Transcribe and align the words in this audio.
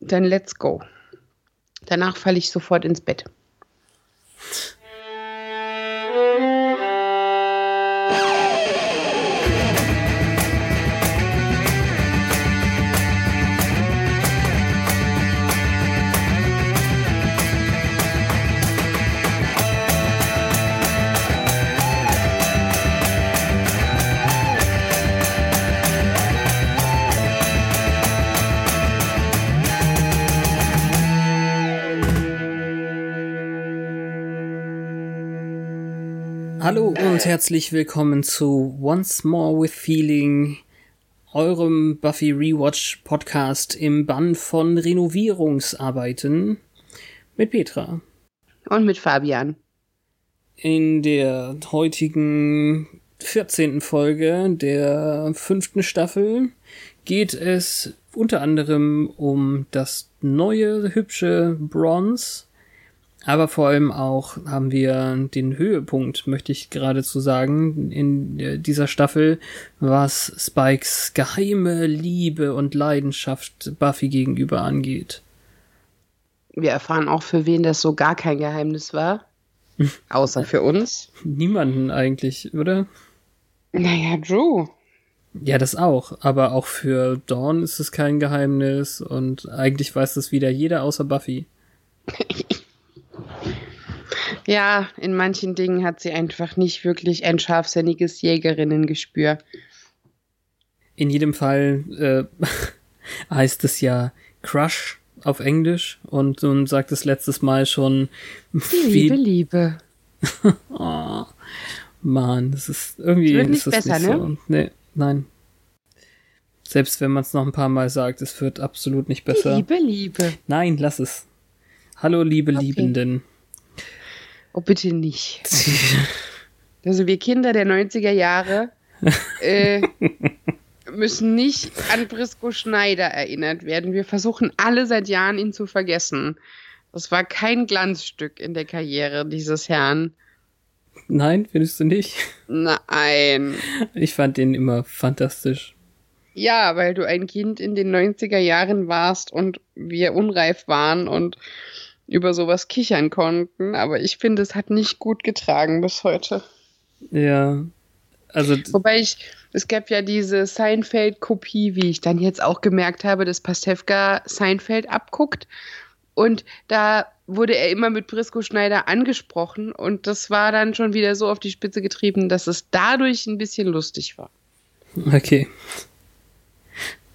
dann 0.00 0.24
let's 0.24 0.54
go. 0.54 0.82
Danach 1.86 2.16
falle 2.16 2.38
ich 2.38 2.50
sofort 2.50 2.84
ins 2.84 3.00
Bett. 3.00 3.24
Hallo 36.68 36.88
und 36.88 37.24
herzlich 37.24 37.72
willkommen 37.72 38.22
zu 38.22 38.78
Once 38.78 39.24
More 39.24 39.58
with 39.58 39.72
Feeling, 39.72 40.58
eurem 41.32 41.96
Buffy 41.98 42.30
Rewatch 42.30 43.00
Podcast 43.04 43.74
im 43.74 44.04
Bann 44.04 44.34
von 44.34 44.76
Renovierungsarbeiten 44.76 46.58
mit 47.38 47.52
Petra. 47.52 48.02
Und 48.68 48.84
mit 48.84 48.98
Fabian. 48.98 49.56
In 50.56 51.00
der 51.00 51.56
heutigen 51.72 53.00
14. 53.20 53.80
Folge 53.80 54.50
der 54.50 55.30
fünften 55.32 55.82
Staffel 55.82 56.50
geht 57.06 57.32
es 57.32 57.94
unter 58.14 58.42
anderem 58.42 59.08
um 59.16 59.64
das 59.70 60.10
neue 60.20 60.94
hübsche 60.94 61.56
Bronze 61.58 62.44
aber 63.28 63.46
vor 63.46 63.68
allem 63.68 63.92
auch 63.92 64.38
haben 64.46 64.70
wir 64.70 65.28
den 65.34 65.58
Höhepunkt, 65.58 66.26
möchte 66.26 66.50
ich 66.50 66.70
geradezu 66.70 67.20
sagen, 67.20 67.92
in 67.92 68.62
dieser 68.62 68.86
Staffel, 68.86 69.38
was 69.80 70.32
Spikes 70.38 71.12
geheime 71.12 71.86
Liebe 71.86 72.54
und 72.54 72.74
Leidenschaft 72.74 73.74
Buffy 73.78 74.08
gegenüber 74.08 74.62
angeht. 74.62 75.20
Wir 76.54 76.70
erfahren 76.70 77.06
auch, 77.06 77.22
für 77.22 77.44
wen 77.44 77.62
das 77.62 77.82
so 77.82 77.94
gar 77.94 78.16
kein 78.16 78.38
Geheimnis 78.38 78.94
war. 78.94 79.26
Außer 80.08 80.44
für 80.44 80.62
uns. 80.62 81.12
Niemanden 81.22 81.90
eigentlich, 81.90 82.54
oder? 82.54 82.86
Naja, 83.72 84.16
Drew. 84.16 84.68
Ja, 85.34 85.58
das 85.58 85.76
auch. 85.76 86.16
Aber 86.22 86.52
auch 86.52 86.64
für 86.64 87.20
Dawn 87.26 87.62
ist 87.62 87.78
es 87.78 87.92
kein 87.92 88.20
Geheimnis 88.20 89.02
und 89.02 89.50
eigentlich 89.50 89.94
weiß 89.94 90.14
das 90.14 90.32
wieder 90.32 90.48
jeder 90.48 90.82
außer 90.82 91.04
Buffy. 91.04 91.44
Ja, 94.48 94.88
in 94.96 95.14
manchen 95.14 95.54
Dingen 95.54 95.84
hat 95.84 96.00
sie 96.00 96.10
einfach 96.10 96.56
nicht 96.56 96.82
wirklich 96.82 97.26
ein 97.26 97.38
scharfsinniges 97.38 98.22
Jägerinnengespür. 98.22 99.36
In 100.96 101.10
jedem 101.10 101.34
Fall 101.34 101.84
äh, 102.40 102.46
heißt 103.34 103.64
es 103.64 103.82
ja 103.82 104.10
Crush 104.40 105.00
auf 105.22 105.40
Englisch 105.40 106.00
und 106.04 106.42
du 106.42 106.64
sagt 106.64 106.92
es 106.92 107.04
letztes 107.04 107.42
Mal 107.42 107.66
schon. 107.66 108.08
Liebe, 108.86 109.16
Liebe. 109.16 109.78
oh, 110.70 111.24
Mann, 112.00 112.50
das 112.50 112.70
ist 112.70 112.98
irgendwie 112.98 113.34
wird 113.34 113.50
nicht 113.50 113.58
ist 113.58 113.66
das 113.66 113.84
besser, 113.84 113.98
nicht 113.98 114.08
ne? 114.08 114.16
so. 114.16 114.36
Nee, 114.48 114.70
nein. 114.94 115.26
Selbst 116.66 117.02
wenn 117.02 117.10
man 117.10 117.20
es 117.20 117.34
noch 117.34 117.44
ein 117.44 117.52
paar 117.52 117.68
Mal 117.68 117.90
sagt, 117.90 118.22
es 118.22 118.40
wird 118.40 118.60
absolut 118.60 119.10
nicht 119.10 119.26
besser. 119.26 119.56
Liebe, 119.56 119.74
Liebe. 119.74 120.32
Nein, 120.46 120.78
lass 120.78 121.00
es. 121.00 121.26
Hallo, 121.96 122.22
liebe 122.22 122.54
Okay. 122.54 122.64
Liebenden. 122.64 123.22
Oh, 124.52 124.60
bitte 124.60 124.94
nicht. 124.94 125.42
Also 126.84 127.06
wir 127.06 127.18
Kinder 127.18 127.52
der 127.52 127.66
90er 127.66 128.12
Jahre 128.12 128.70
äh, 129.40 129.82
müssen 130.90 131.34
nicht 131.34 131.72
an 131.92 132.08
Brisco 132.08 132.50
Schneider 132.50 133.04
erinnert 133.04 133.64
werden. 133.64 133.92
Wir 133.92 134.04
versuchen 134.04 134.52
alle 134.56 134.86
seit 134.86 135.08
Jahren 135.08 135.38
ihn 135.38 135.52
zu 135.52 135.66
vergessen. 135.66 136.36
Das 136.92 137.10
war 137.10 137.24
kein 137.24 137.66
Glanzstück 137.66 138.40
in 138.40 138.54
der 138.54 138.64
Karriere 138.64 139.26
dieses 139.26 139.68
Herrn. 139.68 140.14
Nein, 141.06 141.46
findest 141.50 141.78
du 141.80 141.84
nicht? 141.84 142.16
Nein. 142.48 143.54
Ich 143.94 144.14
fand 144.14 144.36
den 144.36 144.54
immer 144.54 144.84
fantastisch. 144.84 145.74
Ja, 146.34 146.76
weil 146.76 146.94
du 146.94 147.06
ein 147.06 147.26
Kind 147.26 147.60
in 147.60 147.74
den 147.74 147.94
90er 147.94 148.38
Jahren 148.38 148.88
warst 148.88 149.32
und 149.32 149.60
wir 149.74 150.14
unreif 150.14 150.68
waren 150.68 151.08
und 151.08 151.36
über 152.08 152.34
sowas 152.34 152.68
kichern 152.68 153.10
konnten. 153.10 153.74
Aber 153.74 154.00
ich 154.00 154.16
finde, 154.16 154.42
es 154.42 154.54
hat 154.54 154.70
nicht 154.70 154.98
gut 154.98 155.22
getragen 155.22 155.80
bis 155.80 156.02
heute. 156.02 156.42
Ja. 157.10 157.64
Also, 158.28 158.56
Wobei 158.72 158.98
ich, 158.98 159.18
es 159.52 159.68
gab 159.68 159.90
ja 159.90 160.02
diese 160.02 160.46
Seinfeld-Kopie, 160.46 161.76
wie 161.76 161.90
ich 161.90 162.00
dann 162.00 162.18
jetzt 162.18 162.42
auch 162.42 162.60
gemerkt 162.60 163.04
habe, 163.04 163.24
dass 163.24 163.40
Pastewka 163.40 164.22
Seinfeld 164.24 164.90
abguckt. 164.90 165.46
Und 166.14 166.44
da 166.66 167.06
wurde 167.26 167.54
er 167.54 167.70
immer 167.70 167.90
mit 167.90 168.06
Brisco 168.06 168.42
Schneider 168.42 168.88
angesprochen. 168.88 169.72
Und 169.72 170.06
das 170.06 170.30
war 170.30 170.50
dann 170.50 170.74
schon 170.74 170.94
wieder 170.94 171.14
so 171.14 171.28
auf 171.28 171.38
die 171.38 171.50
Spitze 171.50 171.80
getrieben, 171.80 172.28
dass 172.28 172.46
es 172.46 172.66
dadurch 172.70 173.26
ein 173.26 173.38
bisschen 173.38 173.68
lustig 173.68 174.18
war. 174.18 174.30
okay. 175.12 175.46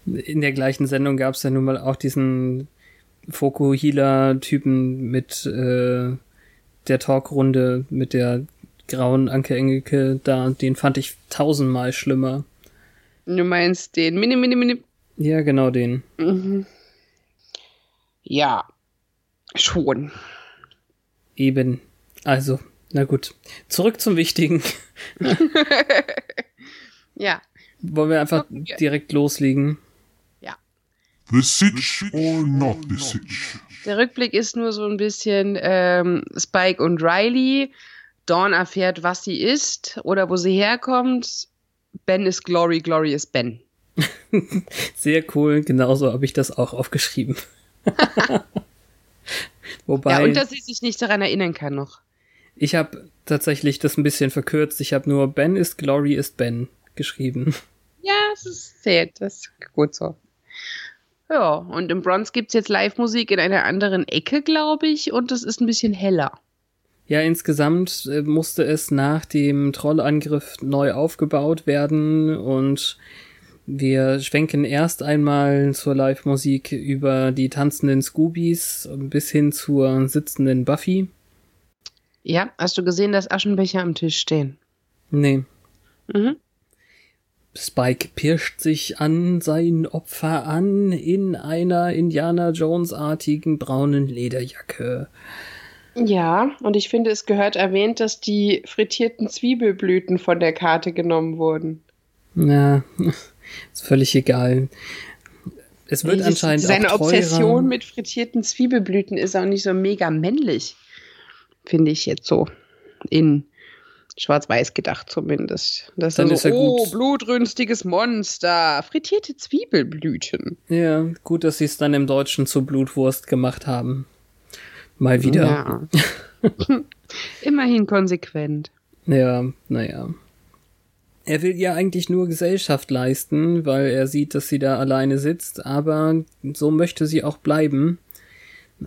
In 0.05 0.41
der 0.41 0.51
gleichen 0.51 0.85
Sendung 0.85 1.17
gab 1.17 1.35
es 1.35 1.43
ja 1.43 1.49
nun 1.49 1.63
mal 1.63 1.77
auch 1.77 1.95
diesen 1.95 2.67
Fokuhila-Typen 3.29 5.01
mit 5.09 5.45
äh, 5.45 6.17
der 6.87 6.99
Talkrunde 6.99 7.85
mit 7.89 8.13
der 8.13 8.45
grauen 8.87 9.29
Anke 9.29 9.55
Engelke 9.55 10.19
da. 10.23 10.49
Den 10.49 10.75
fand 10.75 10.97
ich 10.97 11.15
tausendmal 11.29 11.93
schlimmer. 11.93 12.43
Du 13.25 13.43
meinst 13.43 13.95
den 13.95 14.19
Mini, 14.19 14.35
Mini, 14.35 14.55
Mini. 14.55 14.83
Ja, 15.17 15.41
genau 15.41 15.69
den. 15.69 16.03
Mhm. 16.17 16.65
Ja, 18.23 18.67
schon. 19.55 20.11
Eben. 21.35 21.79
Also, 22.23 22.59
na 22.91 23.03
gut. 23.05 23.33
Zurück 23.69 24.01
zum 24.01 24.17
Wichtigen. 24.17 24.61
Ja, 27.15 27.41
Wollen 27.83 28.09
wir 28.09 28.21
einfach 28.21 28.45
direkt 28.49 29.11
loslegen? 29.11 29.77
The 31.31 31.41
Sitch 31.41 32.05
or 32.13 32.45
not 32.45 32.77
the 32.89 32.97
Sitch? 32.97 33.57
der 33.85 33.97
Rückblick 33.97 34.33
ist 34.33 34.55
nur 34.55 34.71
so 34.71 34.85
ein 34.85 34.97
bisschen 34.97 35.57
ähm, 35.61 36.23
Spike 36.37 36.81
und 36.81 37.01
Riley. 37.01 37.73
Dawn 38.25 38.53
erfährt, 38.53 39.03
was 39.03 39.23
sie 39.23 39.41
ist 39.41 39.99
oder 40.03 40.29
wo 40.29 40.37
sie 40.37 40.53
herkommt. 40.53 41.47
Ben 42.05 42.25
ist 42.25 42.43
Glory, 42.45 42.79
Glory 42.79 43.13
ist 43.13 43.31
Ben. 43.33 43.59
Sehr 44.95 45.23
cool, 45.35 45.61
genauso 45.61 46.13
habe 46.13 46.23
ich 46.25 46.33
das 46.33 46.51
auch 46.51 46.73
aufgeschrieben. 46.73 47.35
Wobei, 49.85 50.11
Ja, 50.11 50.23
und 50.23 50.35
dass 50.35 50.49
sie 50.49 50.61
sich 50.61 50.81
nicht 50.81 51.01
daran 51.01 51.21
erinnern 51.21 51.53
kann 51.53 51.75
noch. 51.75 51.99
ich 52.55 52.75
habe 52.75 53.09
tatsächlich 53.25 53.79
das 53.79 53.97
ein 53.97 54.03
bisschen 54.03 54.31
verkürzt. 54.31 54.79
Ich 54.81 54.93
habe 54.93 55.09
nur 55.09 55.27
Ben 55.27 55.55
ist 55.55 55.77
Glory 55.77 56.13
ist 56.13 56.37
Ben 56.37 56.69
geschrieben. 56.95 57.53
Ja, 58.01 58.13
es 58.33 58.45
ist 58.45 58.83
sehr, 58.83 59.07
das 59.19 59.35
ist 59.35 59.51
gut 59.73 59.95
so. 59.95 60.15
Ja, 61.33 61.55
und 61.55 61.91
im 61.91 62.03
Bronze 62.03 62.31
gibt's 62.31 62.53
jetzt 62.53 62.69
Live-Musik 62.69 63.31
in 63.31 63.39
einer 63.39 63.65
anderen 63.65 64.07
Ecke, 64.07 64.43
glaube 64.43 64.85
ich, 64.85 65.11
und 65.11 65.31
es 65.31 65.41
ist 65.41 65.61
ein 65.61 65.65
bisschen 65.65 65.91
heller. 65.91 66.39
Ja, 67.07 67.21
insgesamt 67.21 68.05
äh, 68.05 68.21
musste 68.21 68.63
es 68.63 68.91
nach 68.91 69.25
dem 69.25 69.73
Trollangriff 69.73 70.57
neu 70.61 70.91
aufgebaut 70.91 71.65
werden 71.65 72.37
und 72.37 72.99
wir 73.65 74.19
schwenken 74.19 74.63
erst 74.63 75.01
einmal 75.01 75.73
zur 75.73 75.95
Live-Musik 75.95 76.71
über 76.71 77.31
die 77.31 77.49
tanzenden 77.49 78.03
Scoobies 78.03 78.87
bis 78.95 79.31
hin 79.31 79.51
zur 79.51 80.07
sitzenden 80.07 80.65
Buffy. 80.65 81.09
Ja, 82.21 82.51
hast 82.59 82.77
du 82.77 82.83
gesehen, 82.83 83.11
dass 83.11 83.31
Aschenbecher 83.31 83.81
am 83.81 83.95
Tisch 83.95 84.19
stehen? 84.19 84.59
Nee. 85.09 85.45
Mhm. 86.13 86.35
Spike 87.55 88.09
pirscht 88.15 88.59
sich 88.59 88.99
an 88.99 89.41
sein 89.41 89.85
Opfer 89.85 90.47
an 90.47 90.91
in 90.91 91.35
einer 91.35 91.93
Indiana 91.93 92.49
Jones-artigen 92.49 93.59
braunen 93.59 94.07
Lederjacke. 94.07 95.07
Ja, 95.95 96.55
und 96.63 96.75
ich 96.75 96.89
finde, 96.89 97.11
es 97.11 97.25
gehört 97.27 97.55
erwähnt, 97.55 97.99
dass 97.99 98.19
die 98.19 98.63
frittierten 98.65 99.29
Zwiebelblüten 99.29 100.17
von 100.17 100.39
der 100.39 100.53
Karte 100.53 100.91
genommen 100.91 101.37
wurden. 101.37 101.83
Na, 102.33 102.83
ist 103.73 103.85
völlig 103.85 104.15
egal. 104.15 104.69
Es 105.85 106.05
wird 106.05 106.17
Nee, 106.17 106.23
anscheinend 106.23 106.61
Seine 106.61 106.91
auch 106.91 106.97
teurer. 106.97 107.09
Obsession 107.09 107.67
mit 107.67 107.83
frittierten 107.83 108.41
Zwiebelblüten 108.41 109.17
ist 109.17 109.35
auch 109.35 109.45
nicht 109.45 109.61
so 109.61 109.75
mega 109.75 110.09
männlich. 110.09 110.75
Finde 111.65 111.91
ich 111.91 112.07
jetzt 112.07 112.25
so. 112.25 112.47
In 113.09 113.45
schwarz-weiß 114.17 114.73
gedacht 114.73 115.09
zumindest. 115.09 115.91
Das 115.95 116.15
Dann 116.15 116.27
so, 116.27 116.33
ist 116.33 116.45
ja 116.45 116.51
oh, 116.53 116.85
blutrünstiges 116.91 117.85
Monster. 117.85 118.83
Frittierte 118.83 119.35
Zwiebelblüten. 119.35 120.57
Ja, 120.69 121.05
gut, 121.23 121.43
dass 121.43 121.57
sie 121.57 121.65
es 121.65 121.77
dann 121.77 121.93
im 121.93 122.07
Deutschen 122.07 122.45
zur 122.45 122.65
Blutwurst 122.65 123.27
gemacht 123.27 123.67
haben. 123.67 124.05
Mal 124.97 125.23
wieder. 125.23 125.43
Ja. 125.43 125.87
Immerhin 127.41 127.87
konsequent. 127.87 128.71
Ja, 129.05 129.45
naja. 129.67 130.09
Er 131.25 131.41
will 131.41 131.55
ihr 131.55 131.73
eigentlich 131.73 132.09
nur 132.09 132.27
Gesellschaft 132.27 132.91
leisten, 132.91 133.65
weil 133.65 133.87
er 133.87 134.07
sieht, 134.07 134.35
dass 134.35 134.49
sie 134.49 134.59
da 134.59 134.77
alleine 134.77 135.17
sitzt, 135.19 135.65
aber 135.65 136.23
so 136.53 136.69
möchte 136.69 137.07
sie 137.07 137.23
auch 137.23 137.37
bleiben. 137.37 137.97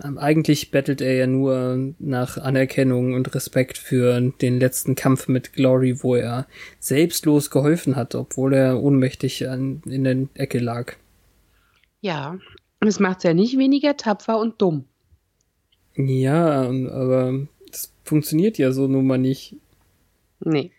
Eigentlich 0.01 0.71
bettelt 0.71 1.01
er 1.01 1.13
ja 1.13 1.27
nur 1.27 1.93
nach 1.99 2.37
Anerkennung 2.37 3.13
und 3.13 3.33
Respekt 3.35 3.77
für 3.77 4.19
den 4.41 4.59
letzten 4.59 4.95
Kampf 4.95 5.27
mit 5.27 5.53
Glory, 5.53 6.03
wo 6.03 6.15
er 6.15 6.47
selbstlos 6.79 7.49
geholfen 7.49 7.95
hat, 7.95 8.15
obwohl 8.15 8.53
er 8.53 8.81
ohnmächtig 8.81 9.47
an, 9.47 9.81
in 9.85 10.03
der 10.03 10.27
Ecke 10.35 10.59
lag. 10.59 10.95
Ja. 12.01 12.37
Das 12.79 12.99
macht 12.99 13.23
ja 13.23 13.33
nicht 13.33 13.57
weniger 13.57 13.97
tapfer 13.97 14.39
und 14.39 14.61
dumm. 14.61 14.85
Ja, 15.95 16.69
aber 16.69 17.47
das 17.71 17.91
funktioniert 18.03 18.57
ja 18.57 18.71
so 18.71 18.87
nun 18.87 19.07
mal 19.07 19.17
nicht. 19.17 19.55
Nee. 20.39 20.71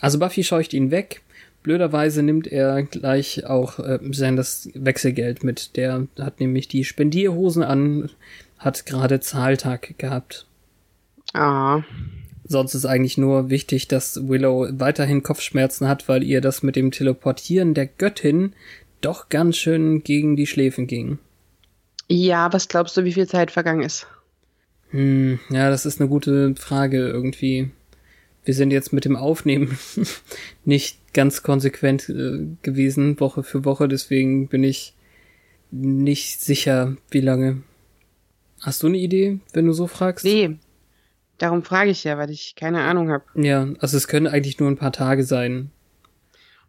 Also 0.00 0.18
Buffy 0.18 0.42
scheucht 0.42 0.74
ihn 0.74 0.90
weg. 0.90 1.22
Blöderweise 1.62 2.22
nimmt 2.22 2.46
er 2.46 2.82
gleich 2.82 3.44
auch 3.46 3.78
äh, 3.78 3.98
Sanders 4.12 4.70
Wechselgeld 4.74 5.44
mit. 5.44 5.76
Der 5.76 6.06
hat 6.18 6.40
nämlich 6.40 6.68
die 6.68 6.84
Spendierhosen 6.84 7.62
an, 7.62 8.10
hat 8.58 8.86
gerade 8.86 9.20
Zahltag 9.20 9.98
gehabt. 9.98 10.46
Ah. 11.32 11.82
Sonst 12.44 12.74
ist 12.74 12.86
eigentlich 12.86 13.18
nur 13.18 13.50
wichtig, 13.50 13.88
dass 13.88 14.28
Willow 14.28 14.68
weiterhin 14.72 15.22
Kopfschmerzen 15.22 15.86
hat, 15.86 16.08
weil 16.08 16.22
ihr 16.22 16.40
das 16.40 16.62
mit 16.62 16.76
dem 16.76 16.90
Teleportieren 16.90 17.74
der 17.74 17.86
Göttin 17.86 18.54
doch 19.00 19.28
ganz 19.28 19.56
schön 19.56 20.02
gegen 20.02 20.34
die 20.34 20.46
Schläfen 20.46 20.86
ging. 20.86 21.18
Ja, 22.08 22.52
was 22.52 22.68
glaubst 22.68 22.96
du, 22.96 23.04
wie 23.04 23.12
viel 23.12 23.28
Zeit 23.28 23.50
vergangen 23.50 23.82
ist? 23.82 24.06
Hm, 24.90 25.38
ja, 25.50 25.68
das 25.68 25.84
ist 25.84 26.00
eine 26.00 26.08
gute 26.08 26.54
Frage 26.56 27.06
irgendwie. 27.06 27.70
Wir 28.44 28.54
sind 28.54 28.70
jetzt 28.70 28.94
mit 28.94 29.04
dem 29.04 29.16
Aufnehmen 29.16 29.78
nicht 30.64 31.12
ganz 31.12 31.42
konsequent 31.42 32.08
äh, 32.08 32.46
gewesen, 32.62 33.20
Woche 33.20 33.42
für 33.42 33.66
Woche, 33.66 33.88
deswegen 33.88 34.48
bin 34.48 34.64
ich 34.64 34.94
nicht 35.70 36.40
sicher, 36.40 36.96
wie 37.10 37.20
lange. 37.20 37.62
Hast 38.60 38.82
du 38.82 38.88
eine 38.88 38.98
Idee, 38.98 39.40
wenn 39.52 39.66
du 39.66 39.72
so 39.72 39.86
fragst? 39.86 40.24
Nee. 40.24 40.58
Darum 41.38 41.62
frage 41.62 41.90
ich 41.90 42.02
ja, 42.02 42.18
weil 42.18 42.30
ich 42.30 42.54
keine 42.56 42.82
Ahnung 42.82 43.10
habe. 43.10 43.24
Ja, 43.34 43.68
also 43.78 43.96
es 43.96 44.08
können 44.08 44.26
eigentlich 44.26 44.58
nur 44.58 44.68
ein 44.68 44.76
paar 44.76 44.92
Tage 44.92 45.24
sein. 45.24 45.70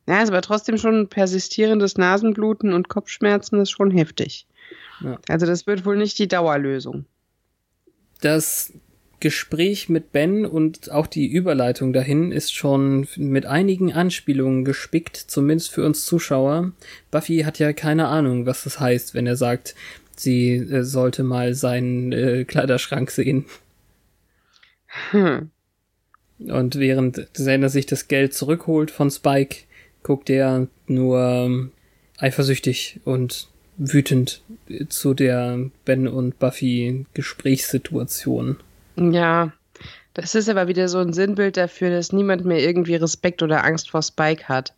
Ja, 0.08 0.22
ist 0.22 0.30
aber 0.30 0.42
trotzdem 0.42 0.78
schon 0.78 1.08
persistierendes 1.08 1.98
Nasenbluten 1.98 2.74
und 2.74 2.90
Kopfschmerzen 2.90 3.60
ist 3.60 3.72
schon 3.72 3.92
heftig. 3.92 4.48
Ja. 5.02 5.20
Also 5.28 5.46
das 5.46 5.68
wird 5.68 5.86
wohl 5.86 5.98
nicht 5.98 6.20
die 6.20 6.28
Dauerlösung. 6.28 7.06
Das 8.22 8.74
Gespräch 9.20 9.90
mit 9.90 10.12
Ben 10.12 10.46
und 10.46 10.92
auch 10.92 11.08
die 11.08 11.28
Überleitung 11.28 11.94
dahin 11.94 12.32
ist 12.32 12.54
schon 12.54 13.08
mit 13.18 13.46
einigen 13.46 13.92
Anspielungen 13.92 14.66
gespickt, 14.66 15.18
zumindest 15.18 15.72
für 15.72 15.86
uns 15.86 16.06
Zuschauer. 16.06 16.72
Buffy 17.12 17.40
hat 17.40 17.60
ja 17.60 17.74
keine 17.74 18.08
Ahnung, 18.08 18.46
was 18.46 18.64
das 18.64 18.80
heißt, 18.80 19.14
wenn 19.14 19.28
er 19.28 19.36
sagt, 19.36 19.76
sie 20.20 20.56
äh, 20.56 20.84
sollte 20.84 21.24
mal 21.24 21.54
seinen 21.54 22.12
äh, 22.12 22.46
Kleiderschrank 22.46 23.12
sehen. 23.12 23.46
Hm. 25.12 25.52
Und 26.40 26.76
während 26.80 27.34
Xander 27.34 27.70
sich 27.70 27.86
das 27.86 28.08
Geld 28.08 28.34
zurückholt 28.34 28.92
von 28.92 29.12
Spike, 29.12 29.64
guckt 30.04 30.30
er 30.30 30.68
nur 30.88 31.20
ähm, 31.20 31.72
eifersüchtig 32.18 33.02
und 33.04 33.50
wütend 33.78 34.42
zu 34.90 35.14
der 35.14 35.70
Ben 35.86 36.08
und 36.08 36.40
Buffy 36.40 37.06
Gesprächssituation. 37.14 38.58
Ja, 38.98 39.54
das 40.14 40.36
ist 40.36 40.50
aber 40.50 40.68
wieder 40.68 40.90
so 40.90 41.00
ein 41.00 41.14
Sinnbild 41.14 41.56
dafür, 41.56 41.90
dass 41.90 42.12
niemand 42.12 42.46
mehr 42.46 42.60
irgendwie 42.60 42.96
Respekt 42.96 43.42
oder 43.42 43.64
Angst 43.64 43.90
vor 43.90 44.02
Spike 44.02 44.50
hat. 44.50 44.74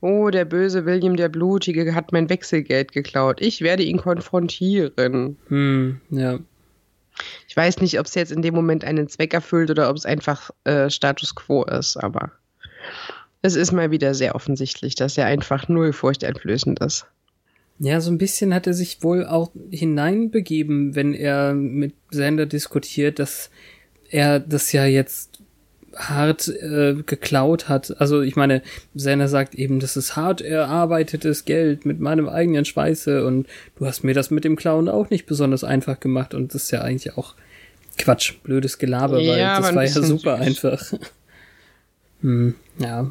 Oh, 0.00 0.30
der 0.30 0.44
böse 0.44 0.86
William 0.86 1.16
der 1.16 1.28
Blutige 1.28 1.94
hat 1.94 2.12
mein 2.12 2.28
Wechselgeld 2.28 2.92
geklaut. 2.92 3.40
Ich 3.40 3.62
werde 3.62 3.82
ihn 3.82 3.96
konfrontieren. 3.96 5.36
Hm, 5.48 6.00
ja. 6.10 6.38
Ich 7.48 7.56
weiß 7.56 7.80
nicht, 7.80 7.98
ob 7.98 8.06
es 8.06 8.14
jetzt 8.14 8.30
in 8.30 8.42
dem 8.42 8.54
Moment 8.54 8.84
einen 8.84 9.08
Zweck 9.08 9.34
erfüllt 9.34 9.70
oder 9.70 9.90
ob 9.90 9.96
es 9.96 10.06
einfach 10.06 10.50
äh, 10.64 10.88
Status 10.88 11.34
quo 11.34 11.64
ist, 11.64 11.96
aber 11.96 12.30
es 13.42 13.56
ist 13.56 13.72
mal 13.72 13.90
wieder 13.90 14.14
sehr 14.14 14.34
offensichtlich, 14.34 14.94
dass 14.94 15.18
er 15.18 15.26
einfach 15.26 15.68
null 15.68 15.92
furchteinflößend 15.92 16.80
ist. 16.80 17.06
Ja, 17.80 18.00
so 18.00 18.10
ein 18.10 18.18
bisschen 18.18 18.54
hat 18.54 18.66
er 18.66 18.74
sich 18.74 19.02
wohl 19.02 19.24
auch 19.24 19.50
hineinbegeben, 19.70 20.96
wenn 20.96 21.14
er 21.14 21.54
mit 21.54 21.94
Sander 22.10 22.46
diskutiert, 22.46 23.20
dass 23.20 23.50
er 24.10 24.40
das 24.40 24.72
ja 24.72 24.84
jetzt 24.84 25.27
hart 25.98 26.48
äh, 26.48 26.94
geklaut 27.04 27.68
hat. 27.68 28.00
Also 28.00 28.22
ich 28.22 28.36
meine, 28.36 28.62
Sander 28.94 29.28
sagt 29.28 29.54
eben, 29.54 29.80
das 29.80 29.96
ist 29.96 30.16
hart 30.16 30.40
erarbeitetes 30.40 31.44
Geld 31.44 31.84
mit 31.84 32.00
meinem 32.00 32.28
eigenen 32.28 32.64
Schweiße 32.64 33.26
und 33.26 33.46
du 33.76 33.86
hast 33.86 34.04
mir 34.04 34.14
das 34.14 34.30
mit 34.30 34.44
dem 34.44 34.56
Klauen 34.56 34.88
auch 34.88 35.10
nicht 35.10 35.26
besonders 35.26 35.64
einfach 35.64 35.98
gemacht 36.00 36.34
und 36.34 36.54
das 36.54 36.64
ist 36.64 36.70
ja 36.70 36.82
eigentlich 36.82 37.16
auch 37.16 37.34
Quatsch, 37.98 38.34
blödes 38.44 38.78
Gelaber, 38.78 39.16
weil 39.16 39.38
Ja, 39.38 39.54
aber 39.54 39.66
das 39.66 39.74
war 39.74 39.84
ja 39.84 40.02
super 40.06 40.36
süß. 40.38 40.46
einfach. 40.46 40.92
hm, 42.20 42.54
ja, 42.78 43.10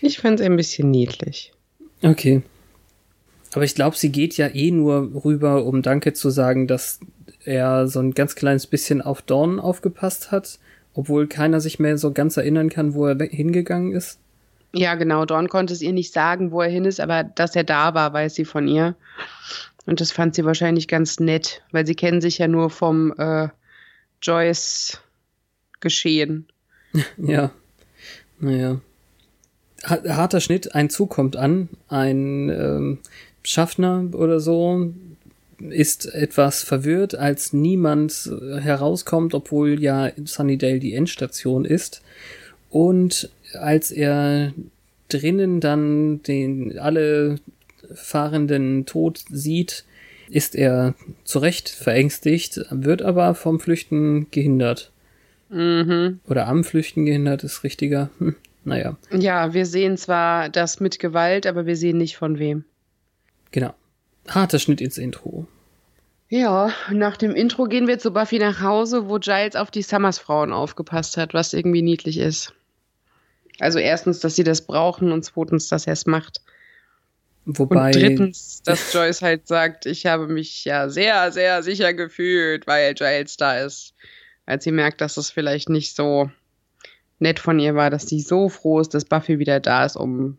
Ich 0.00 0.18
fand 0.18 0.40
es 0.40 0.46
ein 0.46 0.56
bisschen 0.56 0.90
niedlich. 0.90 1.52
Okay. 2.02 2.42
Aber 3.52 3.64
ich 3.64 3.74
glaube, 3.74 3.96
sie 3.96 4.12
geht 4.12 4.36
ja 4.36 4.48
eh 4.48 4.70
nur 4.70 5.24
rüber, 5.24 5.64
um 5.64 5.82
Danke 5.82 6.12
zu 6.12 6.30
sagen, 6.30 6.66
dass 6.66 7.00
er 7.44 7.88
so 7.88 8.00
ein 8.00 8.12
ganz 8.12 8.34
kleines 8.34 8.66
bisschen 8.66 9.00
auf 9.02 9.22
Dawn 9.22 9.58
aufgepasst 9.58 10.30
hat, 10.30 10.58
obwohl 10.96 11.28
keiner 11.28 11.60
sich 11.60 11.78
mehr 11.78 11.98
so 11.98 12.10
ganz 12.12 12.36
erinnern 12.36 12.68
kann, 12.70 12.94
wo 12.94 13.06
er 13.06 13.16
hingegangen 13.28 13.92
ist. 13.92 14.18
Ja, 14.72 14.96
genau. 14.96 15.24
Dawn 15.24 15.48
konnte 15.48 15.72
es 15.72 15.80
ihr 15.82 15.92
nicht 15.92 16.12
sagen, 16.12 16.50
wo 16.50 16.60
er 16.60 16.68
hin 16.68 16.84
ist, 16.84 16.98
aber 17.00 17.22
dass 17.24 17.54
er 17.54 17.62
da 17.64 17.94
war, 17.94 18.12
weiß 18.12 18.34
sie 18.34 18.44
von 18.44 18.66
ihr. 18.66 18.96
Und 19.86 20.00
das 20.00 20.10
fand 20.10 20.34
sie 20.34 20.44
wahrscheinlich 20.44 20.88
ganz 20.88 21.20
nett, 21.20 21.62
weil 21.70 21.86
sie 21.86 21.94
kennen 21.94 22.20
sich 22.20 22.38
ja 22.38 22.48
nur 22.48 22.70
vom 22.70 23.14
äh, 23.18 23.48
Joyce-Geschehen. 24.22 26.46
Ja. 27.18 27.50
Naja. 28.38 28.80
Ha- 29.84 30.02
Harter 30.08 30.40
Schnitt, 30.40 30.74
ein 30.74 30.88
Zug 30.88 31.10
kommt 31.10 31.36
an, 31.36 31.68
ein 31.88 32.48
ähm, 32.48 32.98
Schaffner 33.42 34.04
oder 34.12 34.40
so 34.40 34.94
ist 35.58 36.06
etwas 36.06 36.62
verwirrt, 36.62 37.14
als 37.14 37.52
niemand 37.52 38.30
herauskommt, 38.60 39.34
obwohl 39.34 39.82
ja 39.82 40.10
Sunnydale 40.24 40.78
die 40.78 40.94
Endstation 40.94 41.64
ist. 41.64 42.02
Und 42.70 43.30
als 43.54 43.90
er 43.90 44.52
drinnen 45.08 45.60
dann 45.60 46.22
den 46.24 46.78
alle 46.78 47.36
Fahrenden 47.94 48.86
tot 48.86 49.24
sieht, 49.30 49.84
ist 50.28 50.56
er 50.56 50.94
zu 51.24 51.38
Recht 51.38 51.68
verängstigt, 51.68 52.60
wird 52.70 53.00
aber 53.02 53.34
vom 53.34 53.60
Flüchten 53.60 54.26
gehindert. 54.32 54.90
Mhm. 55.48 56.18
Oder 56.28 56.48
am 56.48 56.64
Flüchten 56.64 57.06
gehindert 57.06 57.44
ist 57.44 57.62
richtiger. 57.62 58.10
Hm, 58.18 58.34
naja, 58.64 58.96
Ja, 59.12 59.54
wir 59.54 59.64
sehen 59.64 59.96
zwar 59.96 60.48
das 60.48 60.80
mit 60.80 60.98
Gewalt, 60.98 61.46
aber 61.46 61.66
wir 61.66 61.76
sehen 61.76 61.98
nicht 61.98 62.16
von 62.16 62.38
wem. 62.40 62.64
genau. 63.52 63.72
Harter 64.28 64.58
Schnitt 64.58 64.80
ins 64.80 64.98
Intro. 64.98 65.46
Ja, 66.28 66.72
nach 66.90 67.16
dem 67.16 67.34
Intro 67.34 67.64
gehen 67.64 67.86
wir 67.86 67.98
zu 67.98 68.10
Buffy 68.10 68.38
nach 68.38 68.60
Hause, 68.60 69.08
wo 69.08 69.18
Giles 69.18 69.54
auf 69.54 69.70
die 69.70 69.82
Summers-Frauen 69.82 70.52
aufgepasst 70.52 71.16
hat, 71.16 71.34
was 71.34 71.52
irgendwie 71.52 71.82
niedlich 71.82 72.18
ist. 72.18 72.52
Also 73.60 73.78
erstens, 73.78 74.20
dass 74.20 74.34
sie 74.34 74.44
das 74.44 74.66
brauchen 74.66 75.12
und 75.12 75.24
zweitens, 75.24 75.68
dass 75.68 75.86
er 75.86 75.92
es 75.92 76.06
macht. 76.06 76.42
Wobei, 77.44 77.86
Und 77.86 77.94
drittens, 77.94 78.62
dass 78.64 78.92
Joyce 78.92 79.22
halt 79.22 79.46
sagt, 79.46 79.86
ich 79.86 80.04
habe 80.06 80.26
mich 80.26 80.64
ja 80.64 80.88
sehr, 80.88 81.30
sehr 81.30 81.62
sicher 81.62 81.94
gefühlt, 81.94 82.66
weil 82.66 82.94
Giles 82.94 83.36
da 83.36 83.60
ist. 83.60 83.94
Als 84.46 84.64
sie 84.64 84.72
merkt, 84.72 85.00
dass 85.00 85.16
es 85.16 85.30
vielleicht 85.30 85.68
nicht 85.68 85.94
so 85.94 86.28
nett 87.20 87.38
von 87.38 87.60
ihr 87.60 87.76
war, 87.76 87.88
dass 87.88 88.08
sie 88.08 88.20
so 88.20 88.48
froh 88.48 88.80
ist, 88.80 88.94
dass 88.94 89.04
Buffy 89.04 89.38
wieder 89.38 89.60
da 89.60 89.84
ist, 89.84 89.96
um 89.96 90.38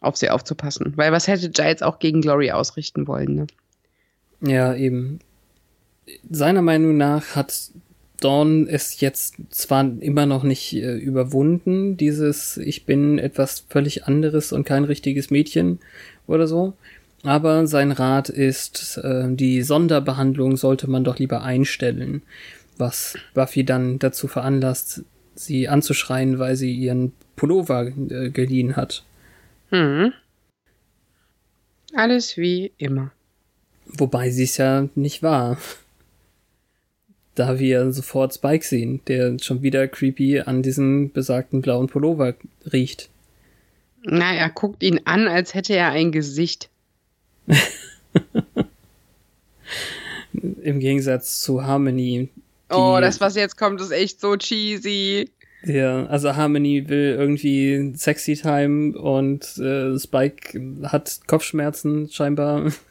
auf 0.00 0.16
sie 0.16 0.30
aufzupassen. 0.30 0.92
Weil 0.96 1.12
was 1.12 1.28
hätte 1.28 1.50
Giles 1.50 1.82
auch 1.82 1.98
gegen 1.98 2.20
Glory 2.20 2.50
ausrichten 2.50 3.06
wollen, 3.06 3.34
ne? 3.34 3.46
Ja, 4.42 4.74
eben. 4.74 5.20
Seiner 6.28 6.62
Meinung 6.62 6.96
nach 6.96 7.36
hat 7.36 7.70
Dawn 8.20 8.66
es 8.68 9.00
jetzt 9.00 9.36
zwar 9.50 9.90
immer 10.00 10.26
noch 10.26 10.42
nicht 10.42 10.74
äh, 10.74 10.96
überwunden, 10.96 11.96
dieses 11.96 12.56
ich 12.58 12.84
bin 12.84 13.18
etwas 13.18 13.64
völlig 13.68 14.04
anderes 14.06 14.52
und 14.52 14.64
kein 14.64 14.84
richtiges 14.84 15.30
Mädchen 15.30 15.78
oder 16.26 16.46
so, 16.46 16.74
aber 17.22 17.66
sein 17.66 17.92
Rat 17.92 18.28
ist, 18.28 18.98
äh, 18.98 19.24
die 19.30 19.62
Sonderbehandlung 19.62 20.56
sollte 20.56 20.88
man 20.88 21.04
doch 21.04 21.18
lieber 21.18 21.42
einstellen, 21.42 22.22
was 22.76 23.14
Buffy 23.34 23.64
dann 23.64 23.98
dazu 23.98 24.28
veranlasst, 24.28 25.04
sie 25.34 25.68
anzuschreien, 25.68 26.38
weil 26.38 26.56
sie 26.56 26.72
ihren 26.72 27.12
Pullover 27.36 27.86
äh, 27.86 28.30
geliehen 28.30 28.76
hat. 28.76 29.04
Hm. 29.70 30.12
Alles 31.94 32.36
wie 32.36 32.72
immer. 32.78 33.10
Wobei 33.86 34.30
sie 34.30 34.44
es 34.44 34.56
ja 34.56 34.88
nicht 34.94 35.22
war. 35.22 35.58
Da 37.34 37.58
wir 37.58 37.92
sofort 37.92 38.34
Spike 38.34 38.64
sehen, 38.64 39.00
der 39.06 39.38
schon 39.40 39.62
wieder 39.62 39.88
creepy 39.88 40.40
an 40.40 40.62
diesem 40.62 41.12
besagten 41.12 41.62
blauen 41.62 41.86
Pullover 41.86 42.34
riecht. 42.72 43.08
Na, 44.02 44.34
er 44.34 44.50
guckt 44.50 44.82
ihn 44.82 45.00
an, 45.04 45.28
als 45.28 45.54
hätte 45.54 45.74
er 45.74 45.90
ein 45.90 46.12
Gesicht. 46.12 46.68
Im 50.62 50.80
Gegensatz 50.80 51.42
zu 51.42 51.64
Harmony. 51.64 52.28
Oh, 52.70 52.98
das, 53.00 53.20
was 53.20 53.34
jetzt 53.34 53.56
kommt, 53.56 53.80
ist 53.80 53.90
echt 53.90 54.20
so 54.20 54.36
cheesy. 54.36 55.28
Ja, 55.64 56.06
also 56.06 56.36
Harmony 56.36 56.88
will 56.88 57.16
irgendwie 57.18 57.92
Sexy 57.94 58.34
Time 58.34 58.98
und 58.98 59.58
äh, 59.58 59.98
Spike 59.98 60.60
hat 60.84 61.20
Kopfschmerzen 61.26 62.08
scheinbar. 62.10 62.72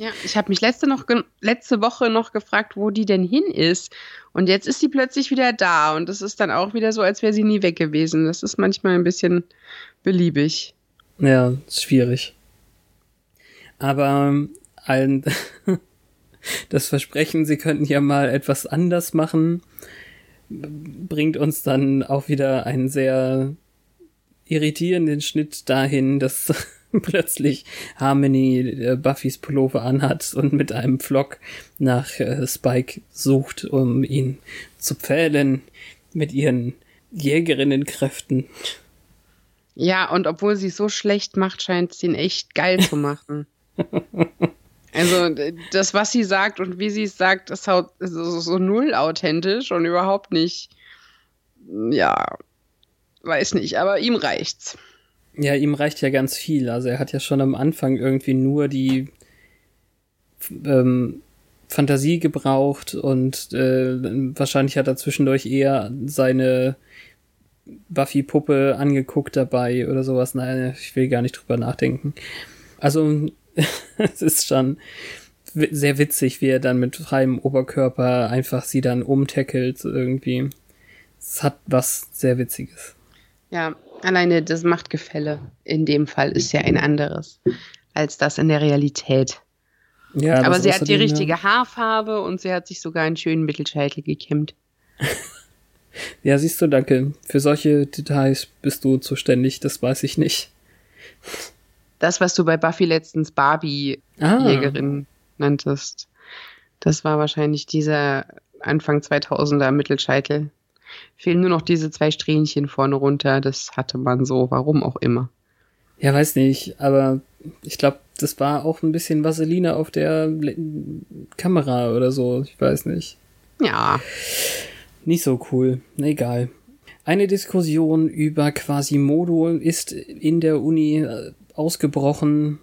Ja, 0.00 0.10
ich 0.24 0.36
habe 0.36 0.48
mich 0.50 0.60
letzte, 0.60 0.88
noch 0.88 1.04
letzte 1.40 1.82
Woche 1.82 2.08
noch 2.08 2.30
gefragt, 2.30 2.76
wo 2.76 2.90
die 2.90 3.04
denn 3.04 3.24
hin 3.24 3.42
ist. 3.52 3.92
Und 4.32 4.48
jetzt 4.48 4.68
ist 4.68 4.78
sie 4.78 4.86
plötzlich 4.88 5.32
wieder 5.32 5.52
da. 5.52 5.96
Und 5.96 6.08
das 6.08 6.22
ist 6.22 6.38
dann 6.38 6.52
auch 6.52 6.72
wieder 6.72 6.92
so, 6.92 7.02
als 7.02 7.20
wäre 7.20 7.32
sie 7.32 7.42
nie 7.42 7.64
weg 7.64 7.74
gewesen. 7.74 8.26
Das 8.26 8.44
ist 8.44 8.58
manchmal 8.58 8.94
ein 8.94 9.02
bisschen 9.02 9.42
beliebig. 10.04 10.72
Ja, 11.18 11.52
schwierig. 11.68 12.36
Aber 13.80 14.46
ein, 14.84 15.24
das 16.68 16.86
Versprechen, 16.86 17.44
sie 17.44 17.56
könnten 17.56 17.84
ja 17.84 18.00
mal 18.00 18.28
etwas 18.28 18.66
anders 18.66 19.14
machen, 19.14 19.62
bringt 20.48 21.36
uns 21.36 21.62
dann 21.62 22.02
auch 22.02 22.28
wieder 22.28 22.66
einen 22.66 22.88
sehr 22.88 23.54
irritierenden 24.46 25.20
Schnitt 25.20 25.68
dahin, 25.68 26.18
dass 26.18 26.52
plötzlich 27.02 27.64
Harmony 27.96 28.60
äh, 28.60 28.96
Buffys 28.96 29.38
Pullover 29.38 29.82
anhat 29.82 30.32
und 30.34 30.52
mit 30.52 30.72
einem 30.72 31.00
Flock 31.00 31.38
nach 31.78 32.18
äh, 32.18 32.46
Spike 32.46 33.02
sucht, 33.10 33.64
um 33.64 34.04
ihn 34.04 34.38
zu 34.78 34.94
pfählen 34.94 35.62
mit 36.14 36.32
ihren 36.32 36.74
Jägerinnenkräften. 37.12 38.46
Ja, 39.74 40.10
und 40.10 40.26
obwohl 40.26 40.56
sie 40.56 40.70
so 40.70 40.88
schlecht 40.88 41.36
macht, 41.36 41.62
scheint 41.62 41.94
sie 41.94 42.06
ihn 42.06 42.14
echt 42.14 42.54
geil 42.54 42.80
zu 42.80 42.96
machen. 42.96 43.46
Also 44.94 45.34
das, 45.72 45.94
was 45.94 46.12
sie 46.12 46.24
sagt 46.24 46.60
und 46.60 46.78
wie 46.78 46.90
sie 46.90 47.04
es 47.04 47.16
sagt, 47.16 47.50
ist 47.50 47.64
so, 47.64 47.90
so 47.98 48.58
null 48.58 48.94
authentisch 48.94 49.70
und 49.70 49.84
überhaupt 49.84 50.32
nicht, 50.32 50.70
ja, 51.90 52.38
weiß 53.22 53.54
nicht, 53.54 53.78
aber 53.78 53.98
ihm 53.98 54.14
reicht's. 54.14 54.78
Ja, 55.36 55.54
ihm 55.54 55.74
reicht 55.74 56.00
ja 56.00 56.10
ganz 56.10 56.36
viel. 56.36 56.68
Also 56.68 56.88
er 56.88 56.98
hat 56.98 57.12
ja 57.12 57.20
schon 57.20 57.40
am 57.40 57.54
Anfang 57.54 57.96
irgendwie 57.96 58.34
nur 58.34 58.66
die 58.68 59.08
ähm, 60.50 61.22
Fantasie 61.68 62.18
gebraucht 62.18 62.94
und 62.94 63.52
äh, 63.52 64.36
wahrscheinlich 64.36 64.76
hat 64.78 64.88
er 64.88 64.96
zwischendurch 64.96 65.46
eher 65.46 65.92
seine 66.06 66.76
Buffy-Puppe 67.90 68.76
angeguckt 68.78 69.36
dabei 69.36 69.88
oder 69.88 70.02
sowas. 70.02 70.34
Nein, 70.34 70.74
ich 70.78 70.96
will 70.96 71.08
gar 71.08 71.22
nicht 71.22 71.32
drüber 71.32 71.56
nachdenken. 71.58 72.14
Also 72.80 73.28
es 73.98 74.22
ist 74.22 74.46
schon 74.46 74.78
sehr 75.52 75.98
witzig, 75.98 76.40
wie 76.40 76.48
er 76.48 76.60
dann 76.60 76.78
mit 76.78 76.96
freiem 76.96 77.38
Oberkörper 77.38 78.30
einfach 78.30 78.64
sie 78.64 78.80
dann 78.80 79.02
umtackelt 79.02 79.84
irgendwie. 79.84 80.50
Es 81.18 81.42
hat 81.42 81.58
was 81.66 82.08
sehr 82.12 82.38
Witziges. 82.38 82.94
Ja, 83.50 83.74
alleine 84.02 84.42
das 84.42 84.62
Machtgefälle 84.62 85.40
in 85.64 85.86
dem 85.86 86.06
Fall 86.06 86.32
ist 86.32 86.52
ja 86.52 86.60
ein 86.60 86.76
anderes 86.76 87.40
als 87.98 88.16
das 88.16 88.38
in 88.38 88.48
der 88.48 88.60
Realität. 88.60 89.40
Ja, 90.14 90.42
Aber 90.42 90.60
sie 90.60 90.72
hat 90.72 90.88
die 90.88 90.94
richtige 90.94 91.32
ja. 91.32 91.42
Haarfarbe 91.42 92.22
und 92.22 92.40
sie 92.40 92.52
hat 92.52 92.66
sich 92.66 92.80
sogar 92.80 93.04
einen 93.04 93.16
schönen 93.16 93.44
Mittelscheitel 93.44 94.02
gekämmt. 94.02 94.54
ja, 96.22 96.38
siehst 96.38 96.62
du, 96.62 96.68
danke. 96.68 97.12
Für 97.26 97.40
solche 97.40 97.86
Details 97.86 98.46
bist 98.62 98.84
du 98.84 98.96
zuständig, 98.98 99.60
das 99.60 99.82
weiß 99.82 100.04
ich 100.04 100.16
nicht. 100.16 100.50
Das, 101.98 102.20
was 102.20 102.34
du 102.34 102.44
bei 102.44 102.56
Buffy 102.56 102.84
letztens 102.84 103.30
Barbie-Jägerin 103.30 105.06
ah. 105.06 105.14
nanntest, 105.38 106.08
das 106.80 107.04
war 107.04 107.18
wahrscheinlich 107.18 107.66
dieser 107.66 108.26
Anfang 108.60 109.00
2000er 109.00 109.70
Mittelscheitel. 109.72 110.50
Fehlen 111.16 111.40
nur 111.40 111.50
noch 111.50 111.62
diese 111.62 111.90
zwei 111.90 112.10
Strähnchen 112.10 112.68
vorne 112.68 112.94
runter. 112.94 113.40
Das 113.40 113.72
hatte 113.76 113.98
man 113.98 114.24
so, 114.24 114.50
warum 114.50 114.82
auch 114.82 114.96
immer. 114.96 115.28
Ja, 115.98 116.14
weiß 116.14 116.36
nicht, 116.36 116.80
aber 116.80 117.20
ich 117.62 117.78
glaube, 117.78 117.98
das 118.18 118.38
war 118.40 118.64
auch 118.64 118.82
ein 118.82 118.92
bisschen 118.92 119.24
Vaseline 119.24 119.76
auf 119.76 119.90
der 119.90 120.30
Kamera 121.36 121.92
oder 121.92 122.12
so. 122.12 122.42
Ich 122.42 122.60
weiß 122.60 122.86
nicht. 122.86 123.16
Ja. 123.60 124.00
Nicht 125.04 125.22
so 125.22 125.40
cool. 125.52 125.80
Egal. 125.98 126.48
Eine 127.04 127.26
Diskussion 127.26 128.08
über 128.08 128.52
Quasimodo 128.52 129.48
ist 129.48 129.92
in 129.92 130.40
der 130.40 130.60
Uni 130.60 130.98
äh, 130.98 131.32
ausgebrochen. 131.58 132.58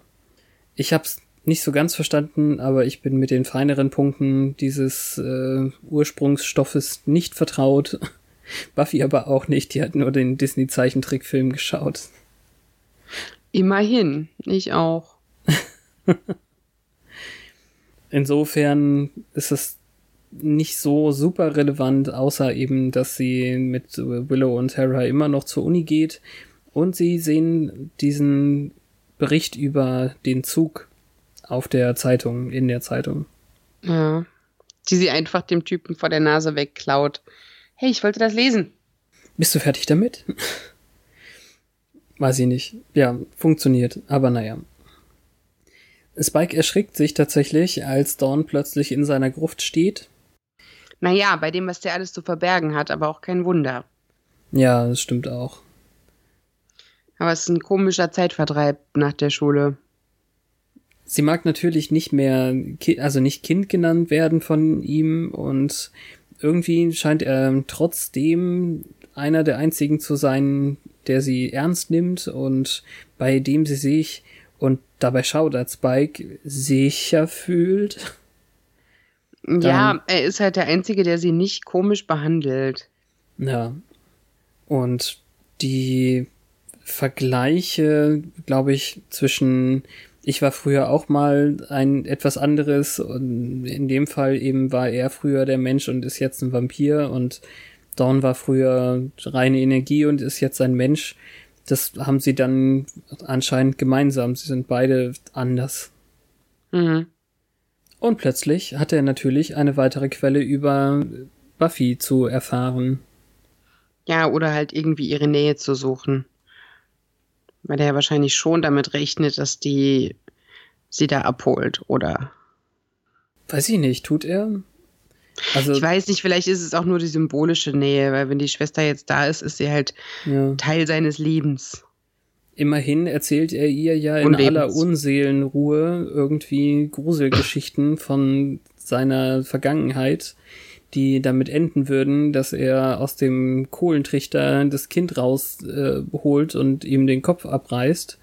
Ich 0.74 0.92
habe 0.92 1.04
es 1.04 1.18
nicht 1.44 1.62
so 1.62 1.70
ganz 1.70 1.94
verstanden, 1.94 2.58
aber 2.58 2.86
ich 2.86 3.02
bin 3.02 3.16
mit 3.16 3.30
den 3.30 3.44
feineren 3.44 3.90
Punkten 3.90 4.56
dieses 4.56 5.18
äh, 5.18 5.70
Ursprungsstoffes 5.88 7.02
nicht 7.06 7.34
vertraut. 7.34 8.00
Buffy 8.74 9.02
aber 9.02 9.28
auch 9.28 9.48
nicht, 9.48 9.74
die 9.74 9.82
hat 9.82 9.94
nur 9.94 10.10
den 10.10 10.38
Disney-Zeichentrickfilm 10.38 11.52
geschaut. 11.52 12.08
Immerhin, 13.52 14.28
ich 14.44 14.72
auch. 14.72 15.16
Insofern 18.10 19.10
ist 19.34 19.52
es 19.52 19.78
nicht 20.30 20.78
so 20.78 21.12
super 21.12 21.56
relevant, 21.56 22.12
außer 22.12 22.54
eben, 22.54 22.90
dass 22.90 23.16
sie 23.16 23.56
mit 23.56 23.96
Willow 23.98 24.58
und 24.58 24.76
Hera 24.76 25.04
immer 25.04 25.28
noch 25.28 25.44
zur 25.44 25.64
Uni 25.64 25.84
geht 25.84 26.20
und 26.72 26.94
sie 26.94 27.18
sehen 27.18 27.90
diesen 28.00 28.72
Bericht 29.18 29.56
über 29.56 30.14
den 30.24 30.44
Zug 30.44 30.88
auf 31.42 31.68
der 31.68 31.94
Zeitung, 31.94 32.50
in 32.50 32.68
der 32.68 32.80
Zeitung. 32.80 33.26
Ja. 33.82 34.26
Die 34.88 34.96
sie 34.96 35.10
einfach 35.10 35.42
dem 35.42 35.64
Typen 35.64 35.96
vor 35.96 36.08
der 36.08 36.20
Nase 36.20 36.54
wegklaut 36.54 37.22
hey, 37.76 37.90
ich 37.90 38.02
wollte 38.02 38.18
das 38.18 38.34
lesen. 38.34 38.72
Bist 39.36 39.54
du 39.54 39.60
fertig 39.60 39.86
damit? 39.86 40.24
Weiß 42.18 42.38
ich 42.38 42.46
nicht. 42.46 42.76
Ja, 42.94 43.18
funktioniert, 43.36 44.00
aber 44.08 44.30
naja. 44.30 44.58
Spike 46.18 46.56
erschrickt 46.56 46.96
sich 46.96 47.12
tatsächlich, 47.12 47.84
als 47.84 48.16
Dawn 48.16 48.46
plötzlich 48.46 48.90
in 48.90 49.04
seiner 49.04 49.30
Gruft 49.30 49.60
steht. 49.60 50.08
Naja, 51.00 51.36
bei 51.36 51.50
dem, 51.50 51.66
was 51.66 51.80
der 51.80 51.92
alles 51.92 52.14
zu 52.14 52.22
verbergen 52.22 52.74
hat, 52.74 52.90
aber 52.90 53.08
auch 53.08 53.20
kein 53.20 53.44
Wunder. 53.44 53.84
Ja, 54.50 54.88
das 54.88 54.98
stimmt 54.98 55.28
auch. 55.28 55.60
Aber 57.18 57.32
es 57.32 57.40
ist 57.40 57.48
ein 57.48 57.60
komischer 57.60 58.10
Zeitvertreib 58.12 58.78
nach 58.94 59.12
der 59.12 59.30
Schule. 59.30 59.76
Sie 61.04 61.22
mag 61.22 61.44
natürlich 61.44 61.90
nicht 61.90 62.12
mehr, 62.12 62.54
also 62.98 63.20
nicht 63.20 63.42
Kind 63.42 63.68
genannt 63.68 64.10
werden 64.10 64.40
von 64.40 64.82
ihm 64.82 65.30
und 65.30 65.92
irgendwie 66.40 66.92
scheint 66.92 67.22
er 67.22 67.64
trotzdem 67.66 68.84
einer 69.14 69.44
der 69.44 69.56
einzigen 69.56 70.00
zu 70.00 70.16
sein, 70.16 70.76
der 71.06 71.20
sie 71.20 71.52
ernst 71.52 71.90
nimmt 71.90 72.28
und 72.28 72.82
bei 73.18 73.38
dem 73.38 73.64
sie 73.66 73.76
sich 73.76 74.24
und 74.58 74.80
dabei 74.98 75.22
schaut 75.22 75.54
als 75.54 75.74
Spike 75.74 76.38
sicher 76.44 77.28
fühlt. 77.28 78.16
Ja, 79.46 80.02
er 80.08 80.24
ist 80.24 80.40
halt 80.40 80.56
der 80.56 80.66
Einzige, 80.66 81.04
der 81.04 81.18
sie 81.18 81.32
nicht 81.32 81.64
komisch 81.64 82.06
behandelt. 82.06 82.88
Ja. 83.38 83.74
Und 84.66 85.20
die 85.60 86.26
Vergleiche, 86.88 88.22
glaube 88.46 88.72
ich, 88.72 89.02
zwischen 89.10 89.82
ich 90.22 90.40
war 90.40 90.52
früher 90.52 90.88
auch 90.88 91.08
mal 91.08 91.56
ein 91.68 92.04
etwas 92.04 92.38
anderes 92.38 93.00
und 93.00 93.64
in 93.64 93.88
dem 93.88 94.06
Fall 94.06 94.36
eben 94.36 94.72
war 94.72 94.88
er 94.88 95.10
früher 95.10 95.44
der 95.46 95.58
Mensch 95.58 95.88
und 95.88 96.04
ist 96.04 96.20
jetzt 96.20 96.42
ein 96.42 96.52
Vampir 96.52 97.10
und 97.10 97.40
Dawn 97.96 98.22
war 98.22 98.34
früher 98.34 99.04
reine 99.24 99.58
Energie 99.58 100.04
und 100.04 100.20
ist 100.20 100.40
jetzt 100.40 100.60
ein 100.60 100.74
Mensch. 100.74 101.16
das 101.66 101.92
haben 101.98 102.20
sie 102.20 102.34
dann 102.34 102.86
anscheinend 103.24 103.78
gemeinsam. 103.78 104.36
Sie 104.36 104.46
sind 104.46 104.68
beide 104.68 105.12
anders. 105.32 105.90
Mhm. 106.70 107.06
Und 107.98 108.18
plötzlich 108.18 108.76
hat 108.76 108.92
er 108.92 109.02
natürlich 109.02 109.56
eine 109.56 109.76
weitere 109.76 110.08
Quelle 110.08 110.40
über 110.40 111.04
Buffy 111.58 111.98
zu 111.98 112.26
erfahren. 112.26 113.00
Ja, 114.06 114.30
oder 114.30 114.52
halt 114.52 114.72
irgendwie 114.72 115.08
ihre 115.08 115.26
Nähe 115.26 115.56
zu 115.56 115.74
suchen. 115.74 116.26
Weil 117.66 117.80
er 117.80 117.86
ja 117.86 117.94
wahrscheinlich 117.94 118.34
schon 118.34 118.62
damit 118.62 118.94
rechnet, 118.94 119.38
dass 119.38 119.58
die 119.58 120.16
sie 120.88 121.06
da 121.06 121.22
abholt, 121.22 121.82
oder? 121.88 122.32
Weiß 123.48 123.68
ich 123.68 123.78
nicht, 123.78 124.04
tut 124.04 124.24
er? 124.24 124.62
Also, 125.54 125.72
Ich 125.72 125.82
weiß 125.82 126.08
nicht, 126.08 126.22
vielleicht 126.22 126.48
ist 126.48 126.62
es 126.62 126.74
auch 126.74 126.84
nur 126.84 126.98
die 126.98 127.06
symbolische 127.06 127.76
Nähe, 127.76 128.12
weil 128.12 128.28
wenn 128.30 128.38
die 128.38 128.48
Schwester 128.48 128.82
jetzt 128.82 129.10
da 129.10 129.26
ist, 129.26 129.42
ist 129.42 129.58
sie 129.58 129.70
halt 129.70 129.94
ja. 130.24 130.54
Teil 130.54 130.86
seines 130.86 131.18
Lebens. 131.18 131.84
Immerhin 132.54 133.06
erzählt 133.06 133.52
er 133.52 133.68
ihr 133.68 133.98
ja 133.98 134.16
in 134.16 134.28
Unlebens. 134.28 134.48
aller 134.48 134.74
Unseelenruhe 134.74 136.10
irgendwie 136.10 136.88
Gruselgeschichten 136.90 137.98
von 137.98 138.60
seiner 138.76 139.44
Vergangenheit, 139.44 140.36
die 140.96 141.22
damit 141.22 141.48
enden 141.48 141.88
würden, 141.88 142.32
dass 142.32 142.52
er 142.52 143.00
aus 143.00 143.14
dem 143.16 143.70
Kohlentrichter 143.70 144.64
das 144.64 144.88
Kind 144.88 145.16
rausholt 145.16 146.54
äh, 146.54 146.58
und 146.58 146.84
ihm 146.84 147.06
den 147.06 147.22
Kopf 147.22 147.46
abreißt. 147.46 148.18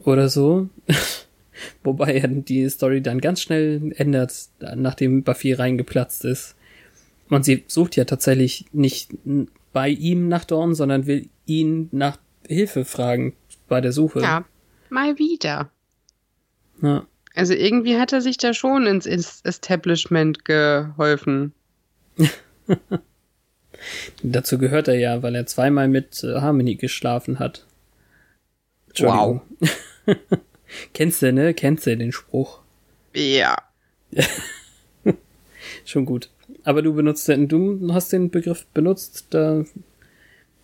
Oder 0.00 0.28
so. 0.28 0.68
Wobei 1.84 2.14
er 2.14 2.26
die 2.28 2.68
Story 2.68 3.02
dann 3.02 3.20
ganz 3.20 3.40
schnell 3.40 3.92
ändert, 3.96 4.32
nachdem 4.74 5.22
Buffy 5.22 5.52
reingeplatzt 5.52 6.24
ist. 6.24 6.56
Und 7.28 7.44
sie 7.44 7.62
sucht 7.68 7.94
ja 7.96 8.04
tatsächlich 8.04 8.64
nicht 8.72 9.12
bei 9.72 9.88
ihm 9.88 10.28
nach 10.28 10.44
Dorn, 10.44 10.74
sondern 10.74 11.06
will 11.06 11.28
ihn 11.46 11.88
nach 11.92 12.18
Hilfe 12.46 12.84
fragen 12.84 13.34
bei 13.68 13.80
der 13.80 13.92
Suche. 13.92 14.20
Ja, 14.20 14.44
mal 14.90 15.18
wieder. 15.18 15.70
Ja. 16.82 17.06
Also 17.34 17.54
irgendwie 17.54 17.96
hat 17.96 18.12
er 18.12 18.20
sich 18.20 18.36
da 18.36 18.52
schon 18.52 18.86
Ins- 18.86 19.40
Establishment 19.44 20.44
geholfen. 20.44 21.52
Dazu 24.22 24.58
gehört 24.58 24.88
er 24.88 24.94
ja, 24.94 25.22
weil 25.22 25.34
er 25.34 25.46
zweimal 25.46 25.88
mit 25.88 26.22
äh, 26.22 26.40
Harmony 26.40 26.76
geschlafen 26.76 27.38
hat. 27.38 27.66
Entschuldigung. 28.88 29.42
Kennst 30.94 31.22
du, 31.22 31.32
ne? 31.32 31.54
Kennst 31.54 31.86
du 31.86 31.96
den 31.96 32.12
Spruch? 32.12 32.60
Ja. 33.14 33.56
Schon 35.84 36.04
gut. 36.04 36.30
Aber 36.64 36.82
du 36.82 36.94
benutzt 36.94 37.28
den, 37.28 37.48
du 37.48 37.92
hast 37.92 38.12
den 38.12 38.30
Begriff 38.30 38.66
benutzt, 38.66 39.26
da 39.30 39.64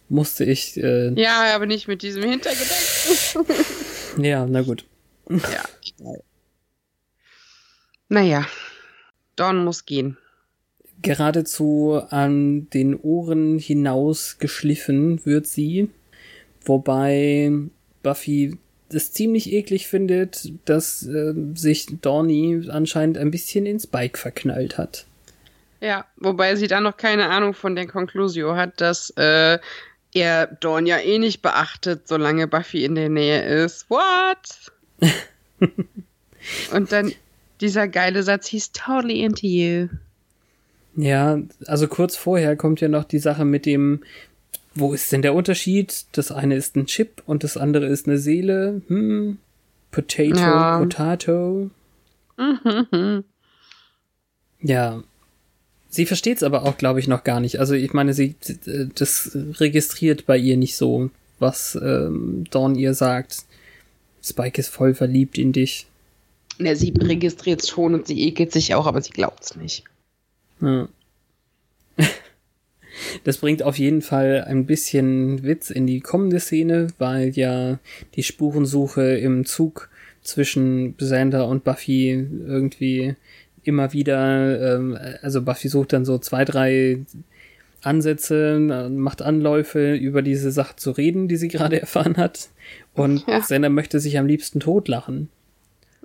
musste 0.09 0.45
ich, 0.45 0.77
äh, 0.77 1.11
Ja, 1.21 1.55
aber 1.55 1.67
nicht 1.67 1.89
mit 1.89 2.03
diesem 2.03 2.23
Hintergedanken. 2.23 4.25
ja, 4.25 4.47
na 4.47 4.63
gut. 4.63 4.85
ja, 5.29 5.65
egal. 5.99 6.23
Naja, 8.09 8.47
Dawn 9.37 9.65
muss 9.65 9.85
gehen. 9.85 10.17
Geradezu 11.03 12.03
an 12.11 12.69
den 12.71 12.99
Ohren 12.99 13.59
hinaus 13.59 14.39
geschliffen 14.39 15.25
wird 15.25 15.47
sie, 15.47 15.91
wobei 16.65 17.53
Buffy 18.03 18.59
es 18.91 19.13
ziemlich 19.13 19.53
eklig 19.53 19.87
findet, 19.87 20.53
dass 20.65 21.07
äh, 21.07 21.35
sich 21.55 21.87
Dorny 22.01 22.69
anscheinend 22.71 23.19
ein 23.19 23.31
bisschen 23.31 23.67
ins 23.67 23.87
Bike 23.87 24.19
verknallt 24.19 24.79
hat. 24.79 25.07
Ja, 25.81 26.07
wobei 26.17 26.57
sie 26.57 26.67
da 26.67 26.81
noch 26.81 26.97
keine 26.97 27.29
Ahnung 27.29 27.55
von 27.55 27.77
der 27.77 27.87
Conclusio 27.87 28.57
hat, 28.57 28.81
dass 28.81 29.11
äh, 29.11 29.59
er 30.15 30.47
Dawn 30.47 30.87
ja 30.87 30.99
eh 30.99 31.19
nicht 31.19 31.43
beachtet, 31.43 32.09
solange 32.09 32.49
Buffy 32.49 32.85
in 32.85 32.95
der 32.95 33.09
Nähe 33.09 33.43
ist. 33.43 33.89
What? 33.89 34.73
Und 36.73 36.93
dann 36.93 37.13
dieser 37.61 37.89
geile 37.89 38.23
Satz, 38.23 38.49
he's 38.49 38.73
totally 38.73 39.23
into 39.23 39.47
you. 39.47 39.89
Ja, 41.01 41.39
also 41.67 41.87
kurz 41.87 42.17
vorher 42.17 42.57
kommt 42.57 42.81
ja 42.81 42.89
noch 42.89 43.05
die 43.05 43.21
Sache 43.21 43.45
mit 43.45 43.67
dem, 43.67 44.01
wo 44.75 44.93
ist 44.93 45.13
denn 45.13 45.23
der 45.23 45.33
Unterschied? 45.33 46.07
Das 46.11 46.33
eine 46.33 46.57
ist 46.57 46.75
ein 46.75 46.87
Chip 46.87 47.23
und 47.25 47.45
das 47.45 47.57
andere 47.57 47.87
ist 47.87 48.09
eine 48.09 48.19
Seele. 48.19 48.83
Hm. 48.89 49.39
Potato, 49.93 50.39
Ja. 50.41 50.79
Potato. 50.81 51.71
Mhm. 52.37 53.25
Ja. 54.61 55.05
Sie 55.89 56.05
versteht's 56.05 56.43
aber 56.43 56.65
auch, 56.65 56.77
glaube 56.77 56.99
ich, 56.99 57.07
noch 57.07 57.23
gar 57.23 57.39
nicht. 57.39 57.61
Also 57.61 57.75
ich 57.75 57.93
meine, 57.93 58.13
sie 58.13 58.35
äh, 58.67 58.87
das 58.93 59.31
registriert 59.61 60.27
bei 60.27 60.37
ihr 60.37 60.57
nicht 60.57 60.77
so, 60.77 61.11
was 61.39 61.79
ähm, 61.81 62.45
Dawn 62.51 62.75
ihr 62.75 62.93
sagt. 62.95 63.45
Spike 64.21 64.61
ist 64.61 64.69
voll 64.69 64.95
verliebt 64.95 65.39
in 65.39 65.53
dich. 65.53 65.87
Ne, 66.59 66.75
sie 66.75 66.93
registriert 67.01 67.65
schon 67.65 67.95
und 67.95 68.09
sie 68.09 68.21
ekelt 68.23 68.51
sich 68.51 68.75
auch, 68.75 68.89
aber 68.89 69.01
sie 69.01 69.13
glaubt's 69.13 69.55
nicht. 69.55 69.85
Ja. 70.61 70.89
Das 73.25 73.39
bringt 73.39 73.63
auf 73.63 73.79
jeden 73.79 74.03
Fall 74.03 74.45
ein 74.47 74.67
bisschen 74.67 75.43
Witz 75.43 75.71
in 75.71 75.87
die 75.87 76.01
kommende 76.01 76.41
Szene, 76.41 76.89
weil 76.99 77.31
ja 77.31 77.79
die 78.15 78.23
Spurensuche 78.23 79.17
im 79.17 79.45
Zug 79.45 79.89
zwischen 80.23 80.97
Xander 80.97 81.49
und 81.49 81.65
Buffy 81.65 82.11
irgendwie 82.11 83.17
immer 83.63 83.93
wieder, 83.93 84.77
ähm, 84.77 84.99
also 85.23 85.43
Buffy 85.43 85.69
sucht 85.69 85.93
dann 85.93 86.05
so 86.05 86.19
zwei, 86.19 86.45
drei 86.45 87.01
Ansätze, 87.83 88.89
macht 88.91 89.23
Anläufe, 89.23 89.95
über 89.95 90.23
diese 90.23 90.51
Sache 90.51 90.77
zu 90.77 90.91
reden, 90.91 91.29
die 91.29 91.37
sie 91.37 91.49
gerade 91.49 91.81
erfahren 91.81 92.17
hat. 92.17 92.49
Und 92.95 93.27
Ja. 93.27 93.41
Xander 93.41 93.69
möchte 93.71 94.01
sich 94.01 94.19
am 94.19 94.27
liebsten 94.27 94.61
totlachen. 94.61 95.29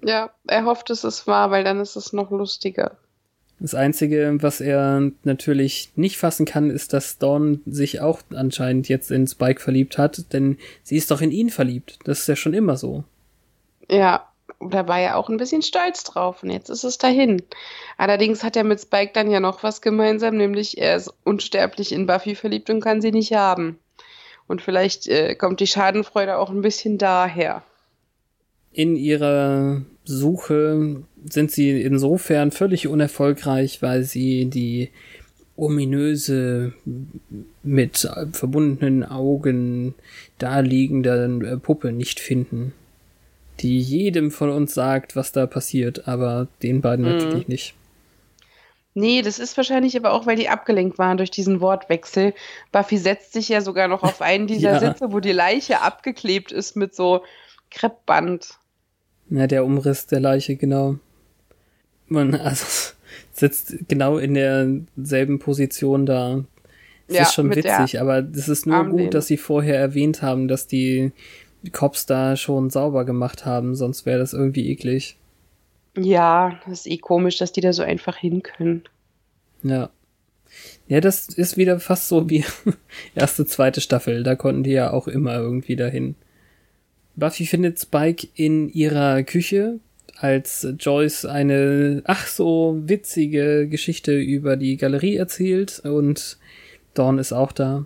Ja, 0.02 0.32
er 0.48 0.66
hofft, 0.66 0.90
es 0.90 1.04
ist 1.04 1.28
wahr, 1.28 1.50
weil 1.50 1.64
dann 1.64 1.80
ist 1.80 1.96
es 1.96 2.14
noch 2.14 2.30
lustiger. 2.30 2.98
Das 3.60 3.76
Einzige, 3.76 4.38
was 4.42 4.60
er 4.60 5.12
natürlich 5.24 5.92
nicht 5.96 6.18
fassen 6.18 6.46
kann, 6.46 6.70
ist, 6.70 6.92
dass 6.92 7.18
Dawn 7.18 7.62
sich 7.66 8.02
auch 8.02 8.22
anscheinend 8.34 8.90
jetzt 8.90 9.10
in 9.10 9.28
Spike 9.28 9.62
verliebt 9.62 9.98
hat, 9.98 10.34
denn 10.34 10.58
sie 10.84 10.98
ist 10.98 11.12
doch 11.12 11.22
in 11.22 11.32
ihn 11.32 11.50
verliebt. 11.50 12.00
Das 12.04 12.20
ist 12.20 12.28
ja 12.28 12.36
schon 12.36 12.54
immer 12.54 12.76
so. 12.76 13.04
Ja, 13.90 14.28
da 14.60 14.88
war 14.88 15.00
er 15.00 15.18
auch 15.18 15.30
ein 15.30 15.38
bisschen 15.38 15.62
stolz 15.62 16.04
drauf 16.04 16.44
und 16.44 16.50
jetzt 16.50 16.70
ist 16.70 16.84
es 16.84 16.98
dahin. 16.98 17.42
Allerdings 17.98 18.44
hat 18.44 18.56
er 18.56 18.64
mit 18.64 18.82
Spike 18.82 19.12
dann 19.14 19.32
ja 19.32 19.40
noch 19.40 19.64
was 19.64 19.82
gemeinsam, 19.82 20.38
nämlich 20.38 20.78
er 20.78 20.96
ist 20.96 21.14
unsterblich 21.24 21.92
in 21.92 22.06
Buffy 22.06 22.36
verliebt 22.36 22.70
und 22.70 22.82
kann 22.82 23.02
sie 23.02 23.12
nicht 23.12 23.34
haben. 23.34 23.80
Und 24.48 24.62
vielleicht 24.62 25.08
äh, 25.08 25.36
kommt 25.36 25.60
die 25.60 25.68
Schadenfreude 25.68 26.38
auch 26.38 26.50
ein 26.50 26.62
bisschen 26.62 26.98
daher. 26.98 27.64
In 28.72 28.96
ihrer 28.96 29.82
Suche 30.06 31.04
sind 31.30 31.52
sie 31.52 31.82
insofern 31.82 32.52
völlig 32.52 32.88
unerfolgreich, 32.88 33.82
weil 33.82 34.04
sie 34.04 34.46
die 34.46 34.90
ominöse, 35.56 36.74
mit 37.62 38.10
verbundenen 38.32 39.04
Augen 39.04 39.94
daliegende 40.40 41.40
äh, 41.46 41.58
Puppe 41.58 41.92
nicht 41.92 42.20
finden. 42.20 42.74
Die 43.60 43.80
jedem 43.80 44.32
von 44.32 44.50
uns 44.50 44.74
sagt, 44.74 45.16
was 45.16 45.32
da 45.32 45.46
passiert, 45.46 46.08
aber 46.08 46.48
den 46.64 46.82
beiden 46.82 47.06
Mhm. 47.06 47.12
natürlich 47.12 47.48
nicht. 47.48 47.76
Nee, 48.96 49.22
das 49.24 49.40
ist 49.40 49.58
wahrscheinlich 49.58 49.96
aber 49.98 50.12
auch, 50.12 50.26
weil 50.28 50.36
die 50.36 50.50
abgelenkt 50.50 50.98
waren 51.00 51.18
durch 51.18 51.32
diesen 51.32 51.62
Wortwechsel. 51.62 52.34
Buffy 52.72 52.98
setzt 52.98 53.34
sich 53.34 53.50
ja 53.50 53.62
sogar 53.62 53.88
noch 53.88 54.04
auf 54.04 54.22
einen 54.22 54.48
dieser 54.48 54.72
Ja. 54.74 54.80
Sitze, 54.80 55.12
wo 55.12 55.20
die 55.20 55.32
Leiche 55.32 55.82
abgeklebt 55.82 56.52
ist 56.52 56.76
mit 56.76 56.94
so 56.96 57.24
Kreppband. 57.72 58.58
Ja, 59.34 59.48
der 59.48 59.66
Umriss 59.66 60.08
der 60.08 60.22
Leiche, 60.22 60.56
genau. 60.56 61.00
Man 62.08 62.36
also, 62.40 62.94
sitzt 63.34 63.76
genau 63.90 64.18
in 64.18 64.34
derselben 64.36 65.40
Position 65.40 66.06
da. 66.06 66.46
Das 67.08 67.18
Ja, 67.18 67.24
ist 67.24 67.34
schon 67.34 67.56
witzig, 67.56 68.00
aber 68.00 68.22
das 68.22 68.50
ist 68.50 68.66
nur 68.68 68.78
Armlehne. 68.78 69.10
gut, 69.10 69.14
dass 69.14 69.28
sie 69.28 69.38
vorher 69.38 69.78
erwähnt 69.80 70.22
haben, 70.22 70.48
dass 70.48 70.68
die 70.68 71.12
Cops 71.74 72.06
da 72.06 72.38
schon 72.38 72.70
sauber 72.70 73.06
gemacht 73.06 73.46
haben, 73.46 73.76
sonst 73.76 74.06
wäre 74.06 74.20
das 74.20 74.34
irgendwie 74.34 74.70
eklig. 74.72 75.18
Ja, 75.98 76.60
das 76.66 76.82
ist 76.82 76.88
eh 76.88 76.98
komisch, 77.00 77.38
dass 77.40 77.52
die 77.52 77.62
da 77.62 77.74
so 77.74 77.82
einfach 77.84 78.18
hin 78.18 78.44
können. 78.44 78.84
Ja. 79.64 79.90
Ja, 80.88 81.02
das 81.02 81.30
ist 81.30 81.58
wieder 81.58 81.80
fast 81.80 82.08
so 82.10 82.30
wie 82.30 82.46
erste, 83.16 83.46
zweite 83.46 83.82
Staffel. 83.82 84.24
Da 84.24 84.36
konnten 84.36 84.64
die 84.64 84.72
ja 84.72 84.92
auch 84.92 85.08
immer 85.08 85.36
irgendwie 85.36 85.76
dahin. 85.76 86.16
Buffy 87.16 87.46
findet 87.46 87.80
Spike 87.80 88.28
in 88.36 88.70
ihrer 88.70 89.24
Küche, 89.24 89.80
als 90.18 90.68
Joyce 90.80 91.26
eine 91.26 92.02
ach 92.06 92.28
so 92.28 92.80
witzige 92.86 93.68
Geschichte 93.68 94.18
über 94.18 94.56
die 94.56 94.78
Galerie 94.78 95.18
erzählt 95.18 95.82
und 95.84 96.38
Dawn 96.94 97.18
ist 97.18 97.34
auch 97.34 97.52
da. 97.52 97.86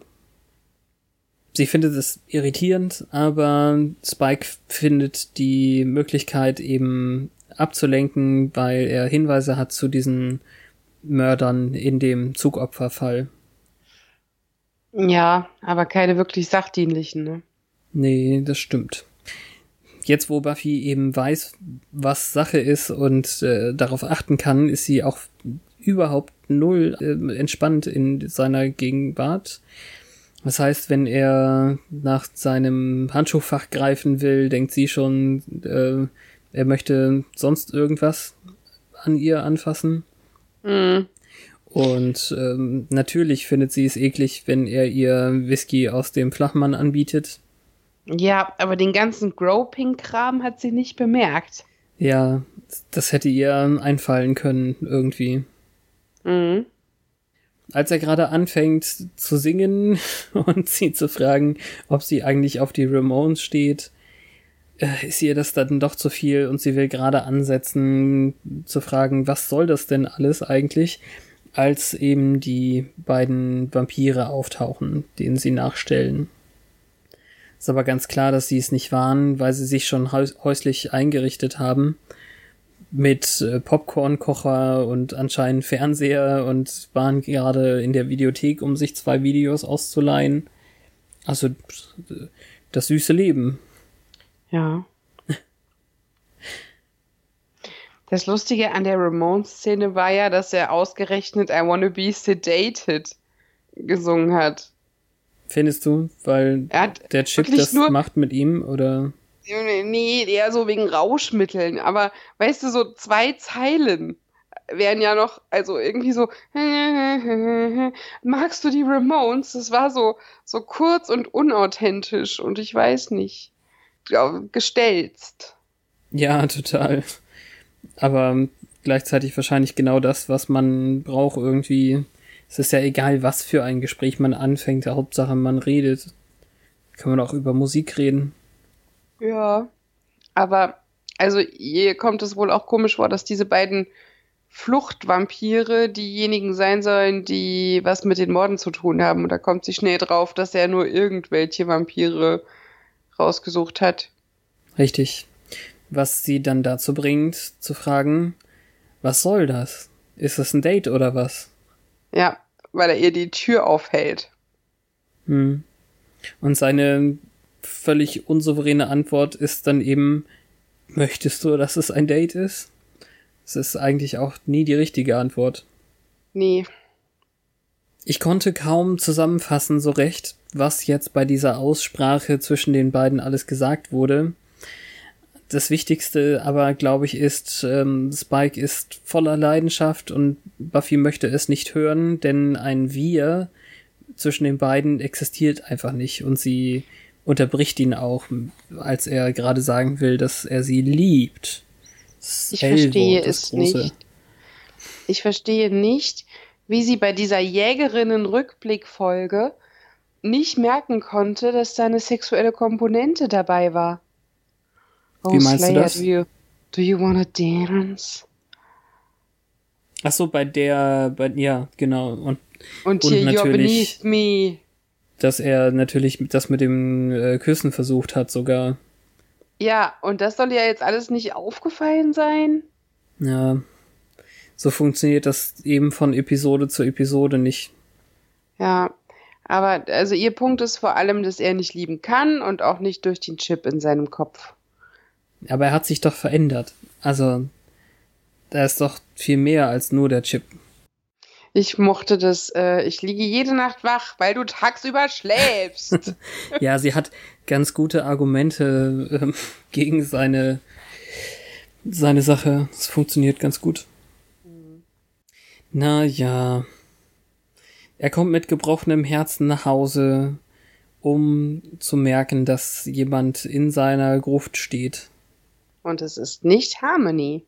Sie 1.54 1.66
findet 1.66 1.96
es 1.96 2.20
irritierend, 2.28 3.08
aber 3.10 3.80
Spike 4.04 4.46
findet 4.68 5.40
die 5.40 5.86
Möglichkeit 5.86 6.60
eben 6.60 7.32
abzulenken, 7.56 8.56
weil 8.56 8.86
er 8.86 9.08
Hinweise 9.08 9.58
hat 9.58 9.72
zu 9.72 9.88
diesen 9.88 10.40
Mördern 11.02 11.74
in 11.74 11.98
dem 11.98 12.36
Zugopferfall. 12.36 13.28
Ja, 14.94 15.50
aber 15.62 15.88
keine 15.88 16.18
wirklich 16.18 16.48
sachdienlichen, 16.48 17.24
ne? 17.24 17.42
Nee, 17.92 18.44
das 18.46 18.60
stimmt. 18.60 19.07
Jetzt, 20.08 20.30
wo 20.30 20.40
Buffy 20.40 20.84
eben 20.84 21.14
weiß, 21.14 21.54
was 21.92 22.32
Sache 22.32 22.60
ist 22.60 22.92
und 22.92 23.42
äh, 23.44 23.74
darauf 23.74 24.04
achten 24.04 24.38
kann, 24.38 24.70
ist 24.70 24.86
sie 24.86 25.04
auch 25.04 25.18
überhaupt 25.80 26.34
null 26.48 26.96
äh, 27.02 27.38
entspannt 27.38 27.88
in 27.88 28.28
seiner 28.30 28.70
Gegenwart. 28.70 29.60
Das 30.46 30.60
heißt, 30.60 30.90
wenn 30.90 31.08
er 31.08 31.78
nach 31.90 32.26
seinem 32.34 33.10
Handschuhfach 33.14 33.70
greifen 33.70 34.22
will, 34.22 34.48
denkt 34.48 34.72
sie 34.72 34.88
schon, 34.88 35.44
äh, 35.64 36.08
er 36.54 36.66
möchte 36.66 37.26
sonst 37.36 37.74
irgendwas 37.74 38.36
an 39.04 39.18
ihr 39.18 39.44
anfassen. 39.44 40.04
Mhm. 40.64 41.08
Und 41.66 42.34
ähm, 42.38 42.88
natürlich 42.90 43.46
findet 43.46 43.74
sie 43.74 43.86
es 43.86 43.98
eklig, 43.98 44.44
wenn 44.46 44.68
er 44.68 44.88
ihr 44.88 45.34
Whisky 45.48 45.90
aus 45.90 46.14
dem 46.14 46.32
Flachmann 46.32 46.74
anbietet. 46.74 47.42
Ja, 48.10 48.54
aber 48.58 48.76
den 48.76 48.94
ganzen 48.94 49.36
Groping-Kram 49.36 50.44
hat 50.44 50.60
sie 50.62 50.72
nicht 50.72 50.96
bemerkt. 50.96 51.66
Ja, 51.98 52.44
das 52.92 53.12
hätte 53.12 53.30
ihr 53.30 53.80
einfallen 53.82 54.36
können 54.36 54.76
irgendwie. 54.82 55.44
Mhm. 56.24 56.66
Als 57.74 57.92
er 57.92 58.00
gerade 58.00 58.30
anfängt 58.30 58.86
zu 59.20 59.38
singen 59.38 60.00
und 60.34 60.70
sie 60.70 60.94
zu 60.94 61.10
fragen, 61.10 61.58
ob 61.90 62.04
sie 62.04 62.24
eigentlich 62.24 62.60
auf 62.60 62.72
die 62.72 62.86
Ramones 62.86 63.42
steht, 63.42 63.92
äh, 64.78 65.08
ist 65.08 65.22
ihr 65.22 65.36
das 65.36 65.54
dann 65.54 65.80
doch 65.80 65.96
zu 65.96 66.10
viel 66.10 66.48
und 66.48 66.62
sie 66.62 66.76
will 66.76 66.88
gerade 66.88 67.24
ansetzen 67.24 68.36
zu 68.66 68.80
fragen, 68.80 69.28
was 69.28 69.50
soll 69.50 69.66
das 69.66 69.88
denn 69.88 70.06
alles 70.06 70.44
eigentlich, 70.44 71.02
als 71.54 71.94
eben 71.94 72.40
die 72.40 72.86
beiden 72.98 73.74
Vampire 73.74 74.30
auftauchen, 74.30 75.06
denen 75.18 75.38
sie 75.38 75.52
nachstellen. 75.52 76.30
Ist 77.60 77.70
aber 77.70 77.84
ganz 77.84 78.08
klar, 78.08 78.32
dass 78.32 78.48
sie 78.48 78.58
es 78.58 78.72
nicht 78.72 78.92
waren, 78.92 79.40
weil 79.40 79.54
sie 79.54 79.66
sich 79.66 79.88
schon 79.88 80.12
häuslich 80.12 80.94
eingerichtet 80.94 81.60
haben 81.60 81.98
mit 82.92 83.42
äh, 83.42 83.60
Popcornkocher 83.60 84.88
und 84.88 85.14
anscheinend 85.14 85.66
Fernseher 85.66 86.46
und 86.46 86.90
waren 86.94 87.22
gerade 87.22 87.82
in 87.82 87.94
der 87.94 88.10
Videothek, 88.10 88.62
um 88.62 88.76
sich 88.76 88.96
zwei 88.96 89.24
Videos 89.24 89.66
auszuleihen. 89.66 90.50
Also 91.26 91.50
das 92.72 92.88
süße 92.88 93.12
Leben. 93.12 93.60
Ja. 94.50 94.86
Das 98.10 98.26
Lustige 98.26 98.72
an 98.72 98.86
der 98.86 98.98
Ramones-Szene 98.98 99.94
war 99.94 100.12
ja, 100.12 100.30
dass 100.30 100.54
er 100.54 100.72
ausgerechnet 100.72 101.50
I 101.50 101.60
Wanna 101.66 101.90
Be 101.90 102.14
Sedated 102.14 103.18
gesungen 103.76 104.34
hat. 104.34 104.72
Findest 105.48 105.86
du, 105.86 106.10
weil 106.24 106.70
der 107.12 107.26
Chip 107.26 107.48
das 107.56 107.74
macht 107.74 108.18
mit 108.18 108.34
ihm 108.34 108.64
oder? 108.64 109.14
Nee, 109.50 110.26
eher 110.26 110.52
so 110.52 110.68
wegen 110.68 110.90
Rauschmitteln. 110.90 111.80
Aber 111.80 112.12
weißt 112.38 112.64
du, 112.64 112.70
so 112.70 112.92
zwei 112.94 113.32
Zeilen 113.34 114.18
wären 114.70 115.02
ja 115.02 115.16
noch, 115.16 115.40
also 115.50 115.78
irgendwie 115.78 116.12
so, 116.12 116.28
magst 118.24 118.66
du 118.66 118.70
die 118.70 118.84
Ramones? 118.84 119.54
Das 119.54 119.72
war 119.72 119.90
so, 119.90 120.18
so 120.44 120.60
kurz 120.60 121.08
und 121.08 121.34
unauthentisch 121.34 122.42
und 122.42 122.60
ich 122.60 122.76
weiß 122.76 123.12
nicht, 123.12 123.52
gestelzt. 124.52 125.56
Ja, 126.12 126.46
total. 126.48 127.04
Aber 127.96 128.48
gleichzeitig 128.84 129.38
wahrscheinlich 129.38 129.76
genau 129.76 130.02
das, 130.02 130.28
was 130.28 130.50
man 130.50 131.04
braucht 131.04 131.38
irgendwie. 131.38 132.04
Es 132.50 132.60
ist 132.60 132.72
ja 132.72 132.80
egal, 132.80 133.24
was 133.24 133.44
für 133.44 133.64
ein 133.64 133.82
Gespräch 133.82 134.20
man 134.20 134.34
anfängt, 134.34 134.88
Hauptsache 134.88 135.36
man 135.36 135.58
redet. 135.58 136.14
Kann 136.94 137.12
man 137.12 137.20
auch 137.20 137.34
über 137.34 137.54
Musik 137.54 137.98
reden. 137.98 138.34
Ja, 139.20 139.68
aber 140.34 140.80
also 141.18 141.40
ihr 141.40 141.96
kommt 141.96 142.22
es 142.22 142.36
wohl 142.36 142.52
auch 142.52 142.66
komisch 142.68 142.96
vor, 142.96 143.10
dass 143.10 143.24
diese 143.24 143.46
beiden 143.46 143.88
Fluchtvampire 144.50 145.90
diejenigen 145.90 146.54
sein 146.54 146.82
sollen, 146.82 147.26
die 147.26 147.82
was 147.84 148.06
mit 148.06 148.18
den 148.18 148.32
Morden 148.32 148.58
zu 148.58 148.72
tun 148.72 149.02
haben. 149.02 149.24
Und 149.24 149.30
da 149.30 149.38
kommt 149.38 149.66
sie 149.66 149.74
schnell 149.74 149.98
drauf, 149.98 150.34
dass 150.34 150.56
er 150.56 150.68
nur 150.68 150.88
irgendwelche 150.88 151.68
Vampire 151.68 152.44
rausgesucht 153.20 153.82
hat. 153.82 154.10
Richtig. 154.78 155.28
Was 155.90 156.24
sie 156.24 156.42
dann 156.42 156.64
dazu 156.64 156.94
bringt, 156.94 157.36
zu 157.36 157.74
fragen, 157.74 158.36
was 159.02 159.22
soll 159.22 159.48
das? 159.48 159.90
Ist 160.16 160.40
das 160.40 160.54
ein 160.54 160.62
Date 160.62 160.88
oder 160.88 161.14
was? 161.14 161.50
Ja, 162.18 162.40
weil 162.72 162.90
er 162.90 162.98
ihr 162.98 163.12
die 163.12 163.30
Tür 163.30 163.68
aufhält. 163.68 164.32
Hm. 165.28 165.64
Und 166.42 166.58
seine 166.58 167.20
völlig 167.62 168.28
unsouveräne 168.28 168.88
Antwort 168.88 169.36
ist 169.36 169.68
dann 169.68 169.82
eben, 169.82 170.26
möchtest 170.88 171.44
du, 171.44 171.58
dass 171.58 171.78
es 171.78 171.92
ein 171.92 172.08
Date 172.08 172.34
ist? 172.34 172.72
Das 173.46 173.56
ist 173.56 173.76
eigentlich 173.76 174.18
auch 174.18 174.38
nie 174.48 174.66
die 174.66 174.74
richtige 174.74 175.18
Antwort. 175.18 175.64
Nee. 176.34 176.66
Ich 178.04 178.20
konnte 178.20 178.52
kaum 178.52 178.98
zusammenfassen 178.98 179.80
so 179.80 179.92
recht, 179.92 180.38
was 180.54 180.88
jetzt 180.88 181.14
bei 181.14 181.24
dieser 181.24 181.60
Aussprache 181.60 182.40
zwischen 182.40 182.74
den 182.74 182.92
beiden 182.92 183.20
alles 183.20 183.46
gesagt 183.46 183.92
wurde. 183.92 184.34
Das 185.50 185.70
Wichtigste 185.70 186.42
aber, 186.44 186.74
glaube 186.74 187.06
ich, 187.06 187.16
ist, 187.16 187.64
ähm, 187.64 188.12
Spike 188.12 188.60
ist 188.60 189.00
voller 189.06 189.38
Leidenschaft 189.38 190.12
und 190.12 190.36
Buffy 190.58 190.98
möchte 190.98 191.28
es 191.28 191.48
nicht 191.48 191.74
hören, 191.74 192.20
denn 192.20 192.58
ein 192.58 192.94
Wir 192.94 193.50
zwischen 194.16 194.44
den 194.44 194.58
beiden 194.58 195.00
existiert 195.00 195.72
einfach 195.72 195.94
nicht 195.94 196.24
und 196.24 196.38
sie 196.38 196.84
unterbricht 197.24 197.80
ihn 197.80 197.94
auch, 197.94 198.26
als 198.78 199.08
er 199.08 199.32
gerade 199.32 199.62
sagen 199.62 200.02
will, 200.02 200.18
dass 200.18 200.44
er 200.44 200.64
sie 200.64 200.82
liebt. 200.82 201.64
Ich 202.52 202.60
verstehe 202.60 203.22
es 203.22 203.54
nicht. 203.54 203.94
Ich 205.08 205.22
verstehe 205.22 205.74
nicht, 205.74 206.26
wie 206.68 206.84
sie 206.84 206.98
bei 206.98 207.14
dieser 207.14 207.40
Jägerinnen-Rückblick-Folge 207.40 209.54
nicht 210.22 210.58
merken 210.58 211.00
konnte, 211.00 211.54
dass 211.54 211.76
da 211.76 211.86
eine 211.86 212.02
sexuelle 212.02 212.52
Komponente 212.52 213.30
dabei 213.30 213.74
war. 213.74 214.02
Oh, 215.24 215.32
wie 215.32 215.40
meinst 215.40 215.66
Slayer, 215.66 215.74
du 215.74 215.82
das? 215.82 215.94
Do 215.96 216.04
you, 216.04 216.24
do 216.72 216.82
you 216.82 217.00
wanna 217.00 217.26
dance? 217.26 218.26
Ach 220.04 220.12
so, 220.12 220.28
bei 220.28 220.46
der, 220.46 221.10
bei, 221.16 221.28
ja, 221.36 221.68
genau. 221.78 222.14
Und, 222.14 222.40
und, 222.84 223.04
und 223.04 223.04
hier, 223.04 223.28
you're 223.30 223.52
beneath 223.52 224.04
me 224.04 224.60
dass 225.20 225.40
er 225.40 225.72
natürlich 225.72 226.20
das 226.30 226.50
mit 226.50 226.62
dem 226.62 227.12
äh, 227.12 227.38
Küssen 227.40 227.72
versucht 227.72 228.16
hat 228.16 228.32
sogar. 228.32 228.78
Ja, 229.60 229.96
und 230.02 230.22
das 230.22 230.38
soll 230.38 230.54
ja 230.54 230.64
jetzt 230.64 230.84
alles 230.84 231.10
nicht 231.10 231.36
aufgefallen 231.36 232.14
sein. 232.14 232.64
Ja. 233.20 233.58
So 234.56 234.70
funktioniert 234.70 235.26
das 235.26 235.56
eben 235.64 235.92
von 235.92 236.14
Episode 236.14 236.68
zu 236.68 236.84
Episode 236.84 237.38
nicht. 237.38 237.72
Ja, 238.60 238.94
aber 239.44 239.86
also 239.88 240.14
ihr 240.14 240.32
Punkt 240.32 240.62
ist 240.62 240.78
vor 240.78 240.96
allem, 240.96 241.24
dass 241.24 241.40
er 241.40 241.54
nicht 241.54 241.74
lieben 241.74 242.02
kann 242.02 242.42
und 242.42 242.62
auch 242.62 242.80
nicht 242.80 243.06
durch 243.06 243.20
den 243.20 243.38
Chip 243.38 243.66
in 243.66 243.80
seinem 243.80 244.12
Kopf. 244.12 244.54
Aber 245.50 245.68
er 245.68 245.72
hat 245.72 245.86
sich 245.86 246.02
doch 246.02 246.14
verändert. 246.14 246.74
Also, 247.02 247.48
da 248.50 248.66
ist 248.66 248.82
doch 248.82 249.00
viel 249.16 249.38
mehr 249.38 249.68
als 249.68 249.92
nur 249.92 250.10
der 250.10 250.24
Chip. 250.24 250.44
Ich 251.54 251.80
mochte 251.80 252.20
das, 252.20 252.52
äh, 252.56 252.84
ich 252.84 253.02
liege 253.02 253.24
jede 253.24 253.56
Nacht 253.56 253.84
wach, 253.84 254.16
weil 254.20 254.36
du 254.36 254.44
tagsüber 254.44 255.10
schläfst. 255.10 256.16
ja, 256.60 256.78
sie 256.78 256.94
hat 256.94 257.10
ganz 257.48 257.74
gute 257.74 258.06
Argumente 258.06 259.34
äh, 259.34 259.34
gegen 259.72 260.04
seine, 260.04 260.60
seine 261.84 262.22
Sache. 262.22 262.70
Es 262.72 262.86
funktioniert 262.86 263.40
ganz 263.40 263.60
gut. 263.60 263.86
Mhm. 264.44 264.84
Na 265.72 266.04
ja. 266.04 266.64
Er 267.98 268.10
kommt 268.12 268.30
mit 268.30 268.48
gebrochenem 268.48 269.04
Herzen 269.04 269.48
nach 269.48 269.66
Hause, 269.66 270.38
um 271.02 271.64
zu 271.80 271.98
merken, 271.98 272.46
dass 272.46 272.86
jemand 272.86 273.46
in 273.46 273.72
seiner 273.72 274.20
Gruft 274.20 274.58
steht. 274.58 275.10
Und 275.84 276.02
es 276.02 276.18
ist 276.18 276.44
nicht 276.44 276.82
Harmony. 276.82 277.46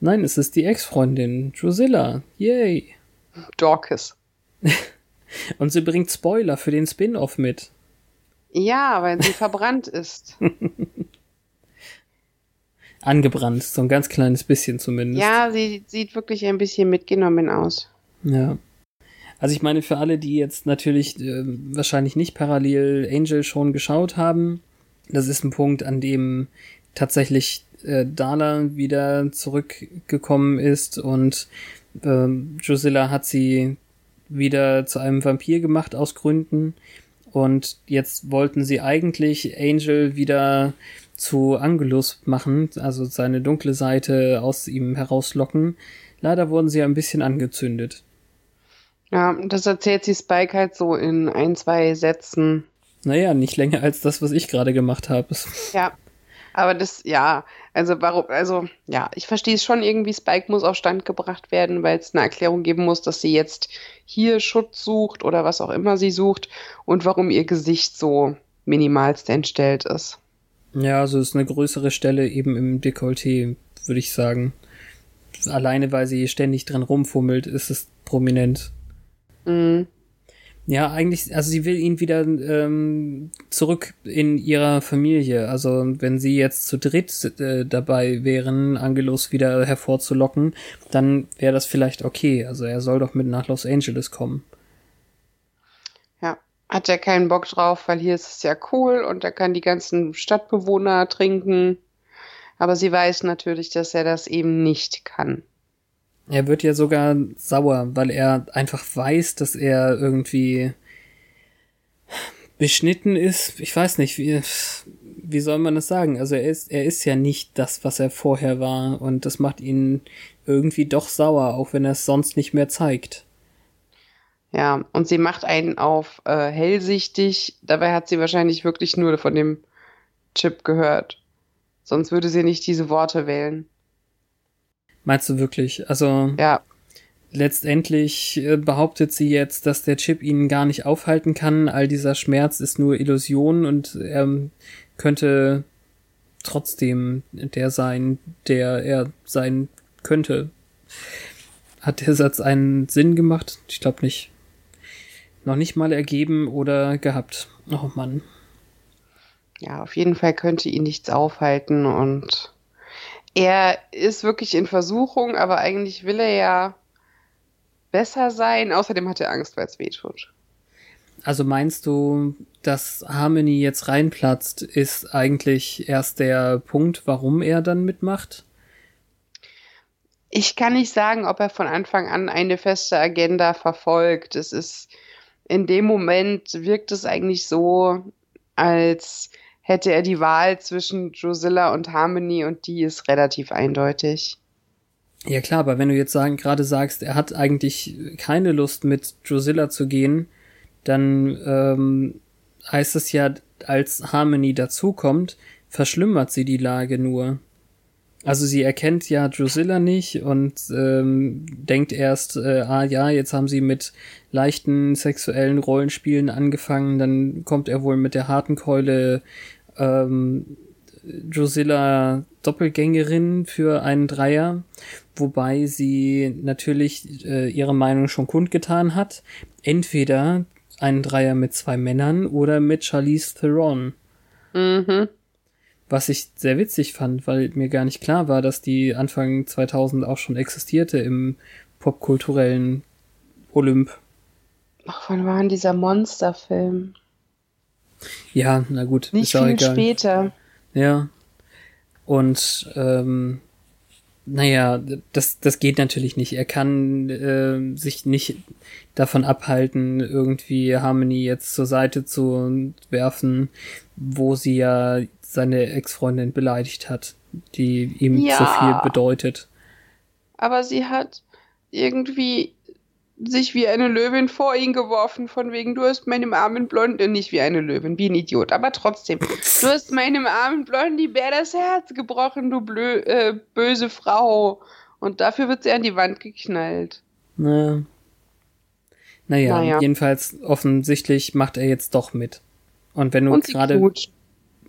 Nein, 0.00 0.24
es 0.24 0.38
ist 0.38 0.56
die 0.56 0.64
Ex-Freundin, 0.64 1.52
Drusilla. 1.52 2.22
Yay. 2.38 2.94
Dorcas. 3.56 4.16
Und 5.58 5.70
sie 5.70 5.80
bringt 5.80 6.10
Spoiler 6.10 6.56
für 6.56 6.70
den 6.70 6.86
Spin-off 6.86 7.38
mit. 7.38 7.70
Ja, 8.52 9.02
weil 9.02 9.22
sie 9.22 9.32
verbrannt 9.32 9.88
ist. 9.88 10.38
Angebrannt, 13.02 13.62
so 13.62 13.82
ein 13.82 13.88
ganz 13.88 14.08
kleines 14.08 14.44
bisschen 14.44 14.78
zumindest. 14.78 15.22
Ja, 15.22 15.50
sie 15.50 15.84
sieht 15.86 16.14
wirklich 16.14 16.46
ein 16.46 16.56
bisschen 16.56 16.88
mitgenommen 16.88 17.50
aus. 17.50 17.90
Ja. 18.22 18.56
Also 19.38 19.54
ich 19.54 19.62
meine, 19.62 19.82
für 19.82 19.98
alle, 19.98 20.18
die 20.18 20.36
jetzt 20.36 20.64
natürlich 20.64 21.20
äh, 21.20 21.42
wahrscheinlich 21.44 22.16
nicht 22.16 22.34
parallel 22.34 23.08
Angel 23.12 23.42
schon 23.42 23.72
geschaut 23.72 24.16
haben, 24.16 24.62
das 25.08 25.28
ist 25.28 25.44
ein 25.44 25.50
Punkt, 25.50 25.82
an 25.82 26.00
dem 26.00 26.48
tatsächlich 26.94 27.64
äh, 27.84 28.04
Dala 28.06 28.76
wieder 28.76 29.30
zurückgekommen 29.32 30.58
ist 30.58 30.98
und 30.98 31.48
ähm, 32.02 32.58
Drusilla 32.64 33.10
hat 33.10 33.24
sie 33.24 33.76
wieder 34.28 34.86
zu 34.86 34.98
einem 34.98 35.24
Vampir 35.24 35.60
gemacht 35.60 35.94
aus 35.94 36.14
Gründen 36.14 36.74
Und 37.34 37.78
jetzt 37.86 38.30
wollten 38.30 38.64
sie 38.64 38.80
eigentlich 38.80 39.58
Angel 39.58 40.14
wieder 40.14 40.72
zu 41.16 41.56
Angelus 41.56 42.20
machen, 42.24 42.70
also 42.76 43.04
seine 43.04 43.40
dunkle 43.40 43.74
Seite 43.74 44.40
aus 44.40 44.68
ihm 44.68 44.94
herauslocken. 44.94 45.76
Leider 46.20 46.48
wurden 46.48 46.68
sie 46.68 46.82
ein 46.82 46.94
bisschen 46.94 47.22
angezündet. 47.22 48.04
Ja, 49.10 49.36
das 49.46 49.66
erzählt 49.66 50.04
sie 50.04 50.14
Spike 50.14 50.56
halt 50.56 50.76
so 50.76 50.94
in 50.94 51.28
ein, 51.28 51.56
zwei 51.56 51.94
Sätzen. 51.94 52.64
Naja, 53.04 53.34
nicht 53.34 53.56
länger 53.56 53.82
als 53.82 54.00
das, 54.00 54.22
was 54.22 54.30
ich 54.30 54.48
gerade 54.48 54.72
gemacht 54.72 55.08
habe. 55.08 55.34
Ja, 55.72 55.92
aber 56.54 56.74
das, 56.74 57.02
ja, 57.04 57.44
also 57.72 58.00
warum, 58.00 58.24
also 58.28 58.66
ja, 58.86 59.10
ich 59.14 59.26
verstehe 59.26 59.56
es 59.56 59.64
schon 59.64 59.82
irgendwie, 59.82 60.14
Spike 60.14 60.50
muss 60.50 60.62
auf 60.62 60.76
Stand 60.76 61.04
gebracht 61.04 61.50
werden, 61.50 61.82
weil 61.82 61.98
es 61.98 62.14
eine 62.14 62.22
Erklärung 62.22 62.62
geben 62.62 62.84
muss, 62.84 63.02
dass 63.02 63.20
sie 63.20 63.32
jetzt 63.32 63.68
hier 64.06 64.40
Schutz 64.40 64.84
sucht 64.84 65.24
oder 65.24 65.44
was 65.44 65.60
auch 65.60 65.70
immer 65.70 65.96
sie 65.96 66.12
sucht 66.12 66.48
und 66.84 67.04
warum 67.04 67.30
ihr 67.30 67.44
Gesicht 67.44 67.98
so 67.98 68.36
minimalst 68.64 69.28
entstellt 69.28 69.84
ist. 69.84 70.18
Ja, 70.74 71.00
also 71.00 71.18
es 71.18 71.28
ist 71.28 71.34
eine 71.34 71.44
größere 71.44 71.90
Stelle 71.90 72.28
eben 72.28 72.56
im 72.56 72.80
Dekolleté, 72.80 73.56
würde 73.86 73.98
ich 73.98 74.12
sagen. 74.12 74.52
Alleine 75.46 75.92
weil 75.92 76.06
sie 76.06 76.26
ständig 76.28 76.64
dran 76.64 76.82
rumfummelt, 76.82 77.46
ist 77.46 77.70
es 77.70 77.88
prominent. 78.04 78.70
Mhm. 79.44 79.88
Ja, 80.66 80.90
eigentlich, 80.90 81.36
also 81.36 81.50
sie 81.50 81.66
will 81.66 81.78
ihn 81.78 82.00
wieder 82.00 82.22
ähm, 82.22 83.30
zurück 83.50 83.92
in 84.02 84.38
ihrer 84.38 84.80
Familie. 84.80 85.50
Also 85.50 85.84
wenn 85.84 86.18
sie 86.18 86.38
jetzt 86.38 86.66
zu 86.68 86.78
dritt 86.78 87.38
äh, 87.38 87.66
dabei 87.66 88.24
wären, 88.24 88.78
Angelos 88.78 89.30
wieder 89.30 89.66
hervorzulocken, 89.66 90.54
dann 90.90 91.28
wäre 91.38 91.52
das 91.52 91.66
vielleicht 91.66 92.02
okay. 92.02 92.46
Also 92.46 92.64
er 92.64 92.80
soll 92.80 92.98
doch 92.98 93.12
mit 93.12 93.26
nach 93.26 93.46
Los 93.48 93.66
Angeles 93.66 94.10
kommen. 94.10 94.42
Ja, 96.22 96.38
hat 96.70 96.88
er 96.88 96.98
keinen 96.98 97.28
Bock 97.28 97.46
drauf, 97.46 97.86
weil 97.86 97.98
hier 97.98 98.14
ist 98.14 98.36
es 98.36 98.42
ja 98.42 98.56
cool 98.72 99.04
und 99.04 99.22
er 99.22 99.32
kann 99.32 99.52
die 99.52 99.60
ganzen 99.60 100.14
Stadtbewohner 100.14 101.10
trinken. 101.10 101.76
Aber 102.56 102.74
sie 102.74 102.90
weiß 102.90 103.24
natürlich, 103.24 103.68
dass 103.68 103.92
er 103.92 104.04
das 104.04 104.28
eben 104.28 104.62
nicht 104.62 105.04
kann. 105.04 105.42
Er 106.28 106.46
wird 106.46 106.62
ja 106.62 106.72
sogar 106.74 107.16
sauer, 107.36 107.88
weil 107.94 108.10
er 108.10 108.46
einfach 108.52 108.84
weiß, 108.94 109.34
dass 109.34 109.54
er 109.54 109.98
irgendwie 109.98 110.72
beschnitten 112.58 113.16
ist. 113.16 113.60
Ich 113.60 113.74
weiß 113.74 113.98
nicht, 113.98 114.16
wie, 114.16 114.40
wie 115.22 115.40
soll 115.40 115.58
man 115.58 115.74
das 115.74 115.88
sagen? 115.88 116.18
Also 116.18 116.34
er 116.34 116.48
ist, 116.48 116.70
er 116.70 116.84
ist 116.84 117.04
ja 117.04 117.16
nicht 117.16 117.58
das, 117.58 117.84
was 117.84 118.00
er 118.00 118.10
vorher 118.10 118.60
war 118.60 119.02
und 119.02 119.26
das 119.26 119.38
macht 119.38 119.60
ihn 119.60 120.00
irgendwie 120.46 120.86
doch 120.86 121.08
sauer, 121.08 121.54
auch 121.54 121.72
wenn 121.72 121.84
er 121.84 121.92
es 121.92 122.06
sonst 122.06 122.36
nicht 122.36 122.54
mehr 122.54 122.68
zeigt. 122.68 123.24
Ja, 124.52 124.84
und 124.92 125.08
sie 125.08 125.18
macht 125.18 125.44
einen 125.44 125.78
auf 125.78 126.22
äh, 126.24 126.48
hellsichtig. 126.50 127.56
Dabei 127.62 127.92
hat 127.92 128.08
sie 128.08 128.20
wahrscheinlich 128.20 128.64
wirklich 128.64 128.96
nur 128.96 129.18
von 129.18 129.34
dem 129.34 129.58
Chip 130.34 130.62
gehört. 130.62 131.18
Sonst 131.82 132.12
würde 132.12 132.28
sie 132.28 132.44
nicht 132.44 132.66
diese 132.66 132.88
Worte 132.88 133.26
wählen. 133.26 133.68
Meinst 135.04 135.28
du 135.28 135.38
wirklich? 135.38 135.88
Also 135.88 136.34
ja. 136.38 136.62
letztendlich 137.30 138.38
äh, 138.38 138.56
behauptet 138.56 139.12
sie 139.12 139.28
jetzt, 139.28 139.66
dass 139.66 139.82
der 139.82 139.96
Chip 139.96 140.22
ihn 140.22 140.48
gar 140.48 140.64
nicht 140.64 140.86
aufhalten 140.86 141.34
kann. 141.34 141.68
All 141.68 141.88
dieser 141.88 142.14
Schmerz 142.14 142.60
ist 142.60 142.78
nur 142.78 142.98
Illusion 142.98 143.66
und 143.66 143.94
er 143.96 144.28
könnte 144.96 145.64
trotzdem 146.42 147.22
der 147.32 147.70
sein, 147.70 148.18
der 148.48 148.84
er 148.84 149.10
sein 149.24 149.68
könnte. 150.02 150.50
Hat 151.80 152.06
der 152.06 152.14
Satz 152.14 152.40
einen 152.40 152.88
Sinn 152.88 153.14
gemacht? 153.14 153.58
Ich 153.68 153.80
glaube 153.80 153.98
nicht. 154.02 154.30
Noch 155.44 155.56
nicht 155.56 155.76
mal 155.76 155.92
ergeben 155.92 156.48
oder 156.48 156.96
gehabt. 156.96 157.48
Oh 157.70 157.90
Mann. 157.94 158.22
Ja, 159.60 159.82
auf 159.82 159.96
jeden 159.96 160.14
Fall 160.14 160.32
könnte 160.34 160.68
ihn 160.68 160.84
nichts 160.84 161.10
aufhalten 161.10 161.84
und 161.86 162.53
er 163.34 163.78
ist 163.92 164.24
wirklich 164.24 164.54
in 164.54 164.66
Versuchung, 164.66 165.36
aber 165.36 165.58
eigentlich 165.58 166.04
will 166.04 166.20
er 166.20 166.34
ja 166.34 166.74
besser 167.90 168.30
sein. 168.30 168.72
Außerdem 168.72 169.08
hat 169.08 169.20
er 169.20 169.30
Angst, 169.30 169.56
weil 169.56 169.66
es 169.66 169.78
weh 169.78 169.90
tut. 169.90 170.32
Also 171.22 171.42
meinst 171.42 171.86
du, 171.86 172.34
dass 172.62 173.04
Harmony 173.08 173.60
jetzt 173.60 173.88
reinplatzt, 173.88 174.62
ist 174.62 175.14
eigentlich 175.14 175.88
erst 175.88 176.20
der 176.20 176.58
Punkt, 176.58 177.06
warum 177.06 177.40
er 177.40 177.62
dann 177.62 177.84
mitmacht? 177.84 178.44
Ich 180.28 180.56
kann 180.56 180.72
nicht 180.74 180.92
sagen, 180.92 181.26
ob 181.26 181.40
er 181.40 181.48
von 181.48 181.66
Anfang 181.66 182.08
an 182.08 182.28
eine 182.28 182.58
feste 182.58 182.98
Agenda 182.98 183.54
verfolgt. 183.54 184.36
Es 184.36 184.52
ist 184.52 184.88
in 185.48 185.66
dem 185.66 185.84
Moment 185.84 186.52
wirkt 186.54 186.90
es 186.92 187.04
eigentlich 187.04 187.46
so, 187.46 188.12
als 188.56 189.30
hätte 189.64 189.90
er 189.92 190.02
die 190.02 190.20
Wahl 190.20 190.60
zwischen 190.60 191.12
Drusilla 191.12 191.72
und 191.72 191.90
Harmony 191.90 192.44
und 192.44 192.66
die 192.66 192.82
ist 192.82 193.08
relativ 193.08 193.50
eindeutig. 193.50 194.36
Ja 195.26 195.40
klar, 195.40 195.60
aber 195.60 195.78
wenn 195.78 195.88
du 195.88 195.94
jetzt 195.94 196.12
sagen, 196.12 196.36
gerade 196.36 196.64
sagst, 196.64 197.02
er 197.02 197.14
hat 197.14 197.34
eigentlich 197.34 197.96
keine 198.18 198.52
Lust 198.52 198.84
mit 198.84 199.14
Drusilla 199.26 199.70
zu 199.70 199.88
gehen, 199.88 200.28
dann 200.84 201.38
ähm, 201.46 202.20
heißt 202.70 202.94
es 202.94 203.10
ja, 203.12 203.32
als 203.64 204.12
Harmony 204.12 204.52
dazukommt, 204.52 205.38
verschlimmert 205.70 206.30
sie 206.30 206.44
die 206.44 206.58
Lage 206.58 206.98
nur. 206.98 207.38
Also 208.24 208.46
sie 208.46 208.62
erkennt 208.62 209.08
ja 209.10 209.28
Drusilla 209.28 209.78
nicht 209.78 210.22
und 210.22 210.54
ähm, 210.70 211.44
denkt 211.50 211.92
erst, 211.92 212.36
äh, 212.36 212.62
ah 212.66 212.82
ja, 212.82 213.10
jetzt 213.10 213.32
haben 213.34 213.48
sie 213.48 213.60
mit 213.60 213.92
leichten 214.32 214.94
sexuellen 214.94 215.58
Rollenspielen 215.58 216.30
angefangen, 216.30 216.98
dann 216.98 217.44
kommt 217.44 217.68
er 217.68 217.82
wohl 217.82 217.96
mit 217.96 218.14
der 218.14 218.26
harten 218.26 218.56
Keule 218.56 219.22
ähm, 219.76 220.56
Drusilla 221.04 222.24
Doppelgängerin 222.42 223.44
für 223.46 223.82
einen 223.82 224.06
Dreier, 224.06 224.62
wobei 225.16 225.66
sie 225.66 226.34
natürlich 226.42 227.26
äh, 227.26 227.50
ihre 227.50 227.74
Meinung 227.74 228.08
schon 228.08 228.26
kundgetan 228.26 228.94
hat. 228.94 229.22
Entweder 229.62 230.46
einen 230.78 231.02
Dreier 231.02 231.34
mit 231.34 231.52
zwei 231.52 231.76
Männern 231.76 232.26
oder 232.26 232.60
mit 232.60 232.84
Charlize 232.84 233.34
Theron. 233.34 233.92
Mhm. 234.54 235.08
Was 235.88 236.08
ich 236.08 236.30
sehr 236.34 236.56
witzig 236.58 236.94
fand, 236.94 237.26
weil 237.26 237.50
mir 237.54 237.68
gar 237.68 237.84
nicht 237.84 238.00
klar 238.00 238.26
war, 238.28 238.42
dass 238.42 238.62
die 238.62 238.94
Anfang 238.94 239.46
2000 239.46 240.04
auch 240.04 240.18
schon 240.18 240.36
existierte 240.36 240.98
im 240.98 241.36
popkulturellen 241.78 242.82
Olymp. 243.52 243.90
Ach, 244.86 245.10
wann 245.10 245.26
war 245.26 245.38
denn 245.38 245.48
dieser 245.48 245.74
Monsterfilm? 245.74 246.94
Ja, 248.32 248.64
na 248.68 248.84
gut. 248.84 249.10
Nicht 249.12 249.32
viel 249.32 249.48
egal. 249.48 249.72
später. 249.72 250.32
Ja. 250.72 251.08
Und 252.06 252.70
ähm, 252.74 253.40
naja, 254.26 254.82
das, 255.12 255.38
das 255.40 255.58
geht 255.58 255.78
natürlich 255.78 256.16
nicht. 256.16 256.32
Er 256.34 256.44
kann 256.44 257.10
äh, 257.10 257.76
sich 257.76 258.06
nicht 258.06 258.36
davon 258.94 259.24
abhalten, 259.24 260.00
irgendwie 260.00 260.76
Harmony 260.76 261.24
jetzt 261.24 261.54
zur 261.54 261.66
Seite 261.66 262.04
zu 262.04 262.72
werfen, 262.90 263.48
wo 263.96 264.34
sie 264.34 264.56
ja 264.56 265.00
seine 265.34 265.70
Ex-Freundin 265.72 266.32
beleidigt 266.32 266.88
hat, 266.88 267.14
die 267.54 267.94
ihm 267.98 268.16
Ja. 268.18 268.36
zu 268.38 268.44
viel 268.46 268.80
bedeutet. 268.82 269.48
Aber 270.36 270.64
sie 270.64 270.84
hat 270.86 271.22
irgendwie 271.70 272.52
sich 273.16 273.54
wie 273.54 273.68
eine 273.68 273.86
Löwin 273.88 274.28
vor 274.28 274.56
ihn 274.56 274.72
geworfen, 274.72 275.28
von 275.28 275.52
wegen, 275.52 275.74
du 275.76 275.82
hast 275.82 276.06
meinem 276.08 276.34
armen 276.34 276.66
Blonden, 276.66 277.12
nicht 277.12 277.30
wie 277.30 277.40
eine 277.40 277.60
Löwin, 277.60 277.96
wie 277.96 278.08
ein 278.08 278.14
Idiot, 278.14 278.50
aber 278.50 278.72
trotzdem, 278.72 279.20
du 279.20 279.66
hast 279.68 279.92
meinem 279.92 280.26
armen 280.26 280.64
Blondi 280.64 281.06
Bär 281.08 281.30
das 281.30 281.54
Herz 281.54 281.94
gebrochen, 281.94 282.50
du 282.50 282.60
blö 282.60 282.96
äh, 283.00 283.34
böse 283.54 283.88
Frau. 283.90 284.60
Und 284.98 285.20
dafür 285.20 285.48
wird 285.48 285.62
sie 285.62 285.70
an 285.70 285.82
die 285.82 285.94
Wand 285.96 286.18
geknallt. 286.20 287.02
Naja. 287.36 287.82
Naja, 289.28 289.58
Naja. 289.58 289.80
jedenfalls 289.80 290.36
offensichtlich 290.42 291.34
macht 291.34 291.56
er 291.56 291.66
jetzt 291.66 291.94
doch 291.94 292.14
mit. 292.14 292.40
Und 292.94 293.12
wenn 293.14 293.26
du 293.26 293.38
gerade. 293.40 293.80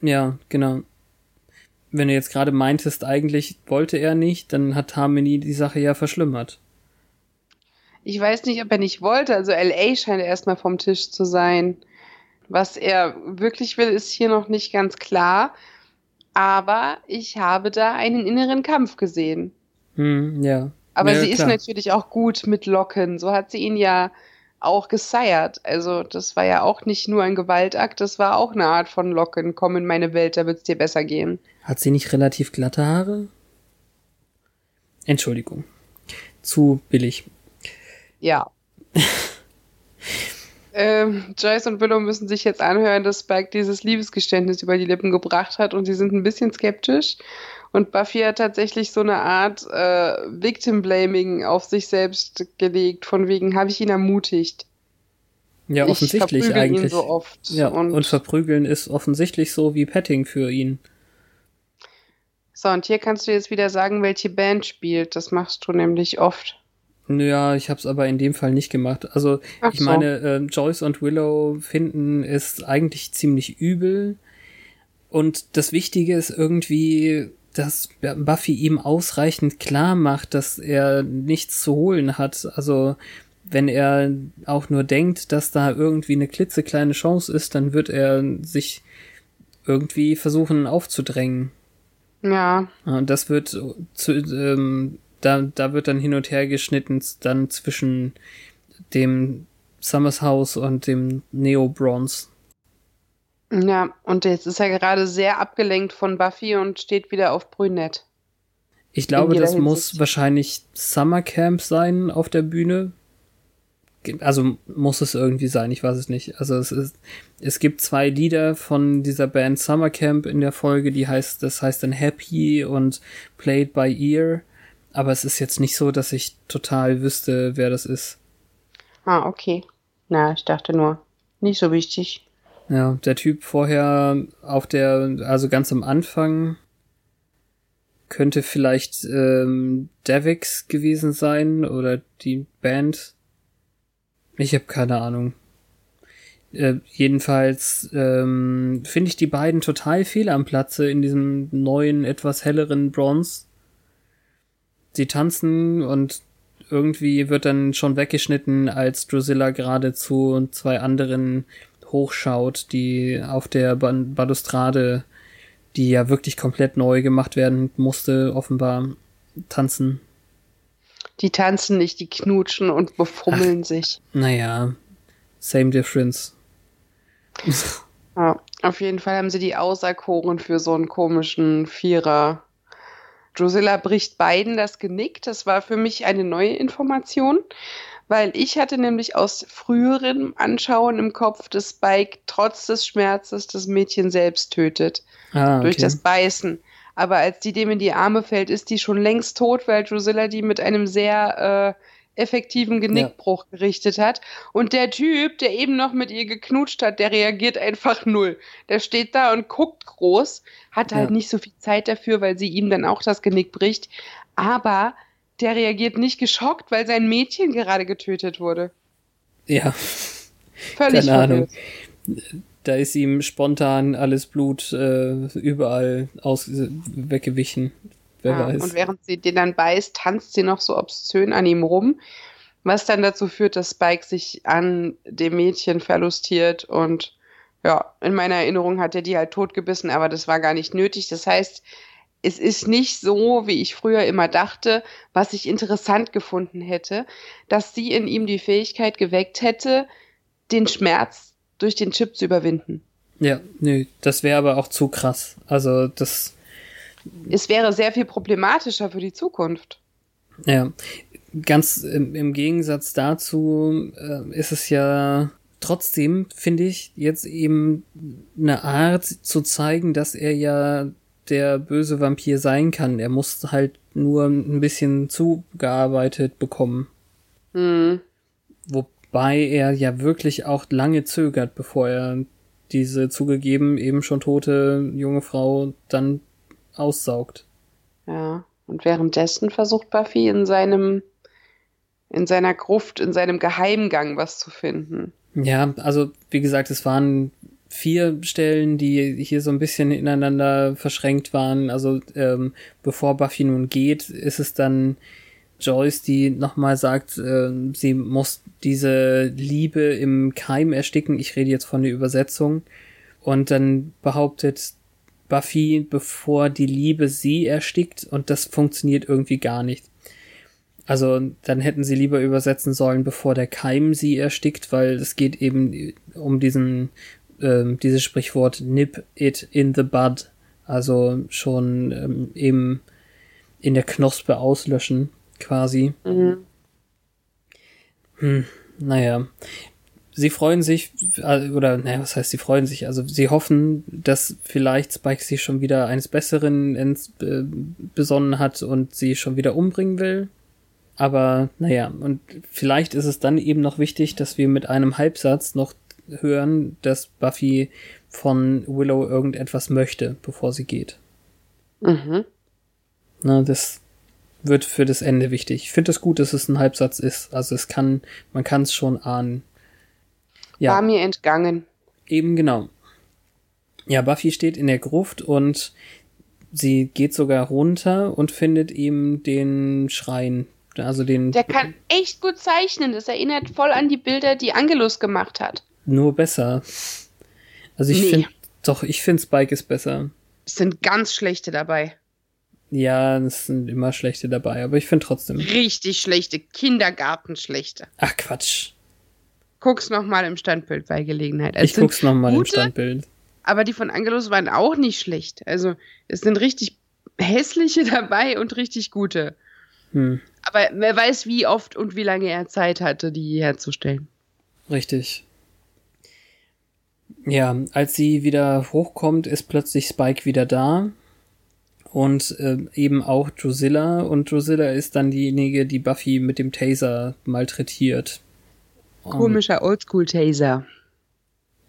Ja, 0.05 0.37
genau. 0.49 0.81
Wenn 1.91 2.09
du 2.09 2.13
jetzt 2.13 2.31
gerade 2.31 2.51
meintest, 2.51 3.03
eigentlich 3.03 3.57
wollte 3.67 3.97
er 3.97 4.15
nicht, 4.15 4.51
dann 4.53 4.75
hat 4.75 4.95
Harmony 4.95 5.39
die 5.39 5.53
Sache 5.53 5.79
ja 5.79 5.93
verschlimmert. 5.93 6.59
Ich 8.03 8.19
weiß 8.19 8.45
nicht, 8.45 8.61
ob 8.63 8.71
er 8.71 8.77
nicht 8.77 9.01
wollte. 9.01 9.35
Also 9.35 9.51
LA 9.51 9.95
scheint 9.95 10.21
erstmal 10.21 10.57
vom 10.57 10.77
Tisch 10.77 11.09
zu 11.09 11.25
sein. 11.25 11.77
Was 12.49 12.77
er 12.77 13.15
wirklich 13.25 13.77
will, 13.77 13.87
ist 13.87 14.11
hier 14.11 14.29
noch 14.29 14.47
nicht 14.47 14.71
ganz 14.71 14.97
klar. 14.97 15.55
Aber 16.33 16.97
ich 17.07 17.37
habe 17.37 17.71
da 17.71 17.95
einen 17.95 18.27
inneren 18.27 18.61
Kampf 18.61 18.97
gesehen. 18.97 19.53
Hm, 19.95 20.43
ja. 20.43 20.71
Aber 20.93 21.13
ja, 21.13 21.21
sie 21.21 21.31
klar. 21.31 21.47
ist 21.47 21.47
natürlich 21.47 21.91
auch 21.93 22.09
gut 22.09 22.45
mit 22.45 22.65
Locken. 22.65 23.17
So 23.17 23.31
hat 23.31 23.49
sie 23.49 23.59
ihn 23.59 23.77
ja 23.77 24.11
auch 24.59 24.87
geseiert. 24.87 25.59
Also 25.63 26.03
das 26.03 26.35
war 26.35 26.45
ja 26.45 26.61
auch 26.61 26.85
nicht 26.85 27.07
nur 27.07 27.23
ein 27.23 27.35
Gewaltakt, 27.35 28.01
das 28.01 28.19
war 28.19 28.37
auch 28.37 28.53
eine 28.53 28.65
Art 28.65 28.89
von 28.89 29.11
Locken. 29.11 29.55
Komm 29.55 29.75
in 29.75 29.85
meine 29.85 30.13
Welt, 30.13 30.37
da 30.37 30.45
wird's 30.45 30.63
dir 30.63 30.77
besser 30.77 31.03
gehen. 31.03 31.39
Hat 31.63 31.79
sie 31.79 31.91
nicht 31.91 32.11
relativ 32.13 32.51
glatte 32.51 32.85
Haare? 32.85 33.27
Entschuldigung. 35.05 35.63
Zu 36.41 36.79
billig. 36.89 37.25
Ja. 38.19 38.49
ähm, 40.73 41.35
Joyce 41.37 41.67
und 41.67 41.79
Willow 41.79 41.99
müssen 41.99 42.27
sich 42.27 42.43
jetzt 42.43 42.61
anhören, 42.61 43.03
dass 43.03 43.19
Spike 43.21 43.49
dieses 43.51 43.83
Liebesgeständnis 43.83 44.61
über 44.61 44.77
die 44.77 44.85
Lippen 44.85 45.11
gebracht 45.11 45.59
hat 45.59 45.73
und 45.73 45.85
sie 45.85 45.93
sind 45.93 46.11
ein 46.11 46.23
bisschen 46.23 46.51
skeptisch. 46.51 47.17
Und 47.75 47.91
Buffy 47.91 48.19
hat 48.19 48.37
tatsächlich 48.37 48.91
so 48.91 49.01
eine 49.01 49.15
Art 49.17 49.65
äh, 49.69 50.15
Victim 50.29 50.81
Blaming 50.81 51.43
auf 51.43 51.65
sich 51.65 51.87
selbst 51.87 52.45
gelegt, 52.57 53.05
von 53.05 53.27
wegen 53.27 53.55
habe 53.55 53.69
ich 53.69 53.81
ihn 53.81 53.89
ermutigt. 53.89 54.65
Ja, 55.67 55.83
Ich 55.85 55.91
offensichtlich 55.91 56.53
eigentlich. 56.53 56.91
so 56.91 57.05
oft. 57.05 57.49
ja, 57.49 57.67
und, 57.67 57.91
Und- 57.91 58.05
verprügeln 58.05 58.63
ist 58.65 58.87
offensichtlich 58.87 59.51
so 59.51 59.75
wie 59.75 59.85
Petting 59.85 60.25
für 60.25 60.49
ihn. 60.49 60.79
So, 62.53 62.69
und 62.69 62.85
hier 62.85 62.99
kannst 62.99 63.27
du 63.27 63.31
jetzt 63.33 63.51
wieder 63.51 63.69
sagen, 63.69 64.01
welche 64.01 64.29
Band 64.29 64.65
spielt. 64.65 65.15
Das 65.17 65.31
machst 65.31 65.67
du 65.67 65.73
nämlich 65.73 66.19
oft. 66.21 66.57
Ja, 67.09 67.55
ich 67.55 67.69
habe 67.69 67.79
es 67.79 67.85
aber 67.85 68.07
in 68.07 68.17
dem 68.17 68.33
Fall 68.33 68.51
nicht 68.51 68.71
gemacht. 68.71 69.05
Also 69.11 69.41
Ach 69.59 69.73
ich 69.73 69.79
so. 69.79 69.85
meine, 69.85 70.19
äh, 70.19 70.37
Joyce 70.45 70.81
und 70.83 71.01
Willow 71.01 71.57
finden 71.59 72.23
es 72.23 72.63
eigentlich 72.63 73.11
ziemlich 73.11 73.59
übel. 73.59 74.15
Und 75.09 75.57
das 75.57 75.73
Wichtige 75.73 76.15
ist 76.15 76.29
irgendwie, 76.29 77.31
dass 77.57 77.89
Buffy 78.01 78.53
ihm 78.53 78.79
ausreichend 78.79 79.59
klar 79.59 79.95
macht, 79.95 80.33
dass 80.33 80.59
er 80.59 81.03
nichts 81.03 81.61
zu 81.61 81.73
holen 81.73 82.17
hat. 82.17 82.47
Also 82.55 82.95
wenn 83.43 83.67
er 83.67 84.11
auch 84.45 84.69
nur 84.69 84.83
denkt, 84.83 85.31
dass 85.31 85.51
da 85.51 85.71
irgendwie 85.71 86.13
eine 86.13 86.27
klitzekleine 86.27 86.93
Chance 86.93 87.31
ist, 87.31 87.55
dann 87.55 87.73
wird 87.73 87.89
er 87.89 88.23
sich 88.41 88.81
irgendwie 89.65 90.15
versuchen 90.15 90.67
aufzudrängen. 90.67 91.51
Ja, 92.21 92.67
Und 92.85 93.09
das 93.09 93.29
wird 93.29 93.49
zu, 93.93 94.11
ähm, 94.11 94.97
da, 95.21 95.41
da 95.41 95.73
wird 95.73 95.87
dann 95.87 95.99
hin 95.99 96.13
und 96.13 96.31
her 96.31 96.47
geschnitten, 96.47 97.01
dann 97.21 97.49
zwischen 97.49 98.13
dem 98.93 99.45
Summers 99.79 100.21
House 100.21 100.57
und 100.57 100.87
dem 100.87 101.21
Neo 101.31 101.69
Bronze. 101.69 102.27
Ja. 103.61 103.89
Und 104.03 104.25
jetzt 104.25 104.47
ist 104.47 104.59
er 104.59 104.69
gerade 104.69 105.07
sehr 105.07 105.39
abgelenkt 105.39 105.93
von 105.93 106.17
Buffy 106.17 106.55
und 106.55 106.79
steht 106.79 107.11
wieder 107.11 107.33
auf 107.33 107.51
Brünette. 107.51 108.01
Ich 108.91 109.07
glaube, 109.07 109.35
das 109.35 109.55
muss 109.57 109.79
Hinsicht. 109.79 109.99
wahrscheinlich 109.99 110.61
Summer 110.73 111.21
Camp 111.21 111.61
sein 111.61 112.09
auf 112.09 112.29
der 112.29 112.43
Bühne. 112.43 112.93
Also 114.21 114.57
muss 114.67 115.01
es 115.01 115.15
irgendwie 115.15 115.47
sein, 115.47 115.71
ich 115.71 115.83
weiß 115.83 115.97
es 115.97 116.09
nicht. 116.09 116.39
Also 116.39 116.55
es 116.55 116.71
ist, 116.71 116.95
es 117.41 117.59
gibt 117.59 117.81
zwei 117.81 118.09
Lieder 118.09 118.55
von 118.55 119.03
dieser 119.03 119.27
Band 119.27 119.59
Summer 119.59 119.89
Camp 119.89 120.25
in 120.25 120.39
der 120.39 120.51
Folge, 120.51 120.91
die 120.91 121.07
heißt, 121.07 121.43
das 121.43 121.61
heißt 121.61 121.83
dann 121.83 121.91
Happy 121.91 122.63
und 122.63 123.01
Played 123.37 123.73
by 123.73 123.93
Ear. 123.99 124.41
Aber 124.93 125.11
es 125.11 125.25
ist 125.25 125.39
jetzt 125.39 125.59
nicht 125.59 125.75
so, 125.75 125.91
dass 125.91 126.13
ich 126.13 126.37
total 126.47 127.01
wüsste, 127.01 127.57
wer 127.57 127.69
das 127.69 127.85
ist. 127.85 128.17
Ah, 129.03 129.27
okay. 129.27 129.63
Na, 130.07 130.31
ich 130.33 130.45
dachte 130.45 130.71
nur, 130.71 131.01
nicht 131.41 131.59
so 131.59 131.71
wichtig. 131.71 132.24
Ja, 132.67 132.97
der 133.05 133.15
Typ 133.15 133.43
vorher 133.43 134.25
auf 134.41 134.65
der, 134.65 135.17
also 135.21 135.49
ganz 135.49 135.71
am 135.71 135.83
Anfang 135.83 136.57
könnte 138.09 138.43
vielleicht 138.43 139.03
ähm, 139.05 139.89
Davix 140.03 140.67
gewesen 140.67 141.11
sein 141.11 141.65
oder 141.65 142.01
die 142.21 142.45
Band. 142.61 143.13
Ich 144.37 144.53
habe 144.53 144.65
keine 144.65 144.99
Ahnung. 144.99 145.33
Äh, 146.53 146.75
jedenfalls 146.91 147.89
ähm, 147.93 148.83
finde 148.85 149.09
ich 149.09 149.15
die 149.15 149.27
beiden 149.27 149.61
total 149.61 150.05
fehl 150.05 150.29
am 150.29 150.45
Platze 150.45 150.89
in 150.89 151.01
diesem 151.01 151.49
neuen, 151.51 152.03
etwas 152.03 152.45
helleren 152.45 152.91
Bronze. 152.91 153.45
Sie 154.93 155.07
tanzen 155.07 155.81
und 155.81 156.21
irgendwie 156.69 157.29
wird 157.29 157.45
dann 157.45 157.73
schon 157.73 157.95
weggeschnitten, 157.95 158.69
als 158.69 159.07
Drusilla 159.07 159.51
gerade 159.51 159.93
zu 159.93 160.47
zwei 160.51 160.79
anderen 160.79 161.45
hochschaut, 161.91 162.71
die 162.71 163.21
auf 163.25 163.47
der 163.47 163.75
Ban- 163.75 164.15
Balustrade, 164.15 165.03
die 165.75 165.89
ja 165.89 166.09
wirklich 166.09 166.37
komplett 166.37 166.77
neu 166.77 167.01
gemacht 167.01 167.35
werden 167.35 167.71
musste, 167.77 168.33
offenbar 168.35 168.89
tanzen. 169.49 169.99
Die 171.21 171.29
tanzen 171.29 171.77
nicht, 171.77 171.99
die 171.99 172.09
knutschen 172.09 172.69
und 172.69 172.97
befummeln 172.97 173.63
sich. 173.63 174.01
Naja, 174.13 174.73
same 175.39 175.69
difference. 175.69 176.33
Ja, 178.15 178.39
auf 178.61 178.81
jeden 178.81 178.99
Fall 178.99 179.17
haben 179.17 179.29
sie 179.29 179.39
die 179.39 179.55
auserkoren 179.55 180.39
für 180.39 180.59
so 180.59 180.73
einen 180.73 180.87
komischen 180.87 181.67
Vierer. 181.67 182.43
Drusilla 183.33 183.75
bricht 183.77 184.17
beiden 184.17 184.55
das 184.55 184.79
Genick. 184.79 185.21
Das 185.21 185.45
war 185.45 185.61
für 185.61 185.75
mich 185.75 186.05
eine 186.05 186.23
neue 186.23 186.55
Information, 186.55 187.39
weil 188.07 188.31
ich 188.35 188.57
hatte 188.57 188.77
nämlich 188.77 189.15
aus 189.15 189.45
früherem 189.49 190.33
Anschauen 190.37 190.99
im 190.99 191.13
Kopf, 191.13 191.49
dass 191.49 191.71
Spike 191.71 192.19
trotz 192.27 192.67
des 192.67 192.85
Schmerzes 192.85 193.47
das 193.47 193.67
Mädchen 193.67 194.11
selbst 194.11 194.53
tötet. 194.53 195.03
Ah, 195.33 195.59
durch 195.59 195.75
okay. 195.75 195.83
das 195.83 195.97
Beißen. 195.97 196.59
Aber 196.95 197.17
als 197.17 197.39
die 197.39 197.51
dem 197.51 197.71
in 197.71 197.79
die 197.79 197.91
Arme 197.93 198.23
fällt, 198.23 198.49
ist 198.49 198.69
die 198.69 198.79
schon 198.79 198.97
längst 199.01 199.37
tot, 199.37 199.67
weil 199.67 199.83
Drusilla 199.83 200.27
die 200.29 200.41
mit 200.41 200.61
einem 200.61 200.87
sehr 200.87 201.75
äh, 201.77 202.21
effektiven 202.21 202.79
Genickbruch 202.79 203.45
gerichtet 203.51 203.97
hat. 203.97 204.21
Und 204.53 204.71
der 204.71 204.89
Typ, 204.89 205.37
der 205.39 205.51
eben 205.51 205.75
noch 205.75 205.91
mit 205.91 206.11
ihr 206.11 206.25
geknutscht 206.25 206.81
hat, 206.81 206.99
der 206.99 207.11
reagiert 207.11 207.57
einfach 207.57 208.05
null. 208.05 208.39
Der 208.69 208.79
steht 208.79 209.13
da 209.13 209.33
und 209.33 209.49
guckt 209.49 209.85
groß, 209.85 210.43
hat 210.71 210.93
halt 210.93 211.09
Ja. 211.09 211.15
nicht 211.15 211.27
so 211.29 211.37
viel 211.37 211.51
Zeit 211.59 211.89
dafür, 211.89 212.21
weil 212.21 212.37
sie 212.37 212.47
ihm 212.47 212.69
dann 212.69 212.85
auch 212.85 213.01
das 213.03 213.21
Genick 213.21 213.51
bricht. 213.51 213.89
Aber 214.37 214.93
der 215.41 215.55
reagiert 215.55 215.97
nicht 215.97 216.19
geschockt, 216.19 216.71
weil 216.71 216.87
sein 216.87 217.07
Mädchen 217.07 217.51
gerade 217.51 217.85
getötet 217.85 218.39
wurde. 218.39 218.71
Ja, 219.47 219.73
Völlig 220.75 221.05
keine 221.05 221.17
Ahnung. 221.17 221.47
Da 222.63 222.75
ist 222.75 222.95
ihm 222.95 223.21
spontan 223.21 223.95
alles 223.95 224.25
Blut 224.25 224.73
äh, 224.73 225.27
überall 225.37 226.09
aus 226.21 226.49
weggewichen. 226.49 227.71
Wer 228.23 228.31
Ja, 228.31 228.47
weiß. 228.47 228.63
Und 228.63 228.73
während 228.73 229.03
sie 229.05 229.17
den 229.17 229.35
dann 229.35 229.53
beißt, 229.53 229.95
tanzt 229.95 230.33
sie 230.33 230.43
noch 230.43 230.61
so 230.61 230.77
obszön 230.77 231.31
an 231.31 231.45
ihm 231.45 231.63
rum, 231.63 231.99
was 232.63 232.85
dann 232.85 233.03
dazu 233.03 233.27
führt, 233.27 233.55
dass 233.55 233.71
Spike 233.71 234.03
sich 234.03 234.41
an 234.45 234.95
dem 235.05 235.35
Mädchen 235.35 235.79
verlustiert 235.79 236.63
und 236.63 237.15
ja, 237.63 237.93
in 237.99 238.13
meiner 238.13 238.35
Erinnerung 238.35 238.79
hat 238.79 238.93
er 238.93 239.01
die 239.01 239.17
halt 239.17 239.31
totgebissen, 239.31 239.89
aber 239.89 240.07
das 240.07 240.27
war 240.27 240.39
gar 240.39 240.53
nicht 240.53 240.75
nötig. 240.75 241.07
Das 241.07 241.25
heißt, 241.25 241.63
es 242.25 242.39
ist 242.39 242.67
nicht 242.67 242.99
so, 242.99 243.45
wie 243.45 243.61
ich 243.61 243.75
früher 243.75 244.03
immer 244.05 244.27
dachte, 244.27 244.83
was 245.13 245.33
ich 245.33 245.47
interessant 245.47 246.11
gefunden 246.11 246.59
hätte, 246.59 247.05
dass 247.49 247.75
sie 247.75 247.91
in 247.91 248.07
ihm 248.07 248.25
die 248.25 248.39
Fähigkeit 248.39 248.97
geweckt 248.97 249.41
hätte, 249.41 249.87
den 250.51 250.67
Schmerz 250.67 251.33
durch 251.59 251.75
den 251.75 251.91
Chip 251.91 252.15
zu 252.15 252.25
überwinden. 252.25 252.81
Ja, 253.19 253.39
nö, 253.59 253.85
das 254.01 254.23
wäre 254.23 254.39
aber 254.39 254.57
auch 254.57 254.67
zu 254.67 254.87
krass. 254.87 255.35
Also 255.45 255.87
das, 255.87 256.33
Es 257.29 257.47
wäre 257.47 257.71
sehr 257.71 257.91
viel 257.91 258.05
problematischer 258.05 258.89
für 258.89 258.99
die 258.99 259.13
Zukunft. 259.13 259.79
ja, 260.45 260.73
ganz 261.41 261.77
im, 261.77 262.15
im 262.15 262.33
Gegensatz 262.33 262.93
dazu 262.93 263.91
äh, 263.97 264.37
ist 264.37 264.51
es 264.51 264.69
ja 264.69 265.29
trotzdem, 265.59 266.27
finde 266.35 266.63
ich, 266.63 266.91
jetzt 266.95 267.25
eben 267.25 267.83
eine 268.37 268.63
Art 268.63 269.05
zu 269.05 269.41
zeigen, 269.41 269.93
dass 269.93 270.15
er 270.15 270.35
ja 270.35 270.89
der 271.29 271.59
böse 271.59 271.99
Vampir 271.99 272.37
sein 272.37 272.71
kann. 272.71 272.99
Er 272.99 273.09
muss 273.09 273.51
halt 273.51 273.79
nur 273.93 274.25
ein 274.25 274.59
bisschen 274.59 275.09
zugearbeitet 275.09 276.37
bekommen. 276.39 276.87
Hm. 277.53 278.01
Wobei 278.67 279.39
er 279.39 279.71
ja 279.71 279.99
wirklich 279.99 280.45
auch 280.45 280.65
lange 280.69 281.03
zögert, 281.03 281.55
bevor 281.55 281.89
er 281.89 282.25
diese 282.71 283.09
zugegeben 283.09 283.77
eben 283.77 284.01
schon 284.01 284.19
tote 284.19 284.91
junge 284.95 285.21
Frau 285.21 285.73
dann 285.87 286.19
aussaugt. 286.75 287.45
Ja, 288.07 288.45
und 288.67 288.85
währenddessen 288.85 289.49
versucht 289.49 289.89
Buffy 289.89 290.27
in 290.27 290.45
seinem, 290.45 291.03
in 292.09 292.27
seiner 292.27 292.53
Gruft, 292.53 292.99
in 292.99 293.13
seinem 293.13 293.39
Geheimgang 293.39 294.17
was 294.17 294.39
zu 294.39 294.49
finden. 294.49 295.13
Ja, 295.35 295.73
also 295.77 296.11
wie 296.29 296.41
gesagt, 296.41 296.71
es 296.71 296.85
waren 296.85 297.31
vier 297.75 298.17
Stellen, 298.21 298.77
die 298.77 299.15
hier 299.23 299.41
so 299.41 299.51
ein 299.51 299.59
bisschen 299.59 299.91
ineinander 299.91 300.75
verschränkt 300.75 301.33
waren. 301.33 301.69
Also 301.69 301.99
ähm, 302.15 302.53
bevor 302.83 303.17
Buffy 303.17 303.43
nun 303.43 303.69
geht, 303.69 304.09
ist 304.09 304.39
es 304.39 304.53
dann 304.53 304.97
Joyce, 305.59 306.01
die 306.01 306.29
nochmal 306.29 306.77
sagt, 306.77 307.17
äh, 307.17 307.51
sie 307.73 307.93
muss 307.93 308.41
diese 308.63 309.25
Liebe 309.35 309.81
im 309.81 310.33
Keim 310.35 310.73
ersticken. 310.73 311.19
Ich 311.19 311.35
rede 311.35 311.49
jetzt 311.49 311.65
von 311.65 311.83
der 311.83 311.91
Übersetzung. 311.91 312.63
Und 313.21 313.51
dann 313.51 313.93
behauptet 314.01 314.73
Buffy, 315.27 315.85
bevor 315.89 316.49
die 316.49 316.67
Liebe 316.67 317.09
sie 317.09 317.45
erstickt, 317.45 318.05
und 318.05 318.29
das 318.29 318.45
funktioniert 318.45 319.09
irgendwie 319.09 319.37
gar 319.37 319.63
nicht. 319.63 319.85
Also 320.85 321.19
dann 321.41 321.61
hätten 321.61 321.83
sie 321.83 321.95
lieber 321.95 322.21
übersetzen 322.21 322.73
sollen, 322.73 323.03
bevor 323.03 323.33
der 323.33 323.47
Keim 323.47 323.95
sie 323.95 324.17
erstickt, 324.17 324.71
weil 324.71 324.93
es 324.95 325.15
geht 325.15 325.41
eben 325.41 325.93
um 326.13 326.39
diesen 326.39 326.89
ähm, 327.41 327.79
dieses 327.79 328.03
Sprichwort 328.03 328.61
nip 328.61 329.03
it 329.15 329.47
in 329.51 329.73
the 329.73 329.83
bud, 329.83 330.31
also 330.65 331.23
schon 331.29 331.91
ähm, 331.91 332.31
eben 332.33 332.81
in 333.59 333.73
der 333.73 333.83
Knospe 333.83 334.37
auslöschen 334.37 335.09
quasi. 335.39 335.93
Mhm. 336.03 336.37
Hm, 338.17 338.45
naja. 338.79 339.27
sie 340.13 340.29
freuen 340.29 340.63
sich, 340.63 340.91
äh, 341.17 341.49
oder 341.49 341.77
naja, 341.77 341.99
was 341.99 342.15
heißt 342.15 342.31
sie 342.31 342.37
freuen 342.37 342.65
sich? 342.65 342.87
Also 342.87 343.05
sie 343.05 343.29
hoffen, 343.29 343.83
dass 343.87 344.37
vielleicht 344.43 344.93
Spike 344.93 345.23
sich 345.23 345.43
schon 345.43 345.61
wieder 345.61 345.87
eines 345.87 346.07
Besseren 346.07 346.75
ins, 346.75 347.11
äh, 347.21 347.43
besonnen 347.93 348.39
hat 348.39 348.63
und 348.63 348.95
sie 348.95 349.15
schon 349.15 349.35
wieder 349.35 349.55
umbringen 349.55 349.99
will. 349.99 350.29
Aber 350.95 351.49
naja, 351.59 351.87
und 351.87 352.21
vielleicht 352.49 352.93
ist 352.93 353.05
es 353.05 353.19
dann 353.19 353.37
eben 353.37 353.59
noch 353.59 353.77
wichtig, 353.77 354.15
dass 354.15 354.37
wir 354.37 354.47
mit 354.47 354.69
einem 354.69 354.97
Halbsatz 354.97 355.53
noch 355.53 355.73
hören, 356.07 356.77
dass 356.81 357.07
Buffy 357.07 357.69
von 358.09 358.63
Willow 358.67 359.07
irgendetwas 359.07 359.69
möchte, 359.69 360.15
bevor 360.21 360.53
sie 360.53 360.65
geht. 360.65 360.97
Mhm. 361.81 362.25
Na, 363.21 363.41
das 363.41 363.81
wird 364.43 364.65
für 364.65 364.85
das 364.85 365.01
Ende 365.01 365.31
wichtig. 365.31 365.63
Ich 365.63 365.71
finde 365.71 365.91
es 365.91 366.01
gut, 366.01 366.19
dass 366.19 366.33
es 366.33 366.47
ein 366.47 366.59
Halbsatz 366.59 366.99
ist. 366.99 367.33
Also 367.33 367.55
es 367.55 367.67
kann, 367.67 368.01
man 368.33 368.43
kann 368.43 368.61
es 368.61 368.73
schon 368.73 369.01
ahnen. 369.01 369.43
Ja. 370.59 370.73
War 370.73 370.81
mir 370.81 371.01
entgangen. 371.01 371.65
Eben 372.07 372.35
genau. 372.35 372.69
Ja, 373.87 374.01
Buffy 374.01 374.31
steht 374.31 374.57
in 374.57 374.67
der 374.67 374.79
Gruft 374.79 375.21
und 375.21 375.73
sie 376.51 376.89
geht 376.93 377.13
sogar 377.13 377.47
runter 377.47 378.17
und 378.17 378.31
findet 378.31 378.71
ihm 378.71 379.23
den 379.23 379.89
Schrein. 379.89 380.47
Also 380.77 381.03
den. 381.03 381.31
Der 381.31 381.43
kann 381.43 381.73
echt 381.87 382.21
gut 382.21 382.37
zeichnen. 382.37 382.91
Das 382.91 383.07
erinnert 383.07 383.49
voll 383.49 383.71
an 383.71 383.89
die 383.89 383.97
Bilder, 383.97 384.35
die 384.35 384.53
Angelus 384.53 384.99
gemacht 384.99 385.39
hat. 385.39 385.63
Nur 385.85 386.15
besser. 386.15 386.63
Also 387.77 387.91
ich 387.91 388.01
Nee. 388.01 388.09
finde, 388.09 388.27
doch, 388.63 388.83
ich 388.83 389.01
finde 389.01 389.21
Spike 389.21 389.53
ist 389.53 389.63
besser. 389.63 390.09
Es 390.45 390.55
sind 390.55 390.81
ganz 390.81 391.13
schlechte 391.13 391.51
dabei. 391.51 391.95
Ja, 392.71 393.17
es 393.19 393.45
sind 393.45 393.69
immer 393.69 393.93
schlechte 393.93 394.27
dabei, 394.27 394.63
aber 394.63 394.77
ich 394.77 394.87
finde 394.87 395.05
trotzdem. 395.05 395.37
Richtig 395.37 396.01
schlechte, 396.01 396.39
Kindergartenschlechte. 396.39 397.87
Ach 397.97 398.15
Quatsch. 398.17 398.71
Guck's 399.59 399.89
nochmal 399.89 400.25
im 400.25 400.37
Standbild 400.37 400.87
bei 400.87 401.03
Gelegenheit. 401.03 401.55
Es 401.55 401.71
Ich 401.71 401.75
guck's 401.75 402.03
nochmal 402.03 402.33
im 402.33 402.45
Standbild. 402.45 403.05
Aber 403.43 403.63
die 403.63 403.73
von 403.73 403.89
Angelus 403.91 404.29
waren 404.29 404.49
auch 404.49 404.75
nicht 404.75 404.99
schlecht. 404.99 405.47
Also 405.47 405.75
es 406.07 406.21
sind 406.21 406.37
richtig 406.39 406.77
hässliche 407.19 407.83
dabei 407.89 408.39
und 408.39 408.55
richtig 408.57 408.91
gute. 408.91 409.35
Hm, 409.91 410.19
Aber 410.43 410.67
wer 410.73 410.95
weiß, 410.95 411.25
wie 411.27 411.45
oft 411.47 411.75
und 411.75 411.95
wie 411.95 412.03
lange 412.03 412.27
er 412.29 412.47
Zeit 412.47 412.81
hatte, 412.81 413.11
die 413.11 413.39
herzustellen. 413.41 414.07
richtig. 414.69 415.23
Ja, 417.25 417.55
als 417.71 417.95
sie 417.95 418.23
wieder 418.23 418.71
hochkommt, 418.71 419.27
ist 419.27 419.43
plötzlich 419.43 419.87
Spike 419.87 420.25
wieder 420.25 420.45
da. 420.45 420.91
Und 421.91 422.35
äh, 422.39 422.57
eben 422.73 423.01
auch 423.01 423.29
Drusilla. 423.29 424.01
Und 424.01 424.29
Drusilla 424.29 424.71
ist 424.71 424.95
dann 424.95 425.11
diejenige, 425.11 425.65
die 425.65 425.79
Buffy 425.79 426.19
mit 426.19 426.39
dem 426.39 426.51
Taser 426.51 427.15
malträtiert. 427.25 428.21
Komischer 429.03 429.61
Oldschool-Taser. 429.61 430.65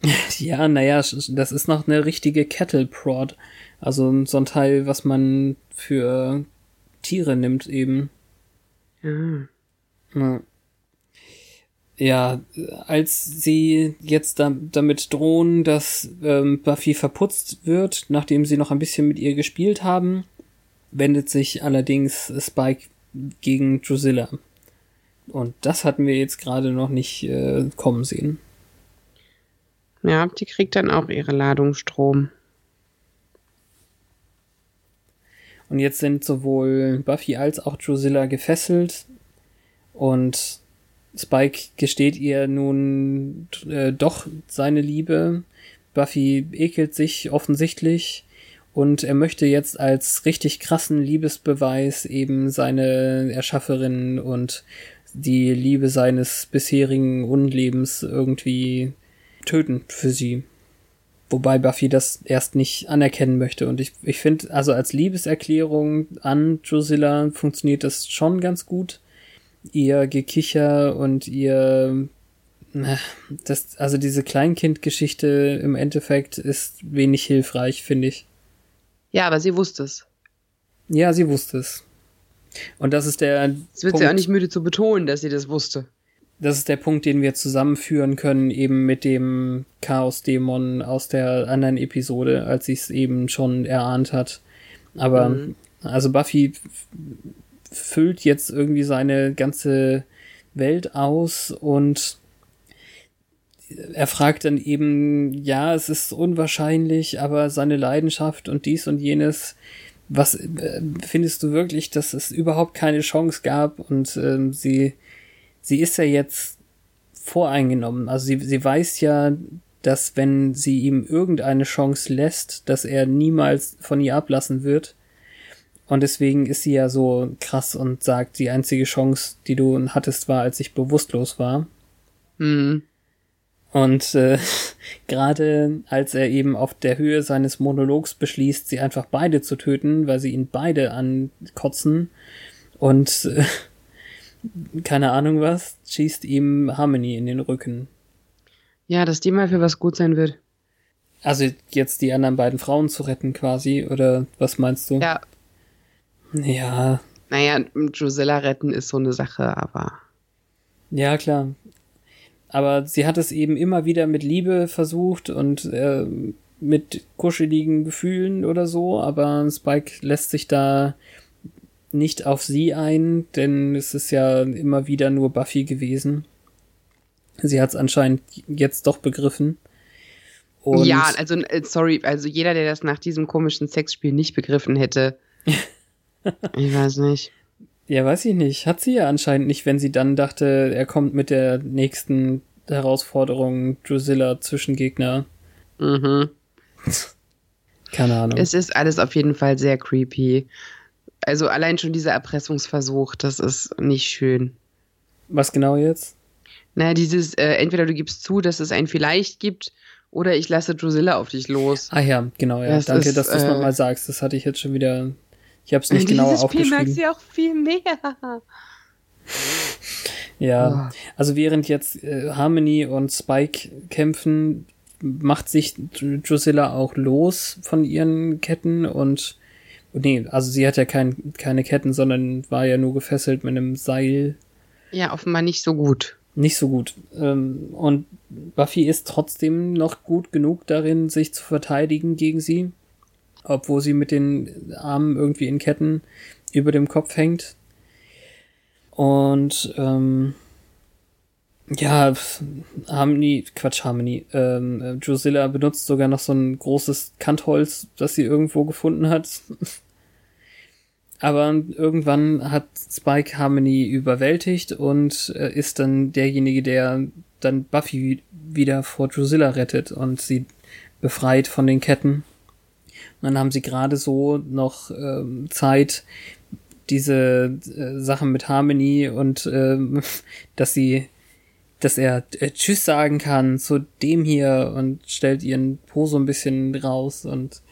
Ja, 0.39 0.69
naja, 0.69 0.99
das 0.99 1.53
ist 1.53 1.69
noch 1.69 1.89
eine 1.89 2.05
richtige 2.05 2.45
Kettle 2.45 2.87
Prod. 2.87 3.35
Also 3.81 4.25
so 4.27 4.37
ein 4.37 4.45
Teil, 4.45 4.87
was 4.87 5.05
man 5.05 5.57
für 5.75 6.45
Tiere 7.03 7.35
nimmt 7.35 7.67
eben. 7.67 8.11
Ja. 9.03 9.49
Ja. 10.15 10.41
Ja, 11.99 12.41
als 12.87 13.25
sie 13.25 13.95
jetzt 14.01 14.39
da, 14.39 14.55
damit 14.55 15.13
drohen, 15.13 15.65
dass 15.65 16.11
ähm, 16.23 16.61
Buffy 16.63 16.93
verputzt 16.93 17.61
wird, 17.65 18.05
nachdem 18.09 18.45
sie 18.45 18.59
noch 18.59 18.71
ein 18.71 18.79
bisschen 18.79 19.09
mit 19.09 19.19
ihr 19.19 19.35
gespielt 19.35 19.83
haben, 19.83 20.25
wendet 20.91 21.31
sich 21.31 21.63
allerdings 21.65 22.33
Spike 22.39 22.83
gegen 23.41 23.81
Drusilla. 23.81 24.29
Und 25.29 25.55
das 25.63 25.85
hatten 25.85 26.07
wir 26.07 26.17
jetzt 26.17 26.39
gerade 26.39 26.73
noch 26.73 26.91
nicht 26.91 27.25
äh, 27.25 27.71
kommen 27.77 28.05
sehen. 28.05 28.39
ja, 30.03 30.27
die 30.27 30.45
kriegt 30.45 30.77
dann 30.77 30.91
auch 30.91 31.09
ihre 31.09 31.33
Ladung 31.33 31.73
Strom. 31.75 32.31
Und 35.69 35.79
jetzt 35.79 35.99
sind 35.99 36.25
sowohl 36.25 37.03
Buffy 37.05 37.37
als 37.37 37.59
auch 37.59 37.77
Drusilla 37.77 38.27
gefesselt 38.27 39.07
und 39.95 40.61
Spike 41.17 41.61
gesteht 41.77 42.17
ihr 42.17 42.47
nun 42.47 43.49
äh, 43.69 43.93
doch 43.93 44.27
seine 44.47 44.81
Liebe. 44.81 45.43
Buffy 45.95 46.47
ekelt 46.53 46.95
sich 46.95 47.31
offensichtlich 47.31 48.25
und 48.75 49.03
er 49.05 49.15
möchte 49.15 49.47
jetzt 49.47 49.81
als 49.81 50.27
richtig 50.27 50.61
krassen 50.61 51.03
Liebesbeweis 51.03 52.05
eben 52.05 52.51
seine 52.51 53.33
Erschafferin 53.33 54.19
und 54.19 54.65
die 55.15 55.55
Liebe 55.55 55.89
seines 55.89 56.47
bisherigen 56.51 57.25
Unlebens 57.25 58.03
irgendwie 58.03 58.93
töten 59.47 59.85
für 59.89 60.11
sie. 60.11 60.43
Wobei 61.31 61.59
Buffy 61.59 61.89
das 61.89 62.21
erst 62.25 62.55
nicht 62.55 62.89
anerkennen 62.89 63.39
möchte. 63.39 63.67
Und 63.67 63.81
ich, 63.81 63.93
ich 64.03 64.19
finde, 64.19 64.51
also 64.53 64.73
als 64.73 64.93
Liebeserklärung 64.93 66.07
an 66.21 66.61
Drusilla 66.63 67.31
funktioniert 67.33 67.83
das 67.83 68.07
schon 68.07 68.41
ganz 68.41 68.67
gut. 68.67 69.01
Ihr 69.73 70.07
Gekicher 70.07 70.97
und 70.97 71.27
ihr, 71.29 72.09
das, 73.45 73.77
also 73.79 73.97
diese 73.99 74.23
Kleinkindgeschichte 74.23 75.61
im 75.63 75.75
Endeffekt 75.75 76.39
ist 76.39 76.77
wenig 76.83 77.25
hilfreich, 77.25 77.83
finde 77.83 78.09
ich. 78.09 78.27
Ja, 79.13 79.27
aber 79.27 79.41
sie 79.41 79.57
wusste 79.57 79.85
es. 79.85 80.07
Ja, 80.89 81.13
sie 81.13 81.29
wusste 81.29 81.59
es. 81.59 81.85
Und 82.79 82.93
das 82.93 83.07
ist 83.07 83.21
der 83.21 83.55
Es 83.75 83.85
wird 83.85 83.99
sie 83.99 84.07
auch 84.09 84.13
nicht 84.13 84.29
müde 84.29 84.49
zu 84.49 84.63
betonen, 84.63 85.07
dass 85.07 85.21
sie 85.23 85.29
das 85.29 85.49
wusste. 85.49 85.87
das 86.39 86.59
ist 86.59 86.69
der 86.69 86.77
Punkt, 86.77 87.07
den 87.07 87.23
wir 87.23 87.33
zusammenführen 87.35 88.17
können, 88.17 88.51
eben 88.51 88.85
mit 88.85 89.05
dem 89.05 89.65
Chaos-Dämon 89.81 90.83
aus 90.83 91.09
der 91.09 91.49
anderen 91.49 91.77
Episode, 91.79 92.45
als 92.45 92.67
sie 92.67 92.75
es 92.75 92.91
eben 92.91 93.29
schon 93.31 93.65
erahnt 93.65 94.13
hat. 94.13 94.41
Aber, 94.97 95.31
Mhm. 95.31 95.55
also 95.83 96.11
Buffy 96.13 96.53
füllt 97.77 98.25
jetzt 98.25 98.51
irgendwie 98.51 98.83
seine 98.83 99.35
ganze 99.35 100.05
Welt 100.55 100.95
aus 100.95 101.51
und 101.51 102.19
er 103.95 104.07
fragt 104.07 104.45
dann 104.45 104.59
eben, 104.59 105.35
ja, 105.35 105.75
es 105.75 105.89
ist 105.89 106.13
unwahrscheinlich, 106.13 107.21
aber 107.21 107.51
seine 107.51 107.77
Leidenschaft 107.77 108.49
und 108.49 108.65
dies 108.65 108.87
und 108.87 108.99
jenes, 108.99 109.57
was 110.09 110.37
äh, 110.37 110.83
findest 111.05 111.43
du 111.43 111.51
wirklich, 111.51 111.91
dass 111.91 112.15
es 112.15 112.31
überhaupt 112.31 112.75
keine 112.75 113.01
Chance 113.01 113.41
gab 113.43 113.81
und 113.81 114.17
ähm, 114.17 114.53
sie 114.53 114.95
sie 115.67 115.81
ist 115.81 115.97
ja 115.99 116.05
jetzt 116.05 116.59
voreingenommen. 117.13 118.09
Also 118.09 118.27
sie, 118.27 118.39
sie 118.39 118.63
weiß 118.63 119.01
ja, 119.01 119.33
dass 119.83 120.17
wenn 120.17 120.55
sie 120.55 120.81
ihm 120.81 121.05
irgendeine 121.05 121.65
Chance 121.65 122.15
lässt, 122.15 122.69
dass 122.69 122.85
er 122.85 123.07
niemals 123.07 123.77
von 123.81 124.01
ihr 124.01 124.15
ablassen 124.15 124.63
wird. 124.63 124.95
Und 125.89 126.03
deswegen 126.03 126.47
ist 126.47 126.63
sie 126.63 126.73
ja 126.73 126.89
so 126.89 127.37
krass 127.41 127.77
und 127.77 128.03
sagt, 128.03 128.39
die 128.39 128.51
einzige 128.51 128.85
Chance, 128.85 129.37
die 129.47 129.55
du 129.55 129.89
hattest, 129.89 130.29
war, 130.29 130.43
als 130.43 130.59
ich 130.59 130.75
bewusstlos 130.75 131.39
war. 131.39 131.67
Hm. 132.39 132.83
Und 133.73 134.15
äh, 134.15 134.39
gerade 135.07 135.81
als 135.89 136.15
er 136.15 136.29
eben 136.29 136.57
auf 136.57 136.75
der 136.75 136.99
Höhe 136.99 137.23
seines 137.23 137.61
Monologs 137.61 138.15
beschließt, 138.15 138.69
sie 138.69 138.81
einfach 138.81 139.07
beide 139.07 139.43
zu 139.43 139.57
töten, 139.57 140.07
weil 140.07 140.19
sie 140.19 140.31
ihn 140.31 140.49
beide 140.51 140.93
ankotzen 140.93 142.11
und 142.79 143.27
äh, 143.27 143.45
keine 144.83 145.13
Ahnung 145.13 145.41
was, 145.41 145.77
schießt 145.87 146.25
ihm 146.25 146.77
Harmony 146.77 147.17
in 147.17 147.27
den 147.27 147.41
Rücken. 147.41 147.89
Ja, 148.89 149.05
dass 149.05 149.21
die 149.21 149.31
mal 149.31 149.49
für 149.49 149.61
was 149.61 149.79
gut 149.79 149.97
sein 149.97 150.17
wird. 150.17 150.39
Also 151.23 151.49
jetzt 151.71 152.03
die 152.03 152.13
anderen 152.13 152.37
beiden 152.37 152.59
Frauen 152.59 152.89
zu 152.89 153.03
retten 153.03 153.33
quasi, 153.33 153.87
oder 153.89 154.27
was 154.39 154.59
meinst 154.59 154.89
du? 154.91 155.01
Ja, 155.01 155.21
Ja, 156.43 157.01
naja, 157.29 157.65
Drusilla 157.75 158.39
retten 158.39 158.73
ist 158.73 158.89
so 158.89 158.99
eine 158.99 159.13
Sache, 159.13 159.57
aber. 159.57 159.93
ja 160.91 161.17
klar. 161.17 161.55
Aber 162.49 162.87
sie 162.87 163.07
hat 163.07 163.19
es 163.19 163.33
eben 163.33 163.57
immer 163.57 163.85
wieder 163.85 164.07
mit 164.07 164.23
Liebe 164.23 164.69
versucht 164.69 165.31
und 165.31 165.65
äh, 165.67 166.07
mit 166.61 167.05
kuscheligen 167.17 167.85
Gefühlen 167.85 168.45
oder 168.45 168.67
so, 168.67 169.01
aber 169.01 169.51
Spike 169.51 170.07
lässt 170.07 170.31
sich 170.31 170.47
da 170.47 170.95
nicht 171.93 172.27
auf 172.27 172.43
sie 172.43 172.75
ein, 172.75 173.27
denn 173.35 173.75
es 173.75 173.95
ist 173.95 174.11
ja 174.11 174.43
immer 174.43 174.87
wieder 174.87 175.11
nur 175.11 175.31
Buffy 175.31 175.65
gewesen. 175.65 176.25
Sie 177.43 177.61
hat 177.61 177.71
es 177.71 177.77
anscheinend 177.77 178.23
jetzt 178.47 178.87
doch 178.87 178.99
begriffen. 178.99 179.59
Und 180.63 180.85
ja, 180.85 181.13
also, 181.17 181.37
äh, 181.37 181.63
sorry, 181.65 182.01
also 182.03 182.29
jeder, 182.29 182.55
der 182.55 182.65
das 182.65 182.83
nach 182.83 182.99
diesem 182.99 183.27
komischen 183.27 183.69
Sexspiel 183.69 184.13
nicht 184.13 184.35
begriffen 184.35 184.77
hätte. 184.77 185.19
ich 186.57 186.75
weiß 186.75 186.99
nicht. 186.99 187.33
Ja, 187.89 188.05
weiß 188.05 188.25
ich 188.25 188.35
nicht. 188.35 188.67
Hat 188.67 188.81
sie 188.81 188.95
ja 188.95 189.09
anscheinend 189.09 189.47
nicht, 189.47 189.67
wenn 189.67 189.79
sie 189.79 189.93
dann 189.93 190.17
dachte, 190.17 190.73
er 190.75 190.87
kommt 190.87 191.15
mit 191.15 191.31
der 191.31 191.59
nächsten 191.59 192.43
Herausforderung 192.67 193.77
Drusilla 193.85 194.41
Zwischengegner. 194.41 195.25
Mhm. 195.79 196.31
Keine 197.93 198.17
Ahnung. 198.21 198.39
Es 198.39 198.55
ist 198.55 198.75
alles 198.75 198.99
auf 198.99 199.15
jeden 199.15 199.35
Fall 199.35 199.59
sehr 199.59 199.79
creepy. 199.79 200.49
Also 201.23 201.49
allein 201.49 201.79
schon 201.79 201.93
dieser 201.93 202.13
Erpressungsversuch, 202.13 203.15
das 203.15 203.39
ist 203.39 203.81
nicht 203.81 204.05
schön. 204.05 204.57
Was 205.29 205.53
genau 205.53 205.77
jetzt? 205.77 206.17
Naja, 206.75 206.95
dieses, 206.95 207.35
äh, 207.35 207.55
entweder 207.55 207.87
du 207.87 207.95
gibst 207.95 208.23
zu, 208.23 208.41
dass 208.41 208.61
es 208.61 208.71
ein 208.71 208.87
vielleicht 208.87 209.41
gibt, 209.41 209.73
oder 210.11 210.37
ich 210.37 210.49
lasse 210.49 210.75
Drusilla 210.75 211.19
auf 211.19 211.31
dich 211.31 211.49
los. 211.49 211.89
Ah 211.91 212.01
ja, 212.01 212.31
genau, 212.39 212.63
ja. 212.63 212.71
Das 212.71 212.87
Danke, 212.87 213.09
ist, 213.09 213.17
dass 213.17 213.29
du 213.29 213.37
es 213.37 213.43
äh, 213.43 213.49
nochmal 213.49 213.73
sagst. 213.73 214.09
Das 214.09 214.23
hatte 214.23 214.37
ich 214.37 214.45
jetzt 214.45 214.61
schon 214.61 214.73
wieder. 214.73 215.11
Ich 215.67 215.75
habe 215.75 215.83
es 215.85 215.93
nicht 215.93 216.09
genau 216.09 216.31
Dieses 216.31 216.45
Spiel 216.45 216.61
mag 216.71 216.81
aufgeschrieben. 216.81 216.95
sie 216.95 217.07
auch 217.07 217.21
viel 217.21 217.55
mehr. 217.55 217.81
Ja, 220.39 220.67
Ah. 220.69 220.91
also 221.17 221.35
während 221.37 221.69
jetzt 221.69 222.03
äh, 222.05 222.31
Harmony 222.33 222.85
und 222.87 223.11
Spike 223.11 223.71
kämpfen, 223.89 224.67
macht 225.01 225.49
sich 225.49 225.75
Dr- 225.77 226.19
Drusilla 226.19 226.73
auch 226.75 226.95
los 226.97 227.59
von 227.63 227.85
ihren 227.85 228.41
Ketten 228.41 228.85
und 228.87 229.37
nee, 229.93 230.25
also 230.31 230.51
sie 230.51 230.67
hat 230.67 230.77
ja 230.77 230.85
kein, 230.85 231.33
keine 231.39 231.65
Ketten, 231.65 231.93
sondern 231.95 232.45
war 232.51 232.67
ja 232.67 232.77
nur 232.77 232.93
gefesselt 232.95 233.45
mit 233.45 233.57
einem 233.57 233.77
Seil. 233.77 234.37
Ja, 234.93 235.13
offenbar 235.13 235.43
nicht 235.43 235.63
so 235.63 235.75
gut. 235.75 236.17
Nicht 236.35 236.59
so 236.59 236.69
gut. 236.69 236.95
Ähm, 237.19 237.71
und 237.73 238.05
Buffy 238.29 238.87
ist 238.87 239.07
trotzdem 239.07 239.73
noch 239.73 240.03
gut 240.05 240.33
genug 240.33 240.67
darin, 240.67 241.09
sich 241.09 241.33
zu 241.33 241.43
verteidigen 241.43 242.17
gegen 242.17 242.41
sie, 242.41 242.73
obwohl 243.49 243.81
sie 243.81 243.95
mit 243.95 244.11
den 244.11 244.75
Armen 244.77 245.17
irgendwie 245.17 245.47
in 245.47 245.59
Ketten 245.59 246.03
über 246.53 246.73
dem 246.73 246.89
Kopf 246.89 247.17
hängt. 247.17 247.57
Und 248.91 249.75
ähm, 249.77 250.35
ja, 251.69 252.15
Harmony, 252.89 253.45
Quatsch, 253.55 253.85
Harmony. 253.85 254.27
Ähm, 254.33 254.83
äh, 254.83 254.97
Drusilla 254.97 255.49
benutzt 255.49 255.87
sogar 255.87 256.09
noch 256.09 256.21
so 256.21 256.33
ein 256.33 256.59
großes 256.59 257.15
Kantholz, 257.19 257.89
das 257.97 258.15
sie 258.15 258.23
irgendwo 258.23 258.65
gefunden 258.65 259.09
hat. 259.09 259.29
Aber 261.21 261.47
irgendwann 261.49 262.51
hat 262.51 262.67
Spike 262.77 263.39
Harmony 263.39 263.87
überwältigt 263.87 264.73
und 264.73 265.33
äh, 265.35 265.53
ist 265.53 265.79
dann 265.79 266.13
derjenige, 266.13 266.63
der 266.63 267.07
dann 267.41 267.65
Buffy 267.65 268.23
wieder 268.31 268.83
vor 268.83 269.09
Drusilla 269.09 269.51
rettet 269.51 269.93
und 269.93 270.21
sie 270.21 270.47
befreit 271.01 271.49
von 271.49 271.67
den 271.67 271.81
Ketten. 271.81 272.25
Und 273.27 273.35
dann 273.35 273.41
haben 273.41 273.51
sie 273.51 273.61
gerade 273.61 273.97
so 273.97 274.39
noch 274.39 274.93
ähm, 274.93 275.49
Zeit, 275.51 276.05
diese 276.89 277.59
äh, 277.67 277.99
Sachen 277.99 278.31
mit 278.31 278.49
Harmony 278.49 279.09
und 279.09 279.51
ähm, 279.53 280.01
dass 280.55 280.75
sie, 280.75 281.09
dass 281.81 281.99
er 281.99 282.25
äh, 282.39 282.53
Tschüss 282.53 282.85
sagen 282.85 283.19
kann 283.19 283.59
zu 283.59 283.81
dem 284.01 284.23
hier 284.23 284.73
und 284.77 285.01
stellt 285.09 285.43
ihren 285.43 285.79
Po 285.79 286.07
so 286.07 286.21
ein 286.21 286.25
bisschen 286.25 286.73
raus 286.77 287.25
und 287.25 287.63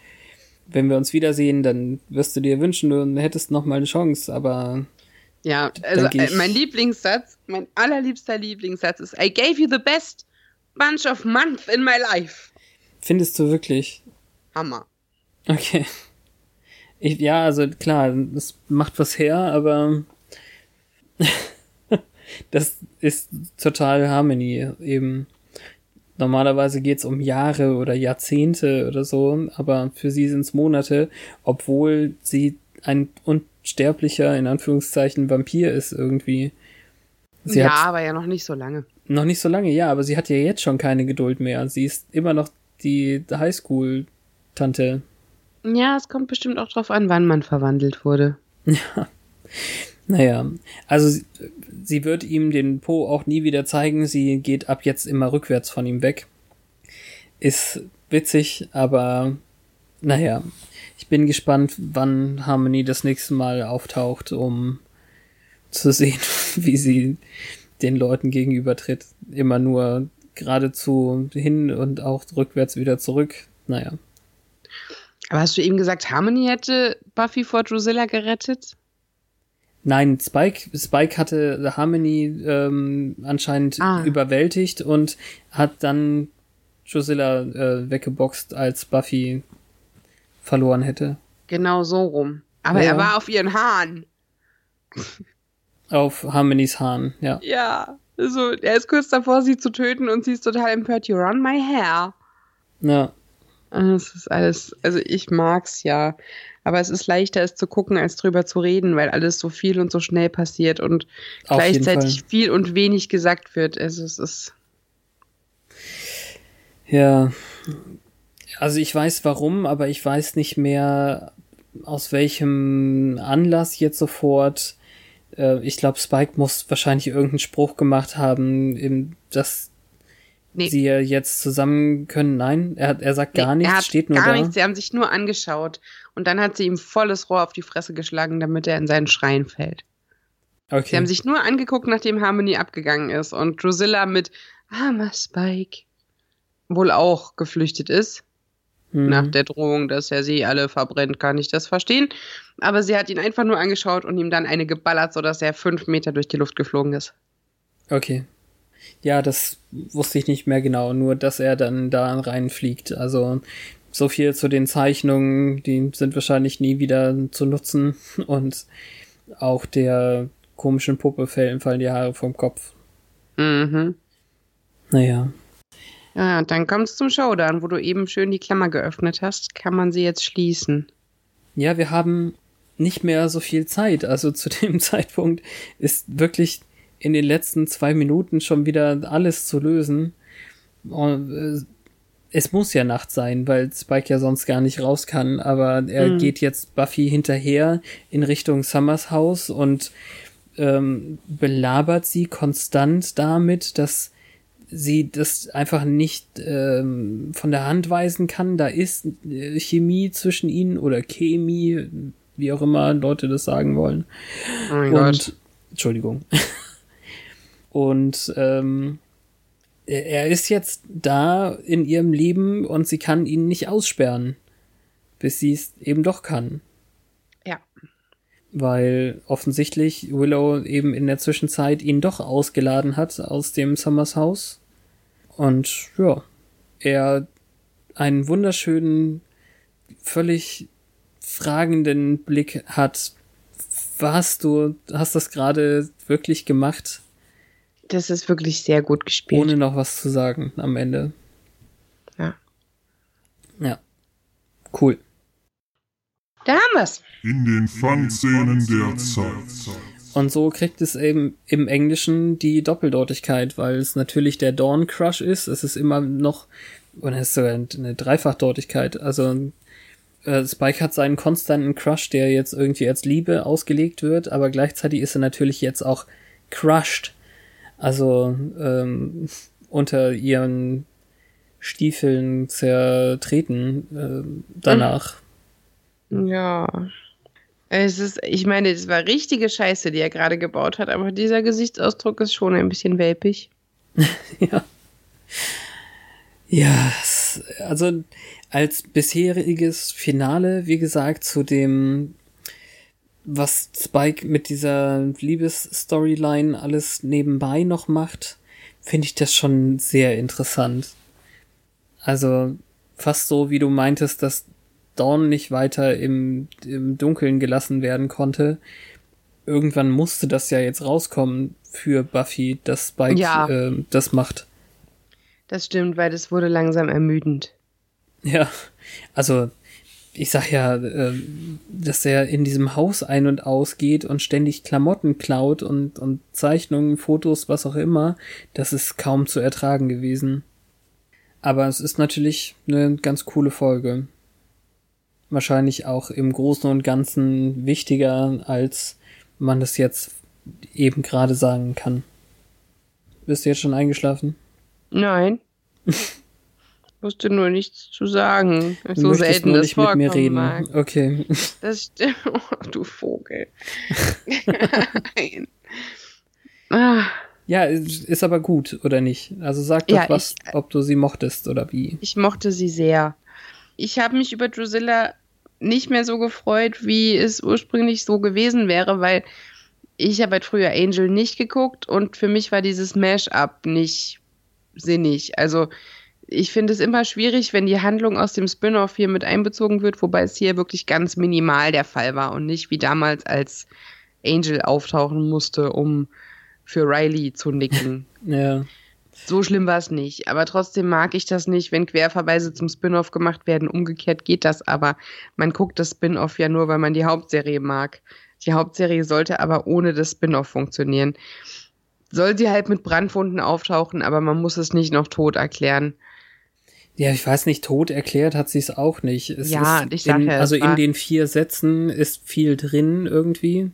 wenn 0.66 0.90
wir 0.90 0.96
uns 0.96 1.12
wiedersehen, 1.12 1.62
dann 1.62 2.00
wirst 2.08 2.34
du 2.34 2.40
dir 2.40 2.58
wünschen, 2.58 2.90
du 2.90 3.20
hättest 3.20 3.52
noch 3.52 3.64
mal 3.64 3.76
eine 3.76 3.84
Chance, 3.84 4.34
aber 4.34 4.86
Ja, 5.44 5.70
also 5.82 6.06
äh, 6.06 6.30
mein 6.34 6.50
Lieblingssatz, 6.50 7.38
mein 7.46 7.68
allerliebster 7.76 8.38
Lieblingssatz 8.38 8.98
ist 8.98 9.14
I 9.22 9.32
gave 9.32 9.60
you 9.60 9.68
the 9.70 9.78
best 9.78 10.26
bunch 10.74 11.06
of 11.06 11.24
month 11.24 11.68
in 11.68 11.84
my 11.84 11.96
life. 12.12 12.50
findest 13.00 13.38
du 13.38 13.50
wirklich? 13.50 14.02
Hammer. 14.52 14.88
Okay. 15.48 15.84
Ich, 17.00 17.18
ja, 17.20 17.44
also 17.44 17.68
klar, 17.68 18.14
es 18.34 18.58
macht 18.68 18.98
was 18.98 19.18
her, 19.18 19.36
aber 19.36 20.04
das 22.50 22.78
ist 23.00 23.28
total 23.58 24.08
Harmony 24.08 24.68
eben. 24.80 25.26
Normalerweise 26.16 26.80
geht's 26.80 27.04
um 27.04 27.20
Jahre 27.20 27.74
oder 27.74 27.92
Jahrzehnte 27.92 28.86
oder 28.86 29.04
so, 29.04 29.48
aber 29.56 29.90
für 29.94 30.12
sie 30.12 30.28
sind's 30.28 30.54
Monate, 30.54 31.10
obwohl 31.42 32.14
sie 32.22 32.56
ein 32.84 33.08
unsterblicher, 33.24 34.36
in 34.36 34.46
Anführungszeichen, 34.46 35.28
Vampir 35.28 35.72
ist 35.72 35.92
irgendwie. 35.92 36.52
Sie 37.44 37.58
ja, 37.58 37.70
aber 37.70 38.00
ja 38.00 38.12
noch 38.12 38.26
nicht 38.26 38.44
so 38.44 38.54
lange. 38.54 38.84
noch 39.08 39.24
nicht 39.24 39.40
so 39.40 39.48
lange, 39.48 39.70
ja, 39.72 39.90
aber 39.90 40.04
sie 40.04 40.16
hat 40.16 40.28
ja 40.28 40.36
jetzt 40.36 40.62
schon 40.62 40.78
keine 40.78 41.04
Geduld 41.04 41.40
mehr. 41.40 41.68
Sie 41.68 41.84
ist 41.84 42.06
immer 42.12 42.32
noch 42.32 42.48
die 42.82 43.24
Highschool-Tante. 43.30 45.02
Ja, 45.64 45.96
es 45.96 46.08
kommt 46.08 46.28
bestimmt 46.28 46.58
auch 46.58 46.68
drauf 46.68 46.90
an, 46.90 47.08
wann 47.08 47.26
man 47.26 47.42
verwandelt 47.42 48.04
wurde. 48.04 48.36
Naja, 50.06 50.50
also 50.86 51.08
sie, 51.08 51.24
sie 51.82 52.04
wird 52.04 52.24
ihm 52.24 52.50
den 52.50 52.80
Po 52.80 53.08
auch 53.08 53.26
nie 53.26 53.42
wieder 53.42 53.64
zeigen. 53.64 54.06
Sie 54.06 54.38
geht 54.38 54.68
ab 54.68 54.84
jetzt 54.84 55.06
immer 55.06 55.32
rückwärts 55.32 55.70
von 55.70 55.86
ihm 55.86 56.02
weg. 56.02 56.26
Ist 57.40 57.82
witzig, 58.10 58.68
aber 58.72 59.36
naja, 60.02 60.42
ich 60.98 61.08
bin 61.08 61.26
gespannt, 61.26 61.74
wann 61.78 62.46
Harmony 62.46 62.84
das 62.84 63.04
nächste 63.04 63.34
Mal 63.34 63.62
auftaucht, 63.62 64.32
um 64.32 64.78
zu 65.70 65.90
sehen, 65.92 66.20
wie 66.56 66.76
sie 66.76 67.16
den 67.80 67.96
Leuten 67.96 68.30
gegenübertritt. 68.30 69.06
Immer 69.32 69.58
nur 69.58 70.08
geradezu 70.34 71.30
hin 71.32 71.70
und 71.70 72.02
auch 72.02 72.24
rückwärts 72.36 72.76
wieder 72.76 72.98
zurück. 72.98 73.34
Naja. 73.66 73.92
Aber 75.30 75.40
hast 75.40 75.56
du 75.56 75.62
eben 75.62 75.76
gesagt, 75.76 76.10
Harmony 76.10 76.46
hätte 76.46 76.98
Buffy 77.14 77.44
vor 77.44 77.62
Drusilla 77.62 78.06
gerettet? 78.06 78.76
Nein, 79.82 80.18
Spike, 80.20 80.76
Spike 80.78 81.18
hatte 81.18 81.74
Harmony 81.76 82.24
ähm, 82.46 83.16
anscheinend 83.24 83.78
Ah. 83.80 84.02
überwältigt 84.04 84.80
und 84.80 85.16
hat 85.50 85.82
dann 85.82 86.28
Drusilla 86.90 87.40
äh, 87.42 87.90
weggeboxt, 87.90 88.54
als 88.54 88.84
Buffy 88.84 89.42
verloren 90.42 90.82
hätte. 90.82 91.16
Genau 91.46 91.82
so 91.84 92.02
rum. 92.04 92.42
Aber 92.62 92.82
Ja. 92.82 92.92
er 92.92 92.96
war 92.98 93.16
auf 93.16 93.28
ihren 93.28 93.52
Haaren. 93.52 94.06
Auf 95.90 96.22
Harmonys 96.24 96.80
Haaren, 96.80 97.14
ja. 97.20 97.38
Ja. 97.42 97.98
Also, 98.16 98.52
er 98.52 98.76
ist 98.76 98.88
kurz 98.88 99.08
davor, 99.08 99.42
sie 99.42 99.56
zu 99.56 99.70
töten 99.70 100.08
und 100.08 100.24
sie 100.24 100.32
ist 100.32 100.42
total 100.44 100.70
empört. 100.70 101.06
You're 101.06 101.28
on 101.28 101.42
my 101.42 101.60
hair. 101.60 102.14
Ja, 102.80 103.12
Das 103.74 104.14
ist 104.14 104.30
alles, 104.30 104.76
also 104.82 104.98
ich 105.04 105.30
mag's 105.30 105.82
ja. 105.82 106.16
Aber 106.62 106.80
es 106.80 106.88
ist 106.88 107.06
leichter, 107.06 107.42
es 107.42 107.54
zu 107.56 107.66
gucken, 107.66 107.98
als 107.98 108.16
drüber 108.16 108.46
zu 108.46 108.60
reden, 108.60 108.96
weil 108.96 109.10
alles 109.10 109.38
so 109.38 109.50
viel 109.50 109.80
und 109.80 109.92
so 109.92 110.00
schnell 110.00 110.30
passiert 110.30 110.80
und 110.80 111.06
Auf 111.46 111.58
gleichzeitig 111.58 112.24
viel 112.26 112.50
und 112.50 112.74
wenig 112.74 113.08
gesagt 113.08 113.54
wird. 113.54 113.78
Also 113.78 114.04
es 114.04 114.18
ist. 114.18 114.54
ja. 116.86 117.32
Also 118.58 118.78
ich 118.78 118.94
weiß 118.94 119.24
warum, 119.24 119.66
aber 119.66 119.88
ich 119.88 120.02
weiß 120.04 120.36
nicht 120.36 120.56
mehr 120.56 121.32
aus 121.82 122.12
welchem 122.12 123.18
Anlass 123.20 123.78
jetzt 123.78 123.98
sofort. 123.98 124.76
Äh, 125.36 125.58
ich 125.66 125.76
glaube, 125.76 125.98
Spike 125.98 126.34
muss 126.36 126.64
wahrscheinlich 126.70 127.08
irgendeinen 127.08 127.40
Spruch 127.40 127.76
gemacht 127.76 128.16
haben, 128.16 129.16
dass 129.30 129.70
Nee. 130.56 130.68
sie 130.68 130.84
jetzt 130.86 131.40
zusammen 131.42 132.06
können. 132.06 132.36
Nein, 132.36 132.74
er, 132.76 132.88
hat- 132.88 133.02
er 133.02 133.14
sagt 133.14 133.34
gar 133.34 133.54
Nee, 133.54 133.66
nichts, 133.66 133.86
steht 133.86 134.08
nur 134.08 134.18
gar 134.18 134.28
da. 134.34 134.40
nichts, 134.40 134.54
sie 134.54 134.62
haben 134.62 134.74
sich 134.74 134.92
nur 134.92 135.10
angeschaut. 135.10 135.80
Und 136.14 136.26
dann 136.26 136.40
hat 136.40 136.56
sie 136.56 136.64
ihm 136.66 136.76
volles 136.78 137.28
Rohr 137.28 137.42
auf 137.42 137.52
die 137.52 137.62
Fresse 137.62 137.92
geschlagen, 137.94 138.40
damit 138.40 138.66
er 138.66 138.78
in 138.78 138.86
seinen 138.86 139.06
Schrein 139.08 139.46
fällt. 139.46 139.82
Okay. 140.70 140.88
Sie 140.90 140.96
haben 140.96 141.06
sich 141.06 141.24
nur 141.24 141.40
angeguckt, 141.42 141.86
nachdem 141.86 142.20
Harmony 142.22 142.56
abgegangen 142.56 143.10
ist. 143.10 143.32
Und 143.32 143.62
Drusilla 143.62 144.06
mit 144.06 144.30
armer 144.70 145.12
Spike 145.12 145.82
wohl 146.68 146.90
auch 146.90 147.36
geflüchtet 147.36 147.90
ist. 147.90 148.22
Mhm. 148.92 149.08
Nach 149.08 149.26
der 149.26 149.44
Drohung, 149.44 149.88
dass 149.88 150.10
er 150.10 150.22
sie 150.22 150.44
alle 150.44 150.68
verbrennt, 150.68 151.18
kann 151.20 151.36
ich 151.36 151.48
das 151.48 151.66
verstehen. 151.66 152.08
Aber 152.60 152.82
sie 152.82 152.96
hat 152.96 153.10
ihn 153.10 153.18
einfach 153.18 153.44
nur 153.44 153.58
angeschaut 153.58 154.04
und 154.04 154.16
ihm 154.18 154.30
dann 154.30 154.46
eine 154.46 154.66
geballert, 154.66 155.12
sodass 155.12 155.42
er 155.42 155.52
fünf 155.52 155.86
Meter 155.88 156.12
durch 156.12 156.28
die 156.28 156.36
Luft 156.36 156.54
geflogen 156.56 156.92
ist. 156.92 157.12
Okay. 157.90 158.24
Ja, 159.02 159.22
das 159.22 159.58
wusste 159.70 160.18
ich 160.18 160.26
nicht 160.26 160.46
mehr 160.46 160.62
genau, 160.62 160.92
nur 160.92 161.16
dass 161.16 161.40
er 161.40 161.56
dann 161.56 161.90
da 161.90 162.18
reinfliegt. 162.18 162.92
Also 162.92 163.40
so 163.90 164.08
viel 164.08 164.34
zu 164.34 164.48
den 164.48 164.66
Zeichnungen, 164.66 165.62
die 165.62 165.90
sind 165.94 166.14
wahrscheinlich 166.14 166.60
nie 166.60 166.78
wieder 166.78 167.14
zu 167.30 167.46
nutzen. 167.46 167.96
Und 168.26 168.66
auch 169.38 169.66
der 169.66 170.28
komischen 170.56 170.98
Puppe 170.98 171.26
fallen 171.26 171.60
fallen 171.60 171.80
die 171.80 171.90
Haare 171.90 172.14
vom 172.14 172.36
Kopf. 172.36 172.72
Mhm. 173.36 173.94
Naja. 174.90 175.32
Ja, 176.14 176.38
und 176.38 176.50
dann 176.50 176.68
kommt 176.68 176.84
es 176.84 176.96
zum 176.96 177.10
Showdown, 177.10 177.62
wo 177.62 177.66
du 177.66 177.76
eben 177.76 178.06
schön 178.06 178.30
die 178.30 178.38
Klammer 178.38 178.68
geöffnet 178.68 179.20
hast. 179.20 179.54
Kann 179.56 179.74
man 179.74 179.90
sie 179.90 180.04
jetzt 180.04 180.24
schließen? 180.24 180.86
Ja, 181.56 181.76
wir 181.76 181.90
haben 181.90 182.34
nicht 182.78 183.02
mehr 183.02 183.28
so 183.28 183.40
viel 183.40 183.66
Zeit. 183.66 184.04
Also 184.04 184.30
zu 184.32 184.48
dem 184.48 184.80
Zeitpunkt 184.80 185.42
ist 185.78 186.04
wirklich 186.18 186.60
in 187.04 187.12
den 187.12 187.24
letzten 187.24 187.66
zwei 187.66 187.94
Minuten 187.94 188.40
schon 188.40 188.66
wieder 188.66 189.00
alles 189.10 189.46
zu 189.46 189.60
lösen. 189.60 190.12
Und, 190.88 191.30
äh, 191.32 191.60
es 192.36 192.50
muss 192.50 192.74
ja 192.74 192.82
Nacht 192.82 193.12
sein, 193.12 193.46
weil 193.46 193.70
Spike 193.72 194.08
ja 194.08 194.18
sonst 194.18 194.46
gar 194.46 194.60
nicht 194.60 194.80
raus 194.80 195.06
kann, 195.06 195.38
aber 195.38 195.84
er 195.88 196.08
Mhm. 196.08 196.18
geht 196.18 196.40
jetzt 196.40 196.74
Buffy 196.74 197.08
hinterher 197.08 197.80
in 198.10 198.24
Richtung 198.24 198.64
Summers 198.64 199.10
Haus 199.12 199.50
und 199.50 199.92
ähm, 200.56 201.18
belabert 201.28 202.06
sie 202.06 202.26
konstant 202.26 203.18
damit, 203.18 203.78
dass 203.78 204.10
sie 204.68 205.10
das 205.10 205.48
einfach 205.48 205.84
nicht 205.84 206.26
ähm, 206.44 207.30
von 207.34 207.50
der 207.52 207.66
Hand 207.66 207.88
weisen 207.90 208.26
kann. 208.26 208.56
Da 208.56 208.66
ist 208.66 209.06
äh, 209.28 209.58
Chemie 209.60 210.10
zwischen 210.10 210.48
ihnen 210.48 210.78
oder 210.78 211.02
Chemie, 211.02 211.86
wie 212.36 212.50
auch 212.52 212.62
immer 212.62 212.94
Leute 212.94 213.28
das 213.28 213.44
sagen 213.44 213.76
wollen. 213.76 214.04
Oh 214.70 214.74
mein 214.74 214.92
Und 214.92 214.94
Gott. 214.94 215.32
Entschuldigung. 215.70 216.22
Und 217.74 218.32
ähm, 218.36 219.00
er 219.84 220.28
ist 220.28 220.48
jetzt 220.48 220.82
da 220.88 221.50
in 221.50 221.84
ihrem 221.86 222.12
Leben 222.12 222.64
und 222.64 222.86
sie 222.86 222.98
kann 222.98 223.26
ihn 223.26 223.48
nicht 223.48 223.66
aussperren, 223.66 224.36
bis 225.18 225.40
sie 225.40 225.52
es 225.52 225.72
eben 225.80 226.04
doch 226.04 226.22
kann. 226.22 226.60
Ja. 227.44 227.58
Weil 228.52 229.22
offensichtlich 229.26 230.12
Willow 230.12 230.62
eben 230.62 230.94
in 230.94 231.08
der 231.08 231.18
Zwischenzeit 231.18 231.82
ihn 231.82 232.00
doch 232.00 232.20
ausgeladen 232.20 232.96
hat 232.96 233.18
aus 233.18 233.52
dem 233.52 233.74
Summers 233.74 234.14
Haus. 234.14 234.60
Und 235.36 235.90
ja, 235.98 236.22
er 236.78 237.26
einen 237.96 238.28
wunderschönen, 238.28 239.20
völlig 240.00 240.68
fragenden 241.18 242.18
Blick 242.18 242.62
hat. 242.66 243.14
Was 243.98 244.38
du 244.38 244.76
hast 244.92 245.16
das 245.16 245.32
gerade 245.32 245.88
wirklich 246.06 246.44
gemacht, 246.44 247.00
Das 247.88 248.10
ist 248.10 248.28
wirklich 248.28 248.62
sehr 248.62 248.82
gut 248.82 249.04
gespielt. 249.04 249.40
ohne 249.40 249.56
noch 249.56 249.76
was 249.76 250.00
zu 250.00 250.08
sagen 250.08 250.52
am 250.56 250.76
Ende. 250.76 251.12
Ja. 252.18 252.34
Ja. 253.60 253.78
Cool. 254.80 254.98
Da 256.44 256.54
haben 256.54 256.74
wir's. 256.74 257.02
In 257.22 257.44
den 257.44 257.68
Fun-Szenen 257.68 258.66
der 258.66 258.96
Zeit. 258.96 259.76
Und 260.12 260.30
so 260.30 260.50
kriegt 260.50 260.80
es 260.80 260.94
eben 260.94 261.36
im 261.46 261.66
Englischen 261.68 262.38
die 262.38 262.62
Doppeldeutigkeit, 262.62 263.58
weil 263.58 263.76
es 263.76 263.96
natürlich 263.96 264.38
der 264.38 264.52
Dawn 264.52 264.86
Crush 264.86 265.20
ist. 265.20 265.48
Es 265.48 265.64
ist 265.64 265.76
immer 265.76 266.00
noch, 266.00 266.46
und 267.00 267.14
es 267.14 267.28
ist 267.28 267.34
sogar 267.34 267.52
eine 267.52 267.94
Dreifachdeutigkeit. 267.94 269.00
Also 269.00 269.50
äh, 270.24 270.44
Spike 270.44 270.80
hat 270.80 270.94
seinen 270.94 271.16
konstanten 271.16 271.74
Crush, 271.74 272.10
der 272.10 272.30
jetzt 272.30 272.52
irgendwie 272.52 272.88
als 272.88 273.04
Liebe 273.04 273.44
ausgelegt 273.44 274.02
wird, 274.02 274.30
aber 274.30 274.50
gleichzeitig 274.50 275.00
ist 275.00 275.16
er 275.16 275.20
natürlich 275.20 275.60
jetzt 275.60 275.82
auch 275.82 276.06
crushed. 276.50 277.14
Also 277.78 278.36
ähm, 278.58 279.28
unter 279.68 280.12
ihren 280.12 280.86
Stiefeln 281.58 282.48
zertreten 282.48 283.86
äh, 283.94 284.42
danach. 284.60 285.16
Ja. 286.10 286.68
Es 287.70 287.98
ist, 287.98 288.20
ich 288.22 288.46
meine, 288.46 288.68
es 288.68 288.86
war 288.86 289.06
richtige 289.06 289.48
Scheiße, 289.48 289.90
die 289.90 289.98
er 289.98 290.10
gerade 290.10 290.38
gebaut 290.38 290.78
hat, 290.78 290.88
aber 290.90 291.10
dieser 291.10 291.42
Gesichtsausdruck 291.42 292.20
ist 292.20 292.34
schon 292.34 292.54
ein 292.54 292.68
bisschen 292.68 292.98
welpig. 292.98 293.50
Ja. 294.40 294.64
Ja, 296.46 296.92
also 297.66 298.04
als 298.50 298.82
bisheriges 298.82 299.90
Finale, 299.90 300.66
wie 300.66 300.78
gesagt, 300.78 301.24
zu 301.24 301.42
dem, 301.42 302.14
was 303.24 303.70
Spike 303.76 304.26
mit 304.26 304.48
dieser 304.48 305.00
Liebesstoryline 305.18 306.60
alles 306.60 307.02
nebenbei 307.02 307.64
noch 307.64 307.88
macht, 307.88 308.38
finde 308.80 309.06
ich 309.06 309.14
das 309.14 309.34
schon 309.34 309.78
sehr 309.78 310.18
interessant. 310.18 310.90
Also 312.00 312.56
fast 312.96 313.28
so, 313.28 313.50
wie 313.50 313.58
du 313.58 313.70
meintest, 313.70 314.22
dass 314.22 314.44
Dawn 314.94 315.28
nicht 315.28 315.50
weiter 315.50 315.96
im, 315.96 316.48
im 316.64 316.98
Dunkeln 316.98 317.40
gelassen 317.40 317.82
werden 317.82 318.08
konnte. 318.08 318.58
Irgendwann 319.46 319.90
musste 319.90 320.28
das 320.28 320.50
ja 320.50 320.60
jetzt 320.60 320.82
rauskommen 320.82 321.54
für 321.70 322.02
Buffy, 322.02 322.58
dass 322.64 322.88
Spike 322.88 323.18
Ja. 323.18 323.48
ähm, 323.48 323.86
das 323.90 324.12
macht. 324.12 324.46
Das 325.48 325.66
stimmt, 325.66 325.96
weil 325.96 326.10
das 326.10 326.30
wurde 326.30 326.48
langsam 326.48 326.88
ermüdend. 326.88 327.52
Ja, 328.22 328.50
also 329.14 329.50
ich 330.14 330.30
sag 330.30 330.50
ja, 330.50 330.76
ähm, 330.76 331.58
dass 331.68 332.04
er 332.04 332.28
in 332.28 332.44
diesem 332.44 332.76
Haus 332.76 333.02
ein- 333.02 333.26
und 333.26 333.44
ausgeht 333.44 334.04
und 334.04 334.22
ständig 334.22 334.62
Klamotten 334.62 335.18
klaut 335.18 335.62
und, 335.62 335.98
und 335.98 336.20
Zeichnungen, 336.32 336.96
Fotos, 336.96 337.48
was 337.48 337.66
auch 337.66 337.74
immer, 337.74 338.16
das 338.54 338.72
ist 338.72 338.96
kaum 338.96 339.26
zu 339.26 339.40
ertragen 339.40 339.88
gewesen. 339.88 340.44
Aber 341.42 341.66
es 341.66 341.80
ist 341.80 341.98
natürlich 341.98 342.54
eine 342.68 342.96
ganz 342.96 343.24
coole 343.24 343.50
Folge. 343.50 344.06
Wahrscheinlich 345.30 345.84
auch 345.84 346.10
im 346.10 346.32
Großen 346.32 346.70
und 346.70 346.84
Ganzen 346.84 347.66
wichtiger, 347.66 348.40
als 348.46 348.96
man 349.38 349.58
das 349.60 349.76
jetzt 349.76 350.14
eben 350.74 351.02
gerade 351.02 351.34
sagen 351.34 351.74
kann. 351.74 352.04
Bist 353.26 353.44
du 353.44 353.50
jetzt 353.50 353.60
schon 353.60 353.74
eingeschlafen? 353.74 354.36
Nein. 354.90 355.40
Wusste 357.04 357.28
nur 357.28 357.50
nichts 357.50 357.90
zu 357.90 358.06
sagen. 358.06 358.78
Du 358.84 358.94
So 358.94 359.12
selten 359.12 359.50
nur 359.50 359.60
nicht 359.60 359.76
mit 359.76 359.94
mir 359.96 360.14
reden. 360.14 360.34
mag. 360.36 360.74
Okay. 360.74 361.26
Das 361.60 361.82
stimmt. 361.84 362.16
Oh, 362.26 362.56
du 362.70 362.82
Vogel. 362.82 363.46
Nein. 364.46 365.48
Ah, 366.70 367.04
Ja, 367.46 367.64
ist 367.64 368.04
ist 368.04 368.24
aber 368.24 368.40
gut, 368.40 368.80
oder 368.84 369.02
nicht? 369.02 369.34
Also 369.40 369.60
sag 369.62 369.86
doch 369.88 369.96
Ja, 369.96 370.08
was, 370.08 370.34
ich- 370.46 370.54
ob 370.54 370.70
du 370.70 370.80
sie 370.80 370.96
mochtest 370.96 371.46
oder 371.46 371.70
wie. 371.72 371.98
ich 372.00 372.16
mochte 372.16 372.52
sie 372.52 372.70
sehr. 372.70 373.16
Ich 373.76 373.98
habe 373.98 374.16
mich 374.16 374.32
über 374.32 374.48
Drusilla 374.48 375.12
nicht 375.60 375.90
mehr 375.90 376.04
so 376.04 376.18
gefreut, 376.18 376.86
wie 376.86 377.16
es 377.16 377.42
ursprünglich 377.42 378.04
so 378.04 378.18
gewesen 378.18 378.66
wäre, 378.66 379.00
weil 379.00 379.24
ich 379.98 380.22
habe 380.22 380.32
halt 380.32 380.44
früher 380.46 380.70
Angel 380.70 381.08
nicht 381.10 381.36
geguckt 381.36 381.86
und 381.88 382.16
für 382.16 382.28
mich 382.28 382.50
war 382.50 382.62
dieses 382.62 382.96
Mash-up 382.96 383.66
nicht 383.66 384.20
sinnig. 384.74 385.38
Also 385.38 385.68
ich 386.34 386.52
finde 386.52 386.72
es 386.72 386.80
immer 386.80 387.04
schwierig, 387.04 387.52
wenn 387.52 387.66
die 387.66 387.80
Handlung 387.80 388.18
aus 388.18 388.32
dem 388.32 388.48
Spin-off 388.48 388.96
hier 388.96 389.08
mit 389.08 389.24
einbezogen 389.24 389.82
wird, 389.82 390.02
wobei 390.02 390.22
es 390.22 390.36
hier 390.36 390.56
wirklich 390.56 390.86
ganz 390.86 391.16
minimal 391.16 391.72
der 391.72 391.84
Fall 391.84 392.14
war 392.14 392.32
und 392.32 392.46
nicht 392.46 392.70
wie 392.70 392.78
damals, 392.78 393.24
als 393.26 393.66
Angel 394.24 394.62
auftauchen 394.62 395.28
musste, 395.28 395.72
um 395.72 396.08
für 396.64 396.82
Riley 396.82 397.32
zu 397.32 397.50
nicken. 397.50 398.06
Ja. 398.26 398.64
So 399.12 399.42
schlimm 399.42 399.66
war 399.66 399.76
es 399.76 399.90
nicht. 399.90 400.28
Aber 400.28 400.46
trotzdem 400.46 400.88
mag 400.88 401.14
ich 401.14 401.26
das 401.26 401.46
nicht, 401.46 401.72
wenn 401.72 401.84
Querverweise 401.84 402.54
zum 402.54 402.70
Spin-off 402.70 403.10
gemacht 403.10 403.46
werden. 403.46 403.68
Umgekehrt 403.68 404.24
geht 404.24 404.46
das 404.46 404.66
aber. 404.66 404.96
Man 405.36 405.52
guckt 405.52 405.78
das 405.78 405.90
Spin-off 405.90 406.38
ja 406.38 406.48
nur, 406.48 406.68
weil 406.68 406.78
man 406.78 406.94
die 406.94 407.04
Hauptserie 407.04 407.60
mag. 407.60 408.00
Die 408.44 408.54
Hauptserie 408.54 409.04
sollte 409.04 409.40
aber 409.40 409.66
ohne 409.66 409.92
das 409.92 410.12
Spin-off 410.12 410.48
funktionieren. 410.48 411.14
Soll 412.10 412.36
sie 412.36 412.48
halt 412.48 412.68
mit 412.68 412.82
Brandwunden 412.82 413.40
auftauchen, 413.40 414.02
aber 414.02 414.20
man 414.20 414.40
muss 414.40 414.56
es 414.56 414.72
nicht 414.72 414.92
noch 414.92 415.08
tot 415.08 415.36
erklären. 415.36 415.94
Ja, 416.96 417.10
ich 417.10 417.26
weiß 417.26 417.46
nicht, 417.46 417.64
tot 417.64 417.90
erklärt 417.90 418.34
hat 418.34 418.48
sie 418.48 418.58
es 418.60 418.70
auch 418.70 419.02
nicht. 419.02 419.30
Es 419.30 419.50
Ja, 419.50 419.84
ich 419.90 420.04
sag 420.04 420.20
in, 420.20 420.28
ja, 420.28 420.38
Also 420.38 420.54
in 420.54 420.76
den 420.76 420.94
vier 420.94 421.26
Sätzen 421.26 421.88
ist 421.90 422.20
viel 422.24 422.56
drin 422.56 423.06
irgendwie. 423.06 423.70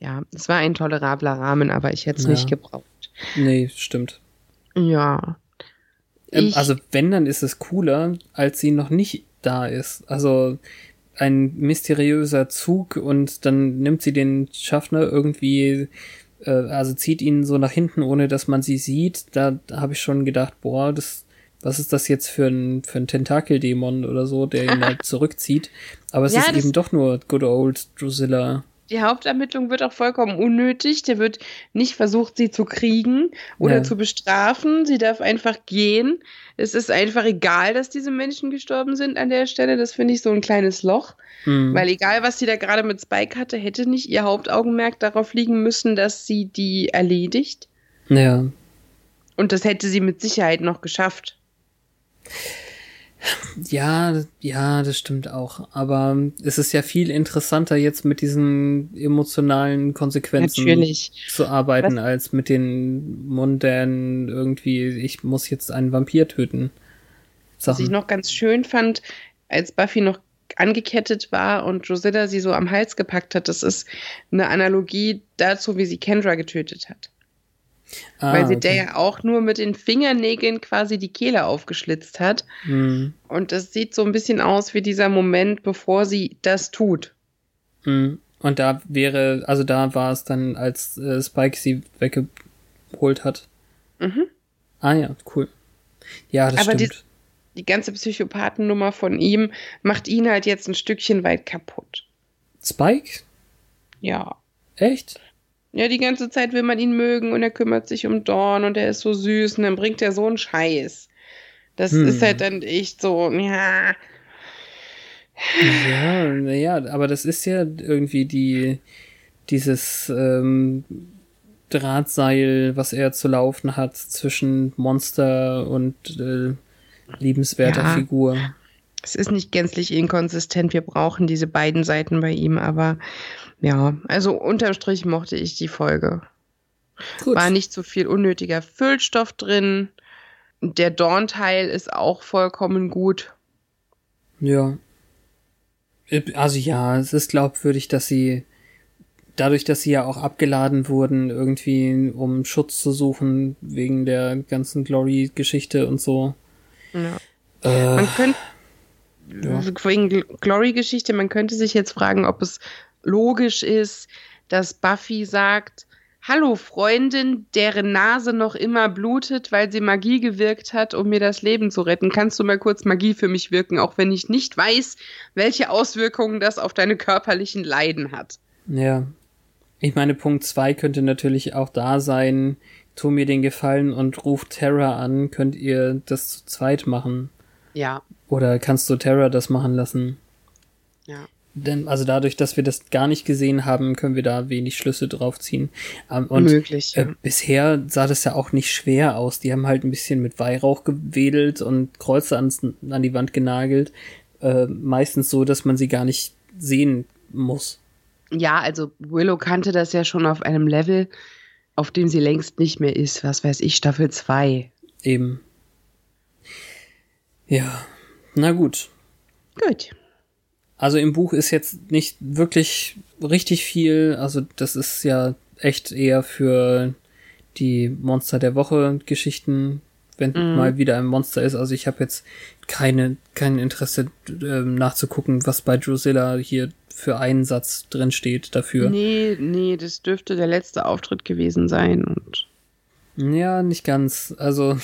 Ja, 0.00 0.22
es 0.34 0.48
war 0.48 0.56
ein 0.56 0.74
tolerabler 0.74 1.32
Rahmen, 1.32 1.70
aber 1.70 1.92
ich 1.92 2.06
hätte 2.06 2.18
es 2.18 2.24
Ja. 2.24 2.30
nicht 2.30 2.48
gebraucht. 2.50 2.84
Nee, 3.36 3.70
stimmt. 3.74 4.20
Ja. 4.76 5.36
Ähm, 6.32 6.50
also 6.54 6.74
wenn, 6.90 7.12
dann 7.12 7.26
ist 7.26 7.42
es 7.44 7.60
cooler, 7.60 8.14
als 8.32 8.58
sie 8.58 8.72
noch 8.72 8.90
nicht 8.90 9.24
da 9.42 9.66
ist. 9.66 10.02
Also 10.08 10.58
ein 11.16 11.54
mysteriöser 11.54 12.48
Zug 12.48 12.96
und 12.96 13.46
dann 13.46 13.78
nimmt 13.78 14.02
sie 14.02 14.12
den 14.12 14.48
Schaffner 14.52 15.02
irgendwie, 15.02 15.88
äh, 16.40 16.50
also 16.50 16.92
zieht 16.94 17.22
ihn 17.22 17.44
so 17.44 17.56
nach 17.58 17.70
hinten, 17.70 18.02
ohne 18.02 18.26
dass 18.26 18.48
man 18.48 18.62
sie 18.62 18.78
sieht. 18.78 19.26
Da 19.36 19.60
habe 19.70 19.92
ich 19.92 20.00
schon 20.00 20.24
gedacht, 20.24 20.54
boah, 20.60 20.92
das, 20.92 21.23
was 21.64 21.78
ist 21.78 21.92
das 21.92 22.06
jetzt 22.08 22.28
für 22.28 22.46
ein, 22.46 22.82
für 22.84 22.98
ein 22.98 23.06
Tentakeldämon 23.06 24.04
oder 24.04 24.26
so, 24.26 24.46
der 24.46 24.64
ihn 24.72 24.80
da 24.80 24.96
zurückzieht. 25.02 25.70
Aber 26.12 26.26
es 26.26 26.34
Ja, 26.34 26.42
ist 26.42 26.56
eben 26.56 26.72
doch 26.72 26.92
nur 26.92 27.18
good 27.26 27.42
old 27.42 27.88
Drusilla. 28.00 28.64
Die 28.90 29.00
Hauptermittlung 29.00 29.70
wird 29.70 29.82
auch 29.82 29.92
vollkommen 29.94 30.36
unnötig. 30.36 31.02
Der 31.04 31.16
wird 31.18 31.38
nicht 31.72 31.94
versucht, 31.94 32.36
sie 32.36 32.50
zu 32.50 32.66
kriegen 32.66 33.30
oder 33.58 33.76
Ja. 33.76 33.82
zu 33.82 33.96
bestrafen. 33.96 34.84
Sie 34.84 34.98
darf 34.98 35.22
einfach 35.22 35.56
gehen. 35.64 36.18
Es 36.58 36.74
ist 36.74 36.90
einfach 36.90 37.24
egal, 37.24 37.72
dass 37.72 37.88
diese 37.88 38.10
Menschen 38.10 38.50
gestorben 38.50 38.94
sind 38.94 39.16
an 39.16 39.30
der 39.30 39.46
Stelle. 39.46 39.78
Das 39.78 39.94
finde 39.94 40.12
ich 40.12 40.20
so 40.20 40.30
ein 40.30 40.42
kleines 40.42 40.82
Loch. 40.82 41.14
Hm. 41.44 41.72
Weil 41.74 41.88
egal, 41.88 42.22
was 42.22 42.38
sie 42.38 42.44
da 42.46 42.56
gerade 42.56 42.82
mit 42.82 43.00
Spike 43.00 43.38
hatte, 43.38 43.56
hätte 43.56 43.88
nicht 43.88 44.10
ihr 44.10 44.22
Hauptaugenmerk 44.22 45.00
darauf 45.00 45.32
liegen 45.32 45.62
müssen, 45.62 45.96
dass 45.96 46.26
sie 46.26 46.44
die 46.44 46.90
erledigt. 46.90 47.68
Ja. 48.10 48.44
Und 49.36 49.52
das 49.52 49.64
hätte 49.64 49.88
sie 49.88 50.00
mit 50.02 50.20
Sicherheit 50.20 50.60
noch 50.60 50.82
geschafft. 50.82 51.38
Ja, 53.70 54.22
ja, 54.40 54.82
das 54.82 54.98
stimmt 54.98 55.28
auch. 55.28 55.68
Aber 55.72 56.16
es 56.42 56.58
ist 56.58 56.72
ja 56.72 56.82
viel 56.82 57.10
interessanter 57.10 57.76
jetzt 57.76 58.04
mit 58.04 58.20
diesen 58.20 58.94
emotionalen 58.96 59.94
Konsequenzen 59.94 60.64
Natürlich. 60.64 61.12
zu 61.28 61.46
arbeiten, 61.46 61.96
Was- 61.96 62.04
als 62.04 62.32
mit 62.32 62.48
den 62.48 63.26
modernen 63.26 64.28
irgendwie, 64.28 64.88
ich 64.88 65.24
muss 65.24 65.48
jetzt 65.48 65.70
einen 65.70 65.92
Vampir 65.92 66.28
töten. 66.28 66.70
Was 67.64 67.78
ich 67.78 67.86
Sachen. 67.86 67.92
noch 67.92 68.06
ganz 68.06 68.30
schön 68.30 68.64
fand, 68.64 69.00
als 69.48 69.72
Buffy 69.72 70.02
noch 70.02 70.20
angekettet 70.56 71.32
war 71.32 71.64
und 71.64 71.88
Drusilla 71.88 72.28
sie 72.28 72.40
so 72.40 72.52
am 72.52 72.70
Hals 72.70 72.96
gepackt 72.96 73.34
hat, 73.34 73.48
das 73.48 73.62
ist 73.62 73.86
eine 74.30 74.48
Analogie 74.48 75.22
dazu, 75.38 75.76
wie 75.78 75.86
sie 75.86 75.96
Kendra 75.96 76.34
getötet 76.34 76.90
hat. 76.90 77.10
Ah, 78.18 78.32
weil 78.32 78.46
sie 78.46 78.54
okay. 78.56 78.60
der 78.60 78.74
ja 78.74 78.96
auch 78.96 79.22
nur 79.22 79.40
mit 79.40 79.58
den 79.58 79.74
Fingernägeln 79.74 80.60
quasi 80.60 80.98
die 80.98 81.12
Kehle 81.12 81.44
aufgeschlitzt 81.46 82.20
hat. 82.20 82.44
Hm, 82.62 83.12
Und 83.28 83.52
das 83.52 83.72
sieht 83.72 83.94
so 83.94 84.04
ein 84.04 84.12
bisschen 84.12 84.40
aus 84.40 84.74
wie 84.74 84.82
dieser 84.82 85.08
Moment, 85.08 85.62
bevor 85.62 86.04
sie 86.06 86.36
das 86.42 86.70
tut. 86.70 87.14
hm. 87.84 88.18
Und 88.40 88.58
da 88.58 88.82
wäre, 88.86 89.42
also 89.46 89.64
da 89.64 89.94
war 89.94 90.12
es 90.12 90.24
dann, 90.24 90.54
als 90.56 90.98
äh, 90.98 91.22
Spike 91.22 91.56
sie 91.56 91.82
wegge 91.98 92.26
geholt 92.92 93.24
hat. 93.24 93.48
Mhm. 94.00 94.24
Ah 94.80 94.92
ja, 94.92 95.16
cool. 95.34 95.48
Ja, 96.30 96.50
das 96.50 96.60
Aber 96.60 96.76
die- 96.76 96.84
stimmt. 96.86 97.04
Die 97.56 97.64
ganze 97.64 97.92
Psychopathennummer 97.92 98.92
von 98.92 99.18
ihm 99.20 99.50
macht 99.82 100.08
ihn 100.08 100.28
halt 100.28 100.44
jetzt 100.44 100.68
ein 100.68 100.74
Stückchen 100.74 101.22
weit 101.24 101.46
kaputt. 101.46 102.04
Spike? 102.62 103.20
Ja. 104.00 104.36
Echt? 104.76 105.20
Ja, 105.74 105.88
die 105.88 105.98
ganze 105.98 106.30
Zeit 106.30 106.52
will 106.52 106.62
man 106.62 106.78
ihn 106.78 106.96
mögen 106.96 107.32
und 107.32 107.42
er 107.42 107.50
kümmert 107.50 107.88
sich 107.88 108.06
um 108.06 108.22
Dawn 108.22 108.62
und 108.64 108.76
er 108.76 108.88
ist 108.88 109.00
so 109.00 109.12
süß 109.12 109.58
und 109.58 109.64
dann 109.64 109.74
bringt 109.74 110.00
er 110.02 110.12
so 110.12 110.26
einen 110.26 110.38
Scheiß. 110.38 111.08
Das 111.76 111.90
Hm. 111.92 112.06
ist 112.06 112.22
halt 112.22 112.40
dann 112.40 112.62
echt 112.62 113.00
so, 113.02 113.30
ja. 113.32 113.94
Ja, 115.60 116.24
naja, 116.32 116.76
aber 116.92 117.08
das 117.08 117.24
ist 117.24 117.44
ja 117.44 117.62
irgendwie 117.62 118.24
die, 118.24 118.78
dieses 119.50 120.08
ähm, 120.08 120.84
Drahtseil, 121.70 122.76
was 122.76 122.92
er 122.92 123.10
zu 123.12 123.26
laufen 123.26 123.76
hat 123.76 123.96
zwischen 123.96 124.72
Monster 124.76 125.66
und 125.68 125.94
äh, 126.20 126.54
liebenswerter 127.18 127.82
Ja. 127.82 127.94
Figur. 127.96 128.54
Es 129.04 129.14
ist 129.14 129.30
nicht 129.30 129.52
gänzlich 129.52 129.92
inkonsistent. 129.92 130.72
Wir 130.72 130.80
brauchen 130.80 131.26
diese 131.26 131.46
beiden 131.46 131.84
Seiten 131.84 132.20
bei 132.20 132.30
ihm, 132.30 132.56
aber 132.58 132.98
ja, 133.60 133.96
also 134.08 134.32
unterm 134.32 134.74
Strich 134.74 135.04
mochte 135.04 135.36
ich 135.36 135.56
die 135.56 135.68
Folge. 135.68 136.22
Gut. 137.22 137.36
War 137.36 137.50
nicht 137.50 137.72
so 137.72 137.82
viel 137.82 138.06
unnötiger 138.06 138.62
Füllstoff 138.62 139.32
drin. 139.32 139.88
Der 140.60 140.90
Dawn-Teil 140.90 141.68
ist 141.68 141.92
auch 141.92 142.22
vollkommen 142.22 142.88
gut. 142.90 143.34
Ja. 144.40 144.78
Also 146.34 146.58
ja, 146.58 146.98
es 146.98 147.12
ist 147.12 147.30
glaubwürdig, 147.30 147.88
dass 147.88 148.06
sie 148.06 148.44
dadurch, 149.36 149.64
dass 149.64 149.82
sie 149.82 149.90
ja 149.90 150.04
auch 150.04 150.16
abgeladen 150.16 150.88
wurden, 150.88 151.30
irgendwie 151.30 152.12
um 152.14 152.44
Schutz 152.44 152.80
zu 152.80 152.92
suchen 152.92 153.56
wegen 153.60 154.06
der 154.06 154.36
ganzen 154.36 154.84
Glory-Geschichte 154.84 155.86
und 155.86 156.00
so. 156.00 156.34
Ja. 156.92 157.16
Äh, 157.62 157.96
Man 157.96 158.08
könnte 158.14 158.38
Ja. 159.28 159.64
wegen 159.84 160.08
Gl- 160.08 160.40
Glory-Geschichte, 160.40 161.12
man 161.12 161.28
könnte 161.28 161.54
sich 161.54 161.74
jetzt 161.74 161.92
fragen, 161.92 162.24
ob 162.24 162.42
es 162.42 162.60
logisch 163.02 163.62
ist, 163.62 164.08
dass 164.48 164.74
Buffy 164.74 165.24
sagt, 165.24 165.86
Hallo 166.26 166.56
Freundin, 166.56 167.44
deren 167.54 167.92
Nase 167.92 168.32
noch 168.32 168.54
immer 168.54 168.88
blutet, 168.88 169.52
weil 169.52 169.70
sie 169.70 169.82
Magie 169.82 170.20
gewirkt 170.20 170.72
hat, 170.72 170.94
um 170.94 171.10
mir 171.10 171.20
das 171.20 171.42
Leben 171.42 171.70
zu 171.70 171.82
retten. 171.82 172.10
Kannst 172.10 172.40
du 172.40 172.44
mal 172.44 172.58
kurz 172.58 172.86
Magie 172.86 173.12
für 173.12 173.28
mich 173.28 173.50
wirken, 173.50 173.78
auch 173.78 173.98
wenn 173.98 174.10
ich 174.10 174.30
nicht 174.30 174.56
weiß, 174.56 174.96
welche 175.34 175.68
Auswirkungen 175.68 176.40
das 176.40 176.58
auf 176.58 176.72
deine 176.72 176.96
körperlichen 176.96 177.62
Leiden 177.62 178.12
hat? 178.12 178.38
Ja. 178.66 179.06
Ich 179.80 179.94
meine, 179.94 180.14
Punkt 180.14 180.44
zwei 180.44 180.72
könnte 180.72 181.02
natürlich 181.02 181.52
auch 181.52 181.68
da 181.68 182.00
sein, 182.00 182.56
tu 182.96 183.10
mir 183.10 183.26
den 183.26 183.42
Gefallen 183.42 183.92
und 183.92 184.24
ruf 184.24 184.46
Terra 184.46 184.96
an, 184.96 185.30
könnt 185.30 185.54
ihr 185.54 186.00
das 186.06 186.28
zu 186.28 186.46
zweit 186.46 186.86
machen? 186.86 187.28
Ja, 187.74 188.00
Oder 188.28 188.58
kannst 188.58 188.88
du 188.90 188.96
Terra 188.96 189.28
das 189.28 189.50
machen 189.50 189.74
lassen? 189.74 190.16
ja. 191.06 191.26
Denn, 191.56 191.86
also 191.86 192.04
dadurch, 192.04 192.34
dass 192.34 192.56
wir 192.56 192.64
das 192.64 192.90
gar 192.90 193.06
nicht 193.06 193.24
gesehen 193.24 193.64
haben, 193.64 193.94
können 193.94 194.16
wir 194.16 194.24
da 194.24 194.48
wenig 194.48 194.76
Schlüsse 194.76 195.06
drauf 195.06 195.38
ziehen. 195.38 195.68
Ähm, 196.10 196.26
und 196.26 196.46
möglich. 196.46 196.96
äh, 196.96 197.06
bisher 197.22 197.80
sah 197.86 198.08
das 198.08 198.24
ja 198.24 198.34
auch 198.34 198.50
nicht 198.50 198.72
schwer 198.72 199.16
aus. 199.16 199.38
Die 199.38 199.52
haben 199.52 199.68
halt 199.68 199.84
ein 199.84 199.90
bisschen 199.90 200.20
mit 200.20 200.40
Weihrauch 200.40 200.82
gewedelt 200.82 201.62
und 201.62 202.00
Kreuze 202.00 202.34
ans, 202.34 202.60
an 202.90 203.02
die 203.02 203.14
Wand 203.14 203.32
genagelt. 203.32 203.92
Äh, 204.40 204.66
meistens 204.66 205.30
so, 205.30 205.44
dass 205.44 205.64
man 205.64 205.76
sie 205.76 205.86
gar 205.86 206.04
nicht 206.04 206.34
sehen 206.58 207.04
muss. 207.30 207.78
Ja, 208.32 208.58
also 208.58 208.90
Willow 208.98 209.36
kannte 209.36 209.70
das 209.70 209.92
ja 209.92 210.02
schon 210.02 210.26
auf 210.26 210.42
einem 210.42 210.66
Level, 210.66 211.08
auf 211.76 211.92
dem 211.92 212.08
sie 212.08 212.20
längst 212.20 212.58
nicht 212.58 212.80
mehr 212.80 212.96
ist. 212.96 213.22
Was 213.22 213.44
weiß 213.44 213.60
ich, 213.60 213.76
Staffel 213.76 214.10
2. 214.10 214.72
Eben. 215.04 215.40
Ja. 217.46 217.86
Na 218.34 218.52
gut. 218.52 218.88
Gut. 219.60 219.90
Also 220.76 220.98
im 220.98 221.12
Buch 221.12 221.32
ist 221.32 221.50
jetzt 221.50 221.90
nicht 221.90 222.16
wirklich 222.20 222.96
richtig 223.22 223.64
viel. 223.64 224.16
Also 224.18 224.42
das 224.56 224.76
ist 224.76 225.04
ja 225.04 225.34
echt 225.58 225.92
eher 225.92 226.22
für 226.22 226.94
die 227.56 227.88
Monster 227.88 228.38
der 228.40 228.54
Woche 228.56 228.98
Geschichten, 229.06 229.80
wenn 230.18 230.32
Mhm. 230.32 230.56
mal 230.56 230.76
wieder 230.76 230.98
ein 230.98 231.06
Monster 231.06 231.42
ist. 231.42 231.54
Also 231.54 231.74
ich 231.74 231.86
habe 231.86 231.98
jetzt 232.00 232.24
keine 232.66 233.16
kein 233.34 233.58
Interesse 233.58 234.10
ähm, 234.28 234.74
nachzugucken, 234.74 235.46
was 235.46 235.62
bei 235.62 235.76
Drusilla 235.76 236.36
hier 236.36 236.70
für 236.92 237.18
einen 237.18 237.44
Satz 237.44 237.88
drin 237.88 238.10
steht 238.12 238.54
dafür. 238.54 238.90
Nee, 238.90 239.36
nee, 239.40 239.76
das 239.76 240.02
dürfte 240.02 240.34
der 240.36 240.46
letzte 240.48 240.86
Auftritt 240.86 241.24
gewesen 241.24 241.68
sein. 241.68 242.04
Und 242.04 242.46
Ja, 243.16 243.62
nicht 243.62 243.84
ganz. 243.84 244.34
Also 244.38 244.78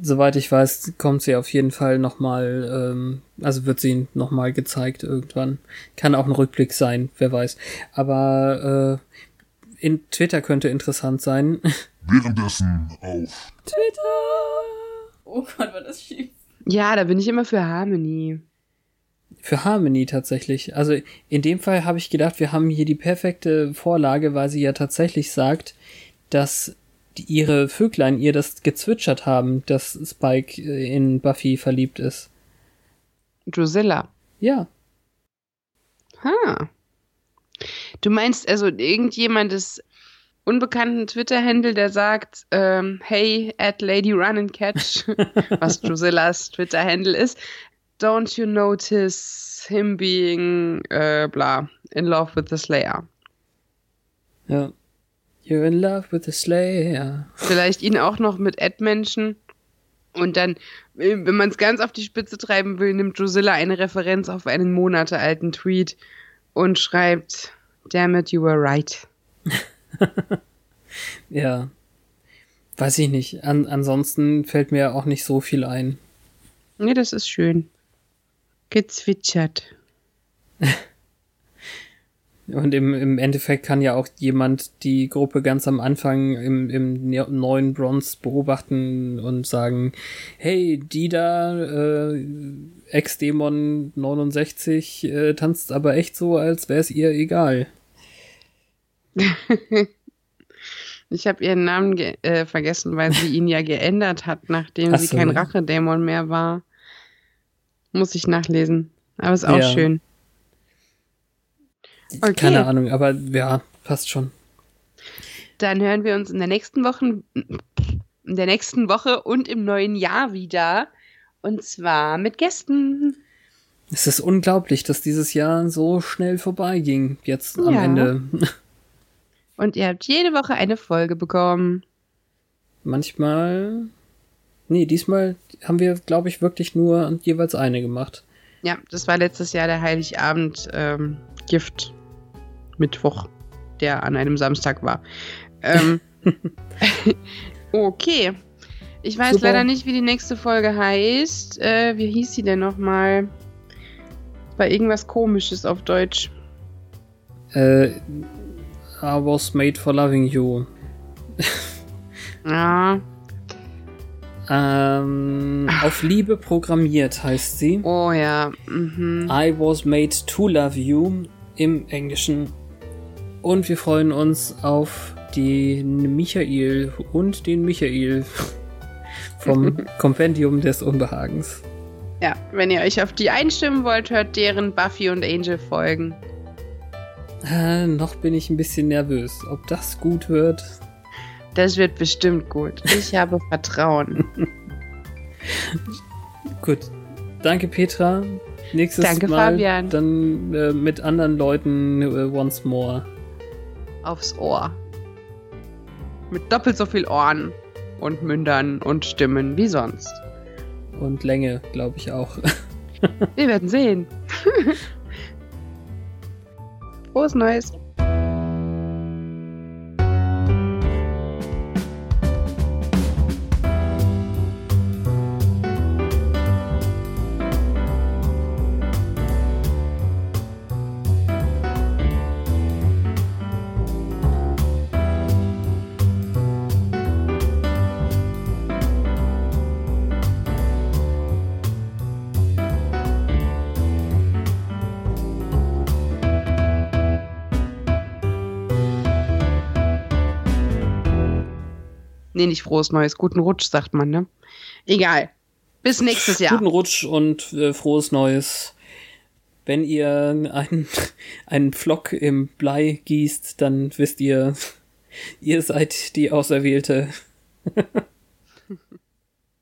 soweit 0.00 0.36
ich 0.36 0.50
weiß, 0.50 0.94
kommt 0.98 1.22
sie 1.22 1.36
auf 1.36 1.52
jeden 1.52 1.70
Fall 1.70 1.98
noch 1.98 2.18
mal, 2.18 2.90
ähm, 2.92 3.22
also 3.42 3.66
wird 3.66 3.80
sie 3.80 4.06
noch 4.14 4.30
mal 4.30 4.52
gezeigt 4.52 5.02
irgendwann. 5.02 5.58
Kann 5.96 6.14
auch 6.14 6.26
ein 6.26 6.32
Rückblick 6.32 6.72
sein, 6.72 7.10
wer 7.18 7.32
weiß. 7.32 7.56
Aber 7.92 9.00
äh, 9.00 9.86
in 9.86 10.00
Twitter 10.10 10.40
könnte 10.40 10.68
interessant 10.68 11.20
sein. 11.22 11.60
Währenddessen 12.02 12.88
auf 13.00 13.52
Oh 15.24 15.42
Gott, 15.56 15.72
war 15.74 15.80
das 15.80 16.02
schief. 16.02 16.30
ja, 16.66 16.94
da 16.96 17.04
bin 17.04 17.18
ich 17.18 17.28
immer 17.28 17.44
für 17.44 17.64
Harmony. 17.64 18.40
Für 19.40 19.64
Harmony 19.64 20.06
tatsächlich. 20.06 20.76
Also 20.76 20.96
in 21.28 21.42
dem 21.42 21.58
Fall 21.58 21.84
habe 21.84 21.98
ich 21.98 22.08
gedacht, 22.10 22.40
wir 22.40 22.52
haben 22.52 22.70
hier 22.70 22.84
die 22.84 22.94
perfekte 22.94 23.74
Vorlage, 23.74 24.32
weil 24.34 24.48
sie 24.48 24.60
ja 24.60 24.72
tatsächlich 24.72 25.32
sagt, 25.32 25.74
dass 26.30 26.76
die, 27.18 27.24
ihre 27.24 27.68
Vöglein 27.68 28.18
ihr 28.18 28.32
das 28.32 28.62
gezwitschert 28.62 29.26
haben, 29.26 29.64
dass 29.66 29.98
Spike 30.04 30.60
äh, 30.60 30.94
in 30.94 31.20
Buffy 31.20 31.56
verliebt 31.56 31.98
ist. 31.98 32.30
Drusilla. 33.46 34.08
Ja, 34.40 34.68
Ha. 36.24 36.68
Du 38.00 38.10
meinst 38.10 38.48
also 38.48 38.66
irgendjemandes 38.66 39.80
unbekannten 40.44 41.06
Twitter-Handle, 41.06 41.74
der 41.74 41.90
sagt, 41.90 42.46
ähm, 42.50 43.00
hey, 43.02 43.54
at 43.58 43.80
Lady 43.80 44.12
Run 44.12 44.38
and 44.38 44.52
Catch, 44.52 45.06
was 45.60 45.80
Drusillas 45.80 46.50
Twitter-Handle 46.50 47.16
ist, 47.16 47.38
don't 48.00 48.36
you 48.36 48.46
notice 48.46 49.64
him 49.68 49.96
being, 49.96 50.82
äh, 50.90 51.28
bla, 51.30 51.68
in 51.92 52.06
love 52.06 52.34
with 52.34 52.46
the 52.50 52.58
Slayer? 52.58 53.06
ja. 54.48 54.72
You're 55.44 55.64
in 55.64 55.80
love 55.80 56.06
with 56.10 56.24
the 56.24 56.32
Slayer. 56.32 57.26
Vielleicht 57.34 57.82
ihn 57.82 57.98
auch 57.98 58.18
noch 58.18 58.38
mit 58.38 58.60
Ad-Menschen. 58.62 59.36
Und 60.14 60.36
dann, 60.36 60.52
äh, 60.96 61.16
wenn 61.18 61.34
man 61.34 61.50
es 61.50 61.58
ganz 61.58 61.80
auf 61.80 61.92
die 61.92 62.02
Spitze 62.02 62.38
treiben 62.38 62.78
will, 62.78 62.94
nimmt 62.94 63.18
Drusilla 63.18 63.52
eine 63.52 63.78
Referenz 63.78 64.28
auf 64.28 64.46
einen 64.46 64.72
monatealten 64.72 65.52
Tweet 65.52 65.96
und 66.52 66.78
schreibt, 66.78 67.52
damn 67.90 68.14
it, 68.14 68.30
you 68.30 68.42
were 68.42 68.60
right. 68.60 69.06
Ja. 71.30 71.70
Weiß 72.76 72.98
ich 72.98 73.08
nicht. 73.08 73.44
An, 73.44 73.66
ansonsten 73.66 74.44
fällt 74.44 74.72
mir 74.72 74.94
auch 74.94 75.04
nicht 75.04 75.24
so 75.24 75.40
viel 75.40 75.64
ein. 75.64 75.98
Nee, 76.78 76.94
das 76.94 77.12
ist 77.12 77.28
schön. 77.28 77.68
Gezwitschert. 78.70 79.74
Und 82.46 82.74
im, 82.74 82.92
im 82.92 83.16
Endeffekt 83.16 83.64
kann 83.64 83.80
ja 83.80 83.94
auch 83.94 84.06
jemand 84.18 84.82
die 84.84 85.08
Gruppe 85.08 85.40
ganz 85.40 85.66
am 85.66 85.80
Anfang 85.80 86.34
im, 86.36 86.68
im 86.68 87.08
ne- 87.08 87.26
neuen 87.30 87.72
Bronze 87.72 88.18
beobachten 88.20 89.18
und 89.18 89.46
sagen, 89.46 89.92
hey, 90.36 90.78
die 90.78 91.08
da, 91.08 92.10
äh, 92.12 92.22
Ex-Dämon 92.90 93.92
69, 93.96 95.04
äh, 95.04 95.32
tanzt 95.34 95.72
aber 95.72 95.96
echt 95.96 96.16
so, 96.16 96.36
als 96.36 96.68
wäre 96.68 96.80
es 96.80 96.90
ihr 96.90 97.10
egal. 97.10 97.66
Ich 101.10 101.26
habe 101.28 101.44
ihren 101.44 101.64
Namen 101.64 101.96
äh, 102.22 102.44
vergessen, 102.46 102.96
weil 102.96 103.12
sie 103.12 103.28
ihn 103.28 103.46
ja 103.46 103.62
geändert 103.62 104.26
hat, 104.26 104.48
nachdem 104.48 104.94
Ach 104.94 104.98
sie 104.98 105.06
so, 105.06 105.16
kein. 105.16 105.30
Rachedämon 105.30 106.04
mehr 106.04 106.28
war. 106.28 106.62
Muss 107.92 108.14
ich 108.16 108.26
nachlesen. 108.26 108.90
Aber 109.18 109.34
ist 109.34 109.44
auch 109.44 109.58
Ja. 109.58 109.62
schön. 109.72 110.00
Okay. 112.20 112.32
Keine 112.34 112.66
Ahnung, 112.66 112.90
aber 112.90 113.10
ja, 113.10 113.60
passt 113.84 114.08
schon. 114.08 114.30
Dann 115.58 115.80
hören 115.80 116.04
wir 116.04 116.14
uns 116.14 116.30
in 116.30 116.38
der 116.38 116.48
nächsten 116.48 116.84
Woche, 116.84 117.22
in 117.34 118.36
der 118.36 118.46
nächsten 118.46 118.88
Woche 118.88 119.22
und 119.22 119.48
im 119.48 119.64
neuen 119.64 119.96
Jahr 119.96 120.32
wieder. 120.32 120.88
Und 121.42 121.62
zwar 121.62 122.18
mit 122.18 122.38
Gästen. 122.38 123.16
Es 123.92 124.06
ist 124.06 124.20
unglaublich, 124.20 124.82
dass 124.82 125.02
dieses 125.02 125.34
Jahr 125.34 125.68
so 125.68 126.00
schnell 126.00 126.38
vorbeiging, 126.38 127.18
jetzt 127.24 127.58
am 127.58 127.74
Ja. 127.74 127.84
Ende. 127.84 128.22
Und 129.56 129.76
ihr 129.76 129.86
habt 129.88 130.04
jede 130.04 130.32
Woche 130.32 130.54
eine 130.54 130.76
Folge 130.76 131.16
bekommen. 131.16 131.84
Manchmal. 132.82 133.84
Nee, 134.68 134.86
diesmal 134.86 135.36
haben 135.62 135.78
wir, 135.78 135.94
glaube 135.94 136.28
ich, 136.28 136.42
wirklich 136.42 136.74
nur 136.74 137.18
jeweils 137.22 137.54
eine 137.54 137.80
gemacht. 137.80 138.24
Ja, 138.62 138.78
das 138.90 139.06
war 139.06 139.18
letztes 139.18 139.52
Jahr 139.52 139.66
der 139.66 139.80
Heiligabend 139.80 140.68
ähm, 140.72 141.18
Gift 141.48 141.93
Mittwoch, 142.78 143.28
der 143.80 144.02
an 144.02 144.16
einem 144.16 144.36
Samstag 144.36 144.82
war. 144.82 145.02
Ähm, 145.62 146.00
okay. 147.72 148.32
Ich 149.02 149.18
weiß 149.18 149.34
Super. 149.34 149.48
leider 149.48 149.64
nicht, 149.64 149.84
wie 149.84 149.92
die 149.92 150.00
nächste 150.00 150.36
Folge 150.36 150.74
heißt. 150.74 151.60
Äh, 151.60 151.96
wie 151.96 152.10
hieß 152.10 152.34
sie 152.34 152.42
denn 152.42 152.60
nochmal? 152.60 153.28
War 154.56 154.68
irgendwas 154.68 155.06
komisches 155.06 155.66
auf 155.66 155.82
Deutsch. 155.82 156.30
Äh, 157.52 157.88
I 157.88 159.20
was 159.20 159.52
made 159.52 159.78
for 159.78 159.92
loving 159.92 160.26
you. 160.26 160.64
Ja. 162.46 163.00
Ähm, 164.50 165.70
auf 165.82 166.02
Liebe 166.02 166.36
programmiert 166.36 167.24
heißt 167.24 167.58
sie. 167.58 167.80
Oh 167.82 168.12
ja. 168.12 168.52
Mhm. 168.66 169.26
I 169.30 169.54
was 169.58 169.84
made 169.84 170.10
to 170.26 170.48
love 170.48 170.78
you 170.78 171.22
im 171.56 171.88
Englischen. 171.88 172.52
Und 173.44 173.68
wir 173.68 173.76
freuen 173.76 174.10
uns 174.10 174.56
auf 174.62 175.14
den 175.36 176.16
Michael 176.16 176.94
und 177.12 177.46
den 177.46 177.62
Michael 177.62 178.24
vom 179.38 179.76
Kompendium 179.98 180.62
des 180.62 180.80
Unbehagens. 180.80 181.62
Ja, 182.22 182.34
wenn 182.52 182.70
ihr 182.70 182.80
euch 182.80 183.02
auf 183.02 183.12
die 183.12 183.28
einstimmen 183.28 183.84
wollt, 183.84 184.08
hört 184.08 184.34
deren 184.36 184.74
Buffy 184.74 185.10
und 185.10 185.22
Angel 185.22 185.58
Folgen. 185.58 186.14
Äh, 187.46 187.86
noch 187.86 188.14
bin 188.14 188.32
ich 188.32 188.48
ein 188.48 188.56
bisschen 188.56 188.88
nervös. 188.88 189.38
Ob 189.50 189.66
das 189.66 190.00
gut 190.00 190.30
wird? 190.30 190.64
Das 191.52 191.76
wird 191.76 191.96
bestimmt 191.96 192.48
gut. 192.48 192.82
Ich 192.96 193.14
habe 193.14 193.38
Vertrauen. 193.50 194.24
Gut. 196.62 196.78
Danke, 197.42 197.68
Petra. 197.68 198.22
Nächstes 198.72 199.04
Danke, 199.04 199.28
Mal 199.28 199.52
Fabian. 199.52 199.90
dann 199.90 200.54
äh, 200.54 200.72
mit 200.72 201.02
anderen 201.02 201.36
Leuten 201.36 202.00
äh, 202.00 202.34
once 202.34 202.64
more. 202.64 203.04
Aufs 204.04 204.36
Ohr. 204.38 204.70
Mit 206.30 206.50
doppelt 206.52 206.76
so 206.76 206.86
viel 206.86 207.06
Ohren 207.06 207.52
und 208.00 208.22
Mündern 208.22 208.80
und 208.82 209.04
Stimmen 209.04 209.56
wie 209.56 209.68
sonst. 209.68 210.12
Und 211.00 211.24
Länge, 211.24 211.60
glaube 211.72 211.96
ich 211.96 212.12
auch. 212.12 212.38
Wir 213.36 213.48
werden 213.48 213.68
sehen. 213.68 214.06
Frohes 217.12 217.34
Neues. 217.34 217.72
Nee, 252.44 252.50
nicht 252.50 252.62
frohes 252.62 252.92
Neues. 252.92 253.16
Guten 253.16 253.40
Rutsch, 253.40 253.70
sagt 253.70 253.94
man, 253.94 254.10
ne? 254.10 254.26
Egal. 254.84 255.30
Bis 255.82 256.02
nächstes 256.02 256.40
Jahr. 256.40 256.52
Guten 256.52 256.66
Rutsch 256.66 257.04
und 257.04 257.54
äh, 257.54 257.72
frohes 257.72 258.12
Neues. 258.12 258.74
Wenn 259.64 259.82
ihr 259.82 260.50
einen, 260.52 260.86
einen 261.46 261.72
Pflock 261.72 262.12
im 262.12 262.48
Blei 262.48 263.00
gießt, 263.06 263.62
dann 263.62 263.90
wisst 263.96 264.20
ihr, 264.20 264.54
ihr 265.40 265.62
seid 265.62 266.16
die 266.16 266.32
Auserwählte. 266.32 267.08